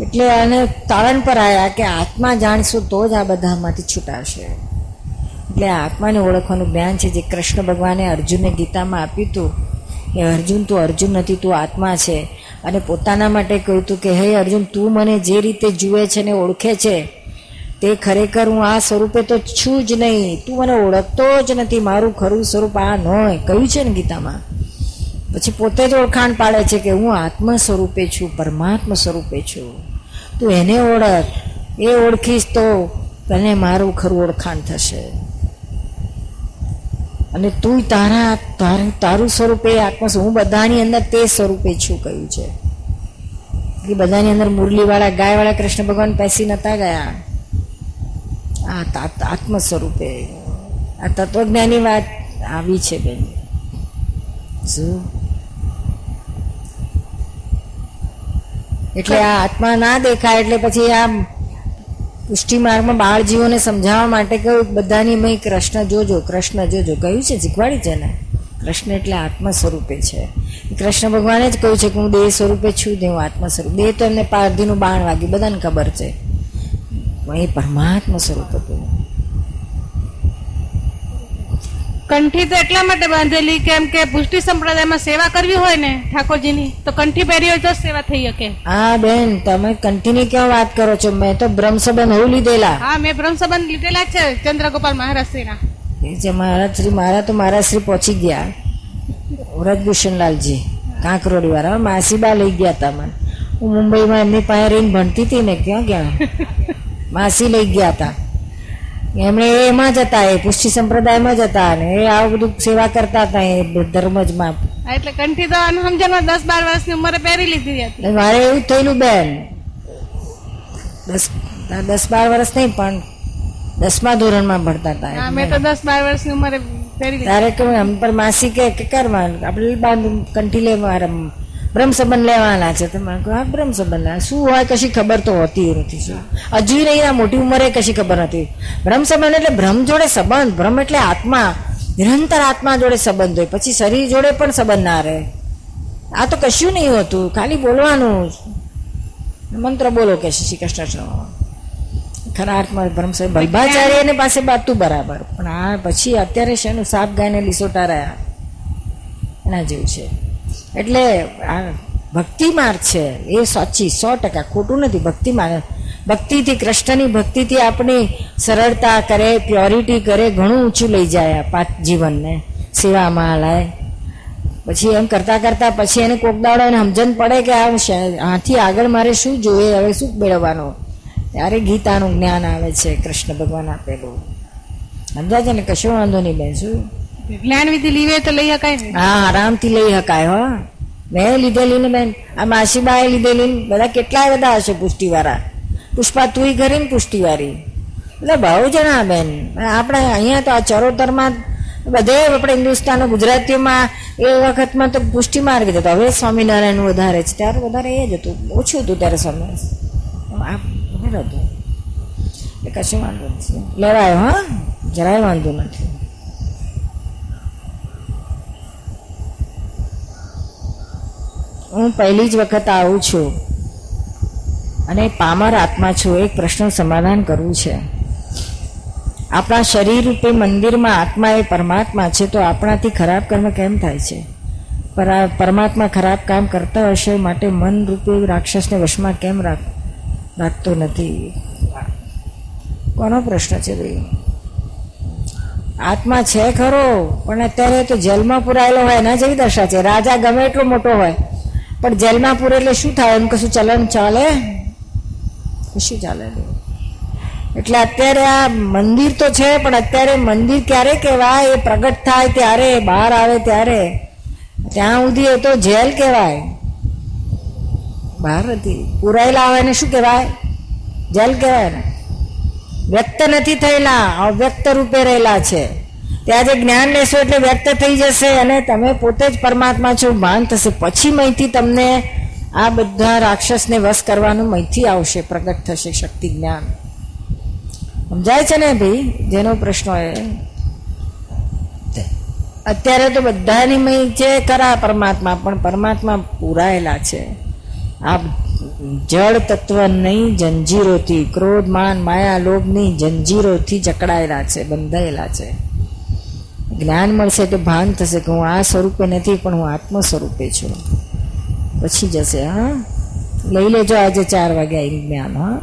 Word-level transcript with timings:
એટલે 0.04 0.30
આને 0.30 0.66
તારણ 0.66 1.20
પર 1.20 1.38
આવ્યા 1.38 1.68
કે 1.68 1.84
આત્મા 1.84 2.36
જાણશું 2.36 2.90
તો 2.90 3.08
જ 3.08 3.14
આ 3.14 3.24
બધામાંથી 3.24 3.84
છૂટાશે. 3.84 4.42
એટલે 4.42 5.70
આત્માને 5.70 6.20
ઓળખવાનું 6.20 6.72
જ્ઞાન 6.72 6.98
છે 6.98 7.10
જે 7.10 7.22
કૃષ્ણ 7.22 7.62
ભગવાને 7.62 8.08
અર્જુનને 8.08 8.52
ગીતામાં 8.52 9.02
આપ્યું 9.02 9.30
હતું. 9.30 9.52
કે 10.14 10.22
અર્જુન, 10.22 10.64
તું 10.64 10.80
અર્જુન 10.80 11.10
નથી, 11.10 11.36
તું 11.36 11.58
આત્મા 11.58 11.96
છે. 11.96 12.28
અને 12.64 12.82
પોતાના 12.88 13.30
માટે 13.30 13.60
કહ્યું 13.60 13.82
હતું 13.82 14.02
કે, 14.02 14.12
હે 14.12 14.36
અર્જુન, 14.36 14.64
તું 14.64 14.92
મને 14.92 15.20
જે 15.20 15.42
રીતે 15.42 15.72
જુએ 15.72 16.08
છે 16.08 16.24
ને 16.24 16.32
ઓળખે 16.32 16.76
છે, 16.76 17.08
તે 17.82 17.96
ખરેખર 17.96 18.50
હું 18.50 18.66
આ 18.66 18.80
સ્વરૂપે 18.80 19.22
તો 19.22 19.38
છું 19.38 19.86
જ 19.86 19.94
નહીં. 19.94 20.42
તું 20.48 20.58
મને 20.58 20.74
ઓળખતો 20.74 21.42
જ 21.42 21.52
નથી. 21.52 21.80
મારું 21.80 22.16
ખરું 22.16 22.44
સ્વરૂપ 22.44 22.78
આ 22.78 22.96
ન 22.96 23.08
હોય 23.08 23.38
કહ્યું 23.38 23.68
છે 23.68 23.84
ને 23.84 23.90
ગીતામાં. 23.90 24.49
પછી 25.34 25.52
પોતે 25.52 25.88
જ 25.88 25.94
ઓળખાણ 25.94 26.34
પાડે 26.34 26.64
છે 26.64 26.80
કે 26.80 26.90
હું 26.90 27.18
આત્મ 27.18 27.56
સ્વરૂપે 27.56 28.08
છું 28.08 28.38
પરમાત્મા 28.38 28.96
સ્વરૂપે 28.96 29.42
છું. 29.42 29.88
તું 30.40 30.52
એને 30.52 30.80
ઓળખ. 30.80 31.24
એ 31.80 31.86
ઓળખીશ 31.86 32.44
તો 32.44 32.90
તને 33.28 33.54
મારું 33.54 33.96
ખરું 33.96 34.24
ઓળખાણ 34.24 34.60
થશે. 34.60 35.02
અને 37.34 37.50
તું 37.50 37.82
તારા, 37.82 38.38
તારું 38.60 39.00
તારું 39.00 39.30
સ્વરૂપે 39.30 39.80
આત્મ 39.80 40.08
હું 40.20 40.34
બધાની 40.34 40.82
અંદર 40.82 41.00
તે 41.00 41.26
સ્વરૂપે 41.26 41.74
છું 41.74 42.04
કહ્યું 42.04 42.30
છે. 42.30 42.48
કે 43.88 43.94
બધાની 43.94 44.32
અંદર 44.32 44.50
મુરલીવાળા, 44.50 45.10
ગાયવાળા 45.10 45.52
કૃષ્ણ 45.52 45.86
ભગવાન 45.86 46.16
પેસી 46.16 46.46
નતા 46.46 46.76
ગયા. 46.76 47.14
આ 48.70 48.84
આત્મ 49.22 49.58
સ્વરૂપે 49.58 50.28
આ 51.04 51.08
તત્વજ્ઞાની 51.08 51.78
વાત 51.78 52.04
આવી 52.52 52.80
છે 52.80 52.98
બેન. 52.98 53.26
શું 54.68 55.19
એટલે 58.96 59.20
આ 59.20 59.44
આત્મા 59.44 59.76
ના 59.76 59.98
દેખાય 59.98 60.40
એટલે 60.40 60.58
પછી 60.58 60.92
આ 60.92 61.08
પુષ્ટિ 62.28 62.58
માર્ગમાં 62.58 62.98
બાળ 62.98 63.22
જીવોને 63.22 63.58
સમજાવવા 63.58 64.08
માટે 64.08 64.38
કહ્યું, 64.38 64.74
બધાની 64.74 65.16
મય 65.16 65.36
કૃષ્ણ 65.36 65.84
જોજો 65.84 66.20
કૃષ્ણ 66.20 66.66
જોજો. 66.66 66.96
કહ્યું 66.96 67.24
છે, 67.24 67.40
શીખવાડી 67.40 67.80
છે 67.80 67.96
ને? 67.96 68.18
કૃષ્ણ 68.66 68.92
એટલે 68.92 69.14
આત્મા 69.14 69.52
સ્વરૂપે 69.52 70.02
છે. 70.02 70.28
કૃષ્ણ 70.80 71.10
ભગવાને 71.10 71.52
જ 71.52 71.62
કહ્યું 71.62 71.78
છે 71.78 71.90
કે 71.90 72.00
હું 72.00 72.12
દેહ 72.12 72.30
સ્વરૂપે 72.30 72.72
છું 72.72 72.98
ને 73.02 73.08
હું 73.08 73.22
આત્મા 73.22 73.48
સ્વરૂપ. 73.48 73.74
દેહ 73.74 73.92
તો 73.92 74.06
એમને 74.06 74.24
પારધીનું 74.24 74.80
બાણ 74.80 75.02
વાગ્યું, 75.02 75.32
બધાને 75.32 75.60
ખબર 75.60 75.84
છે. 75.84 76.14
એ 77.36 77.48
પરમાત્મા 77.48 78.18
સ્વરૂપ 78.18 78.56
હતું. 78.56 78.89
કંઠી 82.10 82.46
તો 82.46 82.56
એટલા 82.56 82.84
માટે 82.84 83.08
બાંધેલી 83.08 83.60
કેમ 83.60 83.84
કે 83.88 84.04
પુષ્ટિ 84.12 84.40
સંપ્રદાયમાં 84.42 85.00
સેવા 85.00 85.30
કરવી 85.30 85.56
હોય 85.56 85.76
ને 85.76 85.92
ઠાકોરજીની 86.12 86.70
તો 86.86 86.92
કંઠી 86.92 87.24
પહેરી 87.24 87.50
હોય 87.50 87.58
તો 87.58 87.74
સેવા 87.74 88.02
થઈ 88.02 88.22
શકે. 88.28 88.48
હા 88.66 88.98
બેન 88.98 89.42
તમે 89.42 89.74
કંઠીની 89.74 90.26
ક્યાં 90.26 90.50
વાત 90.50 90.70
કરો 90.76 90.96
છો? 90.96 91.12
મેં 91.12 91.38
તો 91.38 91.50
બ્રહ્મ 91.50 91.78
સંબંધ 91.78 92.14
હું 92.14 92.32
લીધેલા. 92.32 92.76
હા 92.76 92.98
મેં 92.98 93.18
બ્રહ્મ 93.18 93.36
સંબંધ 93.36 93.68
લીધેલા 93.68 94.06
છે 94.06 94.24
ચંદ્રગોપાલ 94.44 94.96
મહારાજશ્રીના. 94.96 95.58
એ 96.06 96.16
જે 96.16 96.32
મહારાજ 96.32 96.72
શ્રી 96.76 96.90
મારા 96.92 97.22
તો 97.22 97.34
મહારાજ 97.34 97.66
શ્રી 97.66 97.80
પહોંચી 97.80 98.14
ગયા. 98.14 98.48
વ્રજભૂષણલાલજી 99.60 100.60
કાંકરોડી 101.04 101.52
વાળા 101.52 101.80
માસીબા 101.80 102.34
લઈ 102.36 102.52
ગયા 102.52 102.74
હતા 102.74 102.92
હું 103.62 103.74
મુંબઈમાં 103.74 104.20
એમની 104.20 104.42
પાસે 104.42 104.70
રહીને 104.70 104.92
ભણતી 104.92 105.26
હતી 105.26 105.42
ને 105.42 105.56
ક્યાં 105.56 105.86
ગયા? 105.86 106.12
માસી 107.14 107.50
લઈ 107.50 107.66
ગયા 107.66 107.92
હતા 107.92 108.14
એમણે 109.18 109.48
એમાં 109.68 109.94
જ 109.94 110.00
હતા 110.06 110.24
એ 110.24 110.38
પુષ્ટિ 110.38 110.70
સંપ્રદાયમાં 110.70 111.36
જ 111.36 111.42
હતા 111.42 111.70
અને 111.74 111.86
એ 111.96 112.08
આવું 112.08 112.32
બધું 112.34 112.52
સેવા 112.60 112.88
કરતા 112.88 113.26
હતા 113.26 113.42
એ 113.42 113.64
ધર્મ 113.94 114.18
જ 114.24 114.32
માં 114.38 114.56
એટલે 114.96 115.12
કંઠી 115.12 115.48
તો 115.48 115.60
સમજણમાં 115.68 116.26
દસ 116.26 116.44
બાર 116.46 116.64
વર્ષની 116.64 116.94
ઉંમરે 116.94 117.20
પહેરી 117.20 117.50
લીધી 117.54 117.84
હતી. 117.84 118.12
મારે 118.12 118.38
એવું 118.46 118.62
જ 118.62 118.66
થયેલું 118.68 119.00
બેન. 119.00 119.28
દસ 121.08 121.24
દસ 121.88 122.04
બાર 122.10 122.28
વર્ષ 122.30 122.56
નહીં 122.56 122.74
પણ 122.78 122.96
દસમા 123.82 124.16
ધોરણમાં 124.16 124.62
ભણતા 124.66 124.94
હતા 124.94 125.32
મેં 125.32 125.50
તો 125.50 125.58
દસ 125.60 125.82
બાર 125.86 126.02
વર્ષની 126.04 126.34
ઉંમરે 126.34 126.60
પહેરી 127.00 127.18
લીધી. 127.18 127.26
તારે 127.26 127.50
કહું 127.52 127.74
એમ 127.76 127.90
પર 128.02 128.12
માસી 128.12 128.50
કે 128.50 128.86
કરવાનું 128.92 129.42
આપણે 129.46 129.76
બાંધ 129.76 130.06
કંઠી 130.36 130.62
લેવા 130.62 130.98
બ્રહ્મ 131.74 131.92
સંબંધ 131.92 132.26
લેવાના 132.26 132.74
છે. 132.74 132.88
તો 132.88 133.00
મેં 133.00 133.24
કહ્યું 133.24 133.38
હા 133.38 133.44
બ્રહ્મ 133.44 133.72
સંબંધ. 133.72 134.22
શું 134.22 134.50
હોય, 134.50 134.66
કશી 134.66 134.90
ખબર 134.90 135.20
તો 135.20 135.34
હોતી 135.34 135.76
નથી. 135.76 136.00
શું? 136.00 136.20
હજુ 136.54 136.76
નહીં 136.76 137.10
આ 137.10 137.12
મોટી 137.12 137.38
ઉંમરે 137.38 137.70
કશી 137.70 137.94
ખબર 137.94 138.18
નથી. 138.18 138.48
બ્રહ્મ 138.84 139.04
સંબંધ 139.04 139.36
એટલે 139.36 139.56
બ્રહ્મ 139.56 139.86
જોડે 139.86 140.08
સંબંધ. 140.08 140.54
બ્રહ્મ 140.54 140.80
એટલે 140.80 140.98
આત્મા. 140.98 141.54
નિરંતર 141.98 142.42
આત્મા 142.42 142.78
જોડે 142.78 142.96
સંબંધ 142.96 143.38
હોય. 143.38 143.46
પછી 143.46 143.72
શરીર 143.72 144.10
જોડે 144.10 144.32
પણ 144.32 144.52
સંબંધ 144.52 144.84
ના 144.84 145.02
રહે. 145.02 145.26
આ 146.18 146.26
તો 146.26 146.38
કશું 146.42 146.74
નહીં 146.74 146.92
હોતું. 146.92 147.34
ખાલી 147.34 147.56
બોલવાનું 147.56 148.32
મંત્ર 149.52 149.90
બોલો 149.90 150.16
કે 150.16 150.30
શ્રી 150.30 150.58
કૃષ્ણ 150.58 151.26
ખરા 152.38 152.58
અર્થમાં 152.58 152.88
બ્રહ્મ 152.88 153.12
સંબંધ 153.12 153.36
બલ્ભાચાર્યને 153.36 154.12
પાસે 154.12 154.42
બાતું 154.42 154.78
બરાબર. 154.78 155.18
પણ 155.18 155.48
આ 155.48 155.78
પછી 155.84 156.14
અત્યારે 156.14 156.56
શેનું 156.56 156.86
સાપ 156.86 157.10
ગાયને 157.18 157.42
લીસોટા 157.42 157.86
રહ્યા? 157.86 158.12
એના 159.46 159.64
જેવું 159.64 159.86
છે. 159.86 160.29
એટલે 160.78 161.22
આ 161.22 161.72
ભક્તિ 162.14 162.46
માર્ગ 162.50 162.78
છે, 162.78 163.14
એ 163.28 163.44
સાચી, 163.44 163.90
સો 163.90 164.16
ટકા 164.16 164.42
ખોટું 164.42 164.80
નથી 164.80 165.00
ભક્તિ 165.00 165.32
માર્ગ 165.32 165.62
ભક્તિથી, 166.08 166.56
કૃષ્ણની 166.56 167.06
ભક્તિથી 167.06 167.58
આપણી 167.58 168.08
સરળતા 168.38 169.02
કરે, 169.08 169.38
પ્યોરિટી 169.38 170.00
કરે, 170.00 170.30
ઘણું 170.30 170.66
ઊંચું 170.66 170.90
લઈ 170.90 171.06
જાય 171.06 171.42
પાત 171.42 171.82
જીવનને. 171.84 172.44
સેવામાં 172.74 173.38
લાય. 173.38 173.72
પછી 174.66 174.90
એમ 174.90 175.06
કરતા 175.06 175.38
કરતા 175.38 175.70
પછી 175.70 176.02
એને 176.02 176.16
કોક 176.16 176.42
દાડો 176.42 176.64
એને 176.64 176.78
સમજણ 176.78 177.14
પડે 177.14 177.42
કે 177.42 177.54
આ 177.54 177.70
આથી 178.34 178.56
આગળ 178.56 178.88
મારે 178.88 179.14
શું 179.14 179.42
જોઈએ, 179.42 179.74
હવે 179.74 179.94
શું 179.94 180.20
મેળવવાનું? 180.20 180.74
ત્યારે 181.32 181.60
ગીતાનું 181.60 182.14
જ્ઞાન 182.14 182.46
આવે 182.46 182.72
છે, 182.72 182.96
કૃષ્ણ 182.96 183.34
ભગવાન 183.34 183.70
આપેલું. 183.70 184.18
સમજાય 185.14 185.44
છે 185.44 185.52
ને? 185.52 185.62
કશો 185.62 185.90
વાંધો 185.90 186.22
નહીં 186.22 186.38
બેન, 186.38 186.54
શું? 186.54 186.99
જ્ઞાન 187.38 187.70
વિધિ 187.70 187.90
લીવે 187.90 188.20
તો 188.20 188.32
લઈ 188.32 188.52
શકાય 188.52 188.76
હા, 188.76 189.28
આરામથી 189.30 189.70
લઈ 189.70 189.92
શકાય 189.92 190.28
હો. 190.28 190.48
મેં 191.12 191.38
લીધેલી 191.38 191.78
ને 191.78 191.88
બેન. 191.88 192.14
આ 192.38 192.46
માસીબાએ 192.46 193.08
લીધેલી 193.08 193.68
બધા 193.68 193.88
કેટલાય 193.88 194.38
બધા 194.38 194.56
હશે 194.56 194.74
પુષ્ટિવાળા. 194.74 195.40
પુષ્પા 195.96 196.26
તુંય 196.26 196.54
ખરી 196.54 196.80
ને 196.80 196.86
પુષ્ટિવાળી. 196.86 197.48
એટલે 197.48 198.36
બહુ 198.36 198.70
જણા 198.70 199.04
બેન. 199.04 199.60
આપણે 199.60 200.00
અહીંયા 200.00 200.42
તો 200.42 200.52
આ 200.52 200.60
ચરોતરમાં 200.60 201.34
બધે 201.88 202.26
આપણે 202.26 202.54
હિન્દુસ્તાન 202.54 203.06
ગુજરાતીઓમાં 203.06 203.90
એ 204.20 204.24
વખતમાં 204.24 204.90
તો 204.90 205.00
પુષ્ટિ 205.12 205.40
માર્ગ 205.40 205.78
હતો 205.78 205.90
હવે 205.90 206.10
સ્વામિનારાયણ 206.10 206.76
વધારે 206.76 207.24
છે. 207.24 207.38
ત્યારે 207.38 207.60
વધારે 207.60 208.04
એ 208.04 208.10
જ 208.10 208.14
હતું. 208.14 208.50
ઓછું 208.52 208.82
હતું 208.82 209.00
ત્યારે 209.00 209.18
સ્વામી. 209.18 209.44
આ 209.44 210.56
વધારે 210.56 211.20
હતું. 211.20 211.50
એ 212.68 212.70
કશું 212.70 213.02
વાંધો 213.02 213.26
નથી. 213.26 213.82
લેવાયો, 213.82 214.18
હા. 214.18 214.34
જરાય 214.96 215.20
વાંધો 215.20 215.52
નથી. 215.52 215.99
હું 221.74 221.92
પહેલી 221.92 222.30
જ 222.30 222.36
વખત 222.36 222.70
આવું 222.70 223.02
છું. 223.02 223.38
અને 224.88 225.08
પામર 225.08 225.54
આત્મા 225.54 225.92
છું, 225.92 226.20
એક 226.20 226.36
પ્રશ્ન 226.36 226.70
સમાધાન 226.70 227.24
કરવું 227.24 227.56
છે. 227.56 227.80
આપણા 229.32 229.62
શરીર 229.62 230.06
રૂપે 230.06 230.32
મંદિરમાં 230.32 231.02
આત્મા 231.02 231.32
એ 231.32 231.42
પરમાત્મા 231.42 232.10
છે, 232.10 232.28
તો 232.28 232.40
આપણાથી 232.40 232.90
ખરાબ 232.90 233.22
કર્મ 233.30 233.50
કેમ 233.50 233.78
થાય 233.78 234.00
છે? 234.00 234.26
પર 234.96 235.30
પરમાત્મા 235.38 235.88
ખરાબ 235.88 236.18
કામ 236.28 236.46
કરતા 236.46 236.90
હશે 236.90 237.16
માટે 237.16 237.48
મન 237.48 237.86
રૂપે 237.86 238.26
રાક્ષસને 238.26 238.78
વશમાં 238.78 239.14
કેમ 239.14 239.42
રાખ, 239.42 239.58
રાખતો 240.38 240.76
નથી? 240.76 241.34
કોનો 242.98 243.22
પ્રશ્ન 243.22 243.58
છે 243.58 243.76
ભાઈ? 243.76 244.06
આત્મા 245.80 246.22
છે 246.22 246.52
ખરો, 246.52 247.22
પણ 247.26 247.44
અત્યારે 247.44 247.84
તો 247.84 247.98
જેલમાં 247.98 248.42
પુરાયેલો 248.42 248.82
હોય, 248.82 248.96
એના 248.96 249.16
જેવી 249.16 249.36
દશા 249.36 249.66
છે. 249.66 249.82
રાજા 249.82 250.18
ગમે 250.18 250.46
એટલો 250.46 250.64
મોટો 250.64 250.90
હોય. 250.90 251.16
પણ 251.82 251.94
જેલમાં 251.94 252.36
પૂરે 252.36 252.58
એટલે 252.58 252.74
શું 252.74 252.96
થાય? 252.96 253.16
એમ 253.16 253.28
કશું 253.28 253.52
ચલણ 253.52 253.86
ચાલે? 253.86 254.26
કશું 255.76 256.00
ચાલે 256.00 256.26
એટલે 257.58 257.78
અત્યારે 257.78 258.26
આ 258.26 258.48
મંદિર 258.48 259.12
તો 259.20 259.30
છે, 259.30 259.58
પણ 259.58 259.76
અત્યારે 259.76 260.16
મંદિર 260.16 260.64
ક્યારે 260.68 260.94
કહેવાય? 260.94 261.46
એ 261.46 261.56
પ્રગટ 261.56 261.94
થાય 261.94 262.28
ત્યારે, 262.28 262.80
બહાર 262.80 263.12
આવે 263.14 263.40
ત્યારે. 263.40 264.10
ત્યાં 264.74 265.02
સુધી 265.02 265.24
એ 265.24 265.36
તો 265.38 265.56
જેલ 265.56 265.92
કહેવાય. 265.92 266.42
બહાર 268.20 268.46
નથી 268.46 268.98
પુરાયેલા 269.02 269.42
આવે 269.42 269.62
ને 269.62 269.74
શું 269.74 269.92
કહેવાય? 269.92 270.26
જેલ 271.12 271.34
કહેવાય 271.34 271.70
ને 271.70 271.84
વ્યક્ત 272.90 273.22
નથી 273.30 273.56
થયેલા, 273.56 274.08
અવ્યક્ત 274.20 274.68
રૂપે 274.68 275.04
રહેલા 275.04 275.40
છે. 275.40 275.89
ત્યાં 276.26 276.44
જે 276.44 276.62
જ્ઞાન 276.62 276.90
લેશો 276.90 277.18
એટલે 277.18 277.38
વ્યક્ત 277.38 277.80
થઈ 277.82 277.96
જશે 277.96 278.28
અને 278.28 278.62
તમે 278.62 278.94
પોતે 278.94 279.30
જ 279.30 279.42
પરમાત્મા 279.42 279.94
છો. 279.94 280.12
ભાન 280.12 280.46
થશે. 280.46 280.70
પછી 280.70 281.12
મહીથી 281.12 281.48
તમને 281.48 282.04
આ 282.56 282.70
બધા 282.70 283.18
રાક્ષસને 283.18 283.78
વશ 283.78 284.04
કરવાનું 284.08 284.50
મહીથી 284.50 284.86
આવશે. 284.86 285.22
પ્રગટ 285.22 285.56
થશે 285.66 285.92
શક્તિ 285.92 286.30
જ્ઞાન. 286.30 286.62
સમજાય 288.10 288.44
છે 288.44 288.58
ને 288.58 288.74
ભાઈ? 288.74 289.04
જેનો 289.30 289.54
પ્રશ્ન 289.54 289.96
એ. 289.96 290.16
અત્યારે 292.66 293.10
તો 293.10 293.22
બધાની 293.22 293.78
મય 293.78 294.10
છે 294.10 294.46
ખરા 294.46 294.76
પરમાત્મા, 294.76 295.40
પણ 295.44 295.62
પરમાત્મા 295.62 296.18
પૂરાયેલા 296.40 296.98
છે. 296.98 297.28
આ 298.02 298.18
જળ 299.10 299.38
તત્વની 299.38 300.36
જંજીરોથી 300.36 301.32
ક્રોધ, 301.34 301.68
માન, 301.68 302.02
માયા 302.02 302.38
લોભની 302.38 302.98
જંજીરોથી 302.98 303.80
જકડાયેલા 303.80 304.44
છે, 304.44 304.64
બંધાયેલા 304.64 305.28
છે. 305.28 305.69
જ્ઞાન 306.80 307.10
મળશે 307.12 307.46
તો 307.46 307.58
ભાન 307.58 307.92
થશે 307.92 308.20
કે 308.20 308.32
હું 308.32 308.48
આ 308.48 308.62
સ્વરૂપે 308.62 309.06
નથી, 309.06 309.36
પણ 309.36 309.56
હું 309.56 309.70
આત્મ 309.70 310.00
સ્વરૂપે 310.00 310.50
છું. 310.50 310.72
પછી 311.82 312.08
જશે, 312.08 312.46
હા? 312.46 312.86
લઈ 313.46 313.70
લેજો 313.70 313.96
આજે 313.96 314.24
ચાર 314.24 314.52
વાગે 314.52 314.78
અહીં 314.78 315.08
જ્ઞાન, 315.08 315.38
હા? 315.38 315.62